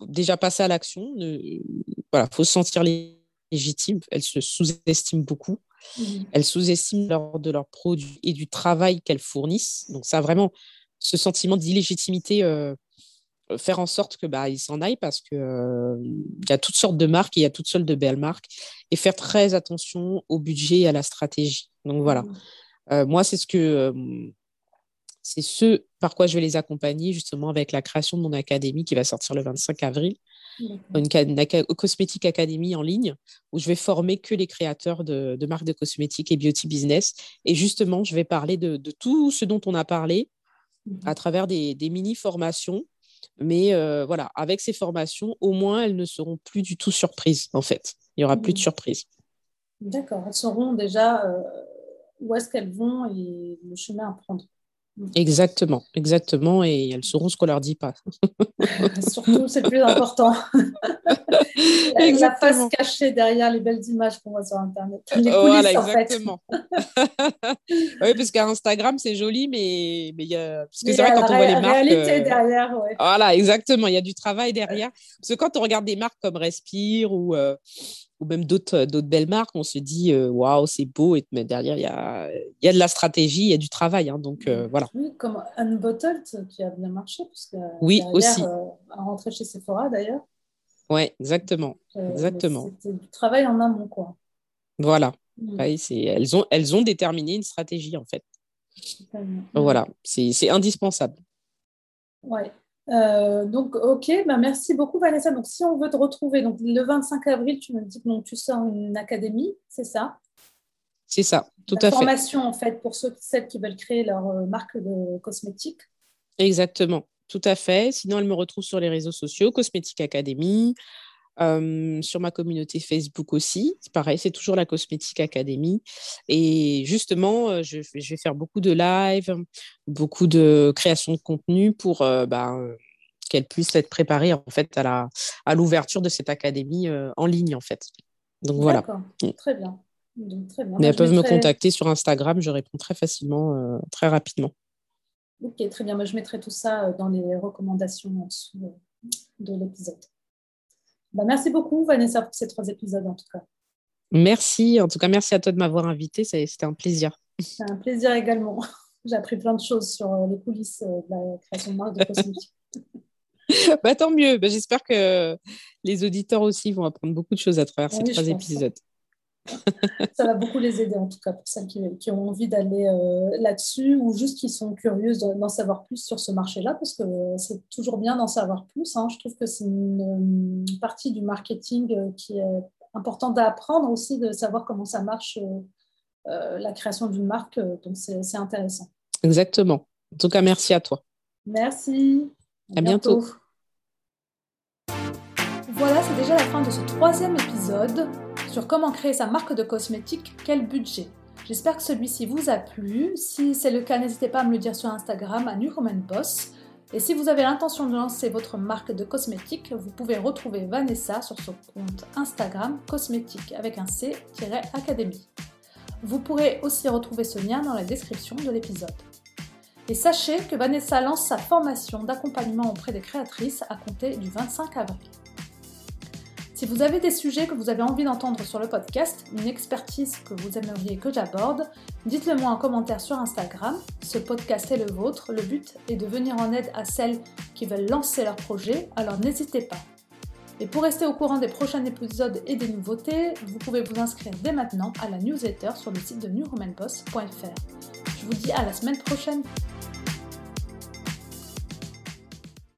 déjà 0.00 0.36
passer 0.36 0.62
à 0.62 0.68
l'action, 0.68 1.14
voilà, 2.12 2.28
faut 2.32 2.44
se 2.44 2.52
sentir 2.52 2.82
légitime. 2.82 4.00
Elle 4.10 4.22
se 4.22 4.40
sous-estime 4.40 5.22
beaucoup. 5.22 5.58
Mhm. 5.98 6.26
Elles 6.32 6.44
sous-estiment 6.44 7.08
lors 7.08 7.38
de 7.38 7.50
leurs 7.50 7.68
produits 7.68 8.18
et 8.22 8.32
du 8.32 8.48
travail 8.48 9.00
qu'elles 9.02 9.18
fournissent. 9.18 9.86
Donc, 9.90 10.04
ça 10.04 10.20
vraiment 10.20 10.52
ce 10.98 11.16
sentiment 11.16 11.56
d'illégitimité, 11.56 12.42
euh, 12.42 12.74
faire 13.58 13.78
en 13.78 13.86
sorte 13.86 14.16
que 14.16 14.26
bah, 14.26 14.48
ils 14.48 14.58
s'en 14.58 14.80
aillent 14.80 14.96
parce 14.96 15.20
qu'il 15.20 15.38
euh, 15.38 15.96
il 16.02 16.50
y 16.50 16.52
a 16.52 16.58
toutes 16.58 16.74
sortes 16.74 16.96
de 16.96 17.06
marques, 17.06 17.36
il 17.36 17.42
y 17.42 17.44
a 17.44 17.50
toutes 17.50 17.68
sortes 17.68 17.84
de 17.84 17.94
belles 17.94 18.16
marques, 18.16 18.46
et 18.90 18.96
faire 18.96 19.14
très 19.14 19.54
attention 19.54 20.24
au 20.28 20.38
budget 20.38 20.80
et 20.80 20.88
à 20.88 20.92
la 20.92 21.02
stratégie. 21.02 21.70
Donc 21.84 22.02
voilà. 22.02 22.24
Euh, 22.92 23.06
moi, 23.06 23.24
c'est 23.24 23.36
ce 23.36 23.46
que 23.46 23.92
c'est 25.28 25.42
ce 25.42 25.84
par 25.98 26.14
quoi 26.14 26.28
je 26.28 26.34
vais 26.34 26.40
les 26.40 26.54
accompagner 26.54 27.12
justement 27.12 27.48
avec 27.48 27.72
la 27.72 27.82
création 27.82 28.16
de 28.16 28.22
mon 28.22 28.32
académie 28.32 28.84
qui 28.84 28.94
va 28.94 29.02
sortir 29.02 29.34
le 29.34 29.42
25 29.42 29.82
avril 29.82 30.16
une, 30.94 31.08
cosmétique 31.76 32.24
académie 32.24 32.76
en 32.76 32.82
ligne 32.82 33.16
où 33.50 33.58
je 33.58 33.66
vais 33.66 33.74
former 33.74 34.18
que 34.18 34.36
les 34.36 34.46
créateurs 34.46 35.02
de, 35.02 35.44
marques 35.48 35.64
de 35.64 35.72
cosmétiques 35.72 36.30
et 36.30 36.36
beauty 36.36 36.68
business. 36.68 37.14
Et 37.44 37.56
justement, 37.56 38.04
je 38.04 38.14
vais 38.14 38.24
parler 38.24 38.56
de, 38.56 38.76
tout 38.92 39.32
ce 39.32 39.44
dont 39.44 39.60
on 39.66 39.74
a 39.74 39.84
parlé 39.84 40.30
à 41.04 41.10
mhm. 41.10 41.14
travers 41.14 41.46
des, 41.46 41.76
mini-formations. 41.80 42.84
Mais 43.38 43.74
euh, 43.74 44.06
voilà, 44.06 44.30
avec 44.34 44.60
ces 44.60 44.72
formations, 44.72 45.36
au 45.40 45.52
moins, 45.52 45.82
elles 45.82 45.96
ne 45.96 46.04
seront 46.04 46.38
plus 46.44 46.62
du 46.62 46.76
tout 46.76 46.92
surprises, 46.92 47.48
en 47.52 47.62
fait. 47.62 47.94
Il 48.16 48.20
n'y 48.20 48.24
aura 48.24 48.36
plus 48.36 48.52
de 48.52 48.58
mhm. 48.58 48.62
surprises. 48.62 49.04
D'accord, 49.80 50.22
elles 50.26 50.34
sauront 50.34 50.72
déjà 50.72 51.26
euh, 51.26 51.42
où 52.20 52.34
est-ce 52.34 52.48
qu'elles 52.48 52.72
vont 52.72 53.04
et 53.14 53.58
le 53.62 53.76
chemin 53.76 54.08
à 54.08 54.12
prendre. 54.12 54.46
Exactement, 55.14 55.84
exactement, 55.94 56.64
et 56.64 56.90
elles 56.90 57.04
sauront 57.04 57.28
ce 57.28 57.36
qu'on 57.36 57.44
leur 57.46 57.60
dit 57.60 57.74
pas. 57.74 57.92
Surtout, 59.10 59.46
c'est 59.46 59.60
le 59.60 59.68
plus 59.68 59.82
important. 59.82 60.34
la, 61.98 62.10
la 62.10 62.34
face 62.36 62.68
cachée 62.70 63.12
derrière 63.12 63.50
les 63.50 63.60
belles 63.60 63.84
images 63.88 64.18
qu'on 64.20 64.30
voit 64.30 64.44
sur 64.44 64.56
Internet. 64.56 65.02
Les 65.16 65.30
coulisses, 65.30 65.32
voilà, 65.32 65.72
exactement. 65.72 66.40
oui, 67.70 68.14
parce 68.16 68.30
qu'Instagram, 68.30 68.98
c'est 68.98 69.16
joli, 69.16 69.48
mais 69.48 70.08
il 70.08 70.28
y 70.28 70.34
a... 70.34 70.64
Parce 70.64 70.82
que 70.82 70.92
c'est 70.92 71.02
vrai, 71.02 71.12
quand 71.14 71.30
on 71.30 71.36
voit 71.36 71.46
les 71.46 71.60
marques... 71.60 71.74
réalité 71.74 72.12
euh, 72.12 72.24
derrière, 72.24 72.82
ouais. 72.82 72.96
Voilà, 72.98 73.34
exactement, 73.34 73.88
il 73.88 73.94
y 73.94 73.98
a 73.98 74.02
du 74.02 74.14
travail 74.14 74.54
derrière. 74.54 74.90
Parce 75.20 75.28
que 75.28 75.34
quand 75.34 75.58
on 75.58 75.60
regarde 75.60 75.84
des 75.84 75.96
marques 75.96 76.18
comme 76.22 76.36
Respire 76.36 77.12
ou... 77.12 77.34
Euh, 77.34 77.54
ou 78.20 78.24
même 78.24 78.44
d'autres 78.44 78.78
euh, 78.78 78.86
d'autres 78.86 79.08
belles 79.08 79.28
marques, 79.28 79.54
on 79.54 79.62
se 79.62 79.78
dit 79.78 80.12
euh, 80.12 80.28
waouh, 80.28 80.66
c'est 80.66 80.84
beau, 80.84 81.16
et, 81.16 81.26
mais 81.32 81.44
derrière, 81.44 81.76
il 81.76 81.82
y 81.82 81.86
a, 81.86 82.30
y 82.62 82.68
a 82.68 82.72
de 82.72 82.78
la 82.78 82.88
stratégie, 82.88 83.42
il 83.42 83.50
y 83.50 83.54
a 83.54 83.58
du 83.58 83.68
travail. 83.68 84.08
Hein, 84.08 84.18
donc 84.18 84.46
euh, 84.46 84.68
voilà. 84.68 84.88
Oui, 84.94 85.14
comme 85.16 85.42
Unbottled 85.56 86.24
qui 86.48 86.62
a 86.62 86.70
bien 86.70 86.88
marché, 86.88 87.24
parce 87.24 87.46
que 87.46 87.56
oui, 87.80 88.02
aussi. 88.12 88.42
à 88.42 89.02
rentrer 89.02 89.30
chez 89.30 89.44
Sephora 89.44 89.88
d'ailleurs. 89.88 90.24
Oui, 90.88 91.10
exactement. 91.18 91.76
exactement. 91.94 92.70
C'était 92.80 92.96
du 92.96 93.08
travail 93.08 93.46
en 93.46 93.58
amont, 93.60 93.88
quoi. 93.88 94.14
Voilà. 94.78 95.12
Mm. 95.36 95.60
elles, 95.60 96.36
ont, 96.36 96.44
elles 96.50 96.76
ont 96.76 96.82
déterminé 96.82 97.34
une 97.34 97.42
stratégie, 97.42 97.96
en 97.96 98.04
fait. 98.04 98.22
Voilà, 99.52 99.86
c'est 100.04 100.48
indispensable. 100.48 101.16
Ouais. 102.22 102.52
Euh, 102.88 103.44
donc, 103.46 103.74
ok, 103.74 104.10
bah 104.26 104.36
merci 104.36 104.74
beaucoup 104.74 104.98
Vanessa. 104.98 105.30
Donc, 105.30 105.46
si 105.46 105.64
on 105.64 105.76
veut 105.76 105.90
te 105.90 105.96
retrouver, 105.96 106.42
donc 106.42 106.58
le 106.60 106.82
25 106.82 107.26
avril, 107.26 107.58
tu 107.58 107.72
me 107.72 107.82
dis 107.82 108.00
que 108.00 108.22
tu 108.22 108.36
sors 108.36 108.64
une 108.64 108.96
académie, 108.96 109.54
c'est 109.68 109.84
ça? 109.84 110.18
C'est 111.06 111.22
ça, 111.22 111.48
tout 111.66 111.76
à 111.82 111.90
fait. 111.90 111.96
Formation 111.96 112.42
en 112.42 112.52
fait 112.52 112.80
pour 112.82 112.94
ceux 112.94 113.14
celles 113.20 113.46
qui 113.46 113.58
veulent 113.58 113.76
créer 113.76 114.04
leur 114.04 114.26
euh, 114.28 114.46
marque 114.46 114.76
de 114.76 115.18
cosmétiques. 115.18 115.82
Exactement, 116.38 117.06
tout 117.28 117.40
à 117.44 117.54
fait. 117.54 117.92
Sinon, 117.92 118.18
elle 118.18 118.24
me 118.24 118.34
retrouve 118.34 118.64
sur 118.64 118.80
les 118.80 118.88
réseaux 118.88 119.12
sociaux, 119.12 119.50
Cosmétique 119.50 120.00
Academy, 120.00 120.74
euh, 121.40 122.00
sur 122.02 122.20
ma 122.20 122.30
communauté 122.30 122.80
Facebook 122.80 123.32
aussi. 123.32 123.76
C'est 123.80 123.92
pareil, 123.92 124.18
c'est 124.18 124.30
toujours 124.30 124.56
la 124.56 124.66
Cosmétique 124.66 125.20
Academy. 125.20 125.82
Et 126.28 126.84
justement, 126.86 127.62
je, 127.62 127.80
je, 127.82 128.10
vais 128.10 128.16
faire 128.16 128.34
beaucoup 128.34 128.60
de 128.60 128.72
live, 128.72 129.34
beaucoup 129.86 130.26
de 130.26 130.72
création 130.74 131.12
de 131.12 131.18
contenu 131.18 131.72
pour 131.72 131.98
bah, 131.98 132.56
qu'elle 133.30 133.46
puisse 133.46 133.74
être 133.74 133.88
préparée 133.88 134.32
en 134.32 134.44
fait 134.50 134.76
à 134.78 134.82
la 134.82 135.08
à 135.44 135.54
l'ouverture 135.54 136.00
de 136.00 136.08
cette 136.08 136.28
académie 136.28 136.88
en 137.16 137.26
ligne 137.26 137.54
en 137.54 137.60
fait. 137.60 137.80
Donc 138.42 138.62
voilà. 138.62 138.82
Mm. 139.22 139.30
Très 139.32 139.54
bien. 139.54 139.78
très 140.48 140.64
bien. 140.64 140.76
Mais 140.78 140.86
elles 140.88 140.96
peuvent 140.96 141.12
me 141.12 141.22
contacter 141.22 141.70
sur 141.70 141.88
Instagram, 141.88 142.40
je 142.40 142.50
réponds 142.50 142.78
très 142.78 142.94
facilement, 142.94 143.80
très 143.90 144.08
rapidement. 144.08 144.52
Ok, 145.42 145.68
très 145.70 145.84
bien. 145.84 145.96
Moi, 145.96 146.06
je 146.06 146.14
mettrai 146.14 146.40
tout 146.40 146.50
ça 146.50 146.92
dans 146.92 147.08
les 147.08 147.36
recommandations 147.36 148.10
en 148.22 148.26
dessous 148.26 148.58
de 149.38 149.54
l'épisode. 149.54 150.00
Bah, 151.16 151.24
merci 151.24 151.48
beaucoup, 151.48 151.86
Vanessa, 151.86 152.20
pour 152.20 152.34
ces 152.34 152.46
trois 152.46 152.68
épisodes, 152.68 153.06
en 153.06 153.14
tout 153.14 153.24
cas. 153.32 153.42
Merci. 154.12 154.82
En 154.82 154.86
tout 154.86 154.98
cas, 154.98 155.08
merci 155.08 155.34
à 155.34 155.40
toi 155.40 155.50
de 155.50 155.56
m'avoir 155.56 155.86
invité. 155.86 156.24
C'était 156.24 156.66
un 156.66 156.74
plaisir. 156.74 157.18
C'est 157.40 157.68
un 157.70 157.76
plaisir 157.76 158.12
également. 158.12 158.60
J'ai 159.06 159.16
appris 159.16 159.38
plein 159.38 159.54
de 159.54 159.60
choses 159.60 159.90
sur 159.92 160.12
euh, 160.12 160.26
les 160.26 160.38
coulisses 160.40 160.82
euh, 160.82 161.00
de 161.08 161.10
la 161.10 161.38
création 161.38 161.72
de 161.72 161.76
marque 161.78 161.96
de 161.96 162.04
cosmétiques. 162.04 162.52
bah, 163.82 163.94
tant 163.94 164.10
mieux. 164.10 164.36
Bah, 164.36 164.48
j'espère 164.48 164.82
que 164.82 165.38
les 165.84 166.04
auditeurs 166.04 166.42
aussi 166.42 166.70
vont 166.72 166.84
apprendre 166.84 167.14
beaucoup 167.14 167.34
de 167.34 167.40
choses 167.40 167.58
à 167.58 167.64
travers 167.64 167.90
ces 167.90 168.02
trois 168.02 168.28
épisodes. 168.28 168.74
ça 170.14 170.24
va 170.24 170.34
beaucoup 170.34 170.58
les 170.58 170.80
aider, 170.80 170.96
en 170.96 171.06
tout 171.06 171.18
cas, 171.18 171.32
pour 171.32 171.46
celles 171.46 171.66
qui, 171.66 172.10
ont 172.10 172.28
envie 172.28 172.48
d'aller 172.48 172.86
euh, 172.86 173.36
là-dessus 173.40 173.96
ou 173.96 174.16
juste 174.16 174.38
qui 174.38 174.48
sont 174.48 174.74
curieuses 174.74 175.20
d'en 175.20 175.48
savoir 175.48 175.84
plus 175.84 176.04
sur 176.04 176.20
ce 176.20 176.32
marché-là, 176.32 176.74
parce 176.74 176.94
que 176.94 177.04
c'est 177.38 177.68
toujours 177.70 177.98
bien 177.98 178.16
d'en 178.16 178.26
savoir 178.26 178.66
plus. 178.66 178.96
Hein. 178.96 179.08
Je 179.10 179.18
trouve 179.18 179.36
que 179.36 179.46
c'est 179.46 179.64
une, 179.64 180.55
partie 180.78 181.12
du 181.12 181.22
marketing 181.22 181.92
euh, 181.96 182.10
qui 182.16 182.38
est 182.38 182.44
importante 182.94 183.38
à 183.38 183.46
apprendre 183.46 183.90
aussi, 183.90 184.18
de 184.18 184.32
savoir 184.32 184.64
comment 184.64 184.84
ça 184.84 185.02
marche, 185.02 185.38
euh, 186.28 186.58
la 186.58 186.72
création 186.72 187.06
d'une 187.06 187.26
marque. 187.26 187.58
Donc, 187.58 187.96
c'est 187.96 188.36
intéressant. 188.36 188.88
Exactement. 189.22 189.86
En 190.14 190.16
tout 190.18 190.28
cas, 190.28 190.42
merci 190.42 190.72
à 190.74 190.80
toi. 190.80 191.02
Merci. 191.44 192.30
À, 192.74 192.80
bientôt. 192.80 193.24
Voilà, 195.72 196.02
c'est 196.02 196.16
déjà 196.16 196.36
la 196.36 196.44
fin 196.44 196.62
de 196.62 196.70
ce 196.70 196.80
troisième 196.80 197.34
épisode 197.34 198.08
sur 198.50 198.66
comment 198.66 198.90
créer 198.90 199.12
sa 199.12 199.26
marque 199.26 199.54
de 199.54 199.62
cosmétiques, 199.62 200.32
quel 200.44 200.66
budget. 200.66 201.08
J'espère 201.46 201.76
que 201.76 201.82
celui-ci 201.82 202.26
vous 202.26 202.50
a 202.50 202.56
plu. 202.56 203.16
Si 203.16 203.54
c'est 203.54 203.70
le 203.70 203.82
cas, 203.82 203.98
n'hésitez 203.98 204.28
pas 204.28 204.40
à 204.40 204.44
me 204.44 204.52
le 204.52 204.58
dire 204.58 204.74
sur 204.74 204.88
Instagram 204.90 205.46
à 205.46 205.54
New 205.54 205.72
Boss. 206.08 206.52
Et 206.92 207.00
si 207.00 207.14
vous 207.14 207.28
avez 207.28 207.42
l'intention 207.42 207.88
de 207.88 207.96
lancer 207.96 208.28
votre 208.28 208.58
marque 208.58 208.92
de 208.92 209.04
cosmétiques, 209.04 209.72
vous 209.76 209.90
pouvez 209.90 210.18
retrouver 210.18 210.66
Vanessa 210.66 211.20
sur 211.20 211.38
son 211.40 211.54
compte 211.74 212.04
Instagram 212.14 212.78
cosmétique 212.88 213.52
avec 213.52 213.78
un 213.78 213.86
C-académie. 213.86 215.28
Vous 216.04 216.20
pourrez 216.20 216.60
aussi 216.62 216.88
retrouver 216.88 217.24
ce 217.24 217.40
lien 217.40 217.60
dans 217.60 217.74
la 217.74 217.82
description 217.82 218.36
de 218.36 218.50
l'épisode. 218.50 218.90
Et 219.88 219.94
sachez 219.94 220.36
que 220.38 220.54
Vanessa 220.54 221.00
lance 221.00 221.26
sa 221.26 221.38
formation 221.38 222.04
d'accompagnement 222.04 222.70
auprès 222.70 222.92
des 222.92 223.00
créatrices 223.00 223.62
à 223.68 223.76
compter 223.76 224.16
du 224.16 224.30
25 224.30 224.76
avril. 224.76 224.98
Si 226.56 226.64
vous 226.64 226.80
avez 226.80 227.00
des 227.00 227.10
sujets 227.10 227.46
que 227.46 227.52
vous 227.52 227.68
avez 227.68 227.82
envie 227.82 228.04
d'entendre 228.04 228.42
sur 228.42 228.58
le 228.58 228.66
podcast, 228.66 229.26
une 229.38 229.46
expertise 229.46 230.16
que 230.16 230.32
vous 230.32 230.56
aimeriez 230.56 230.96
que 230.96 231.12
j'aborde, 231.12 231.68
dites-le 232.06 232.34
moi 232.34 232.48
en 232.48 232.56
commentaire 232.56 232.98
sur 232.98 233.18
Instagram. 233.18 233.76
Ce 234.02 234.16
podcast 234.16 234.70
est 234.70 234.78
le 234.78 234.90
vôtre. 234.90 235.34
Le 235.34 235.42
but 235.42 235.74
est 235.90 235.96
de 235.96 236.06
venir 236.06 236.34
en 236.38 236.54
aide 236.54 236.70
à 236.72 236.86
celles 236.86 237.18
qui 237.54 237.66
veulent 237.66 237.86
lancer 237.90 238.24
leur 238.24 238.36
projet, 238.36 238.88
alors 238.96 239.20
n'hésitez 239.20 239.60
pas. 239.60 239.76
Et 240.58 240.66
pour 240.66 240.84
rester 240.84 241.04
au 241.04 241.12
courant 241.12 241.36
des 241.36 241.48
prochains 241.48 241.84
épisodes 241.84 242.42
et 242.46 242.56
des 242.56 242.68
nouveautés, 242.68 243.34
vous 243.44 243.58
pouvez 243.58 243.82
vous 243.82 244.00
inscrire 244.00 244.32
dès 244.42 244.52
maintenant 244.52 244.94
à 245.02 245.10
la 245.10 245.18
newsletter 245.18 245.72
sur 245.76 245.90
le 245.90 246.00
site 246.00 246.20
de 246.20 246.28
newromanboss.fr. 246.28 247.20
Je 248.18 248.24
vous 248.24 248.32
dis 248.32 248.52
à 248.52 248.64
la 248.64 248.72
semaine 248.72 248.96
prochaine. 248.96 249.42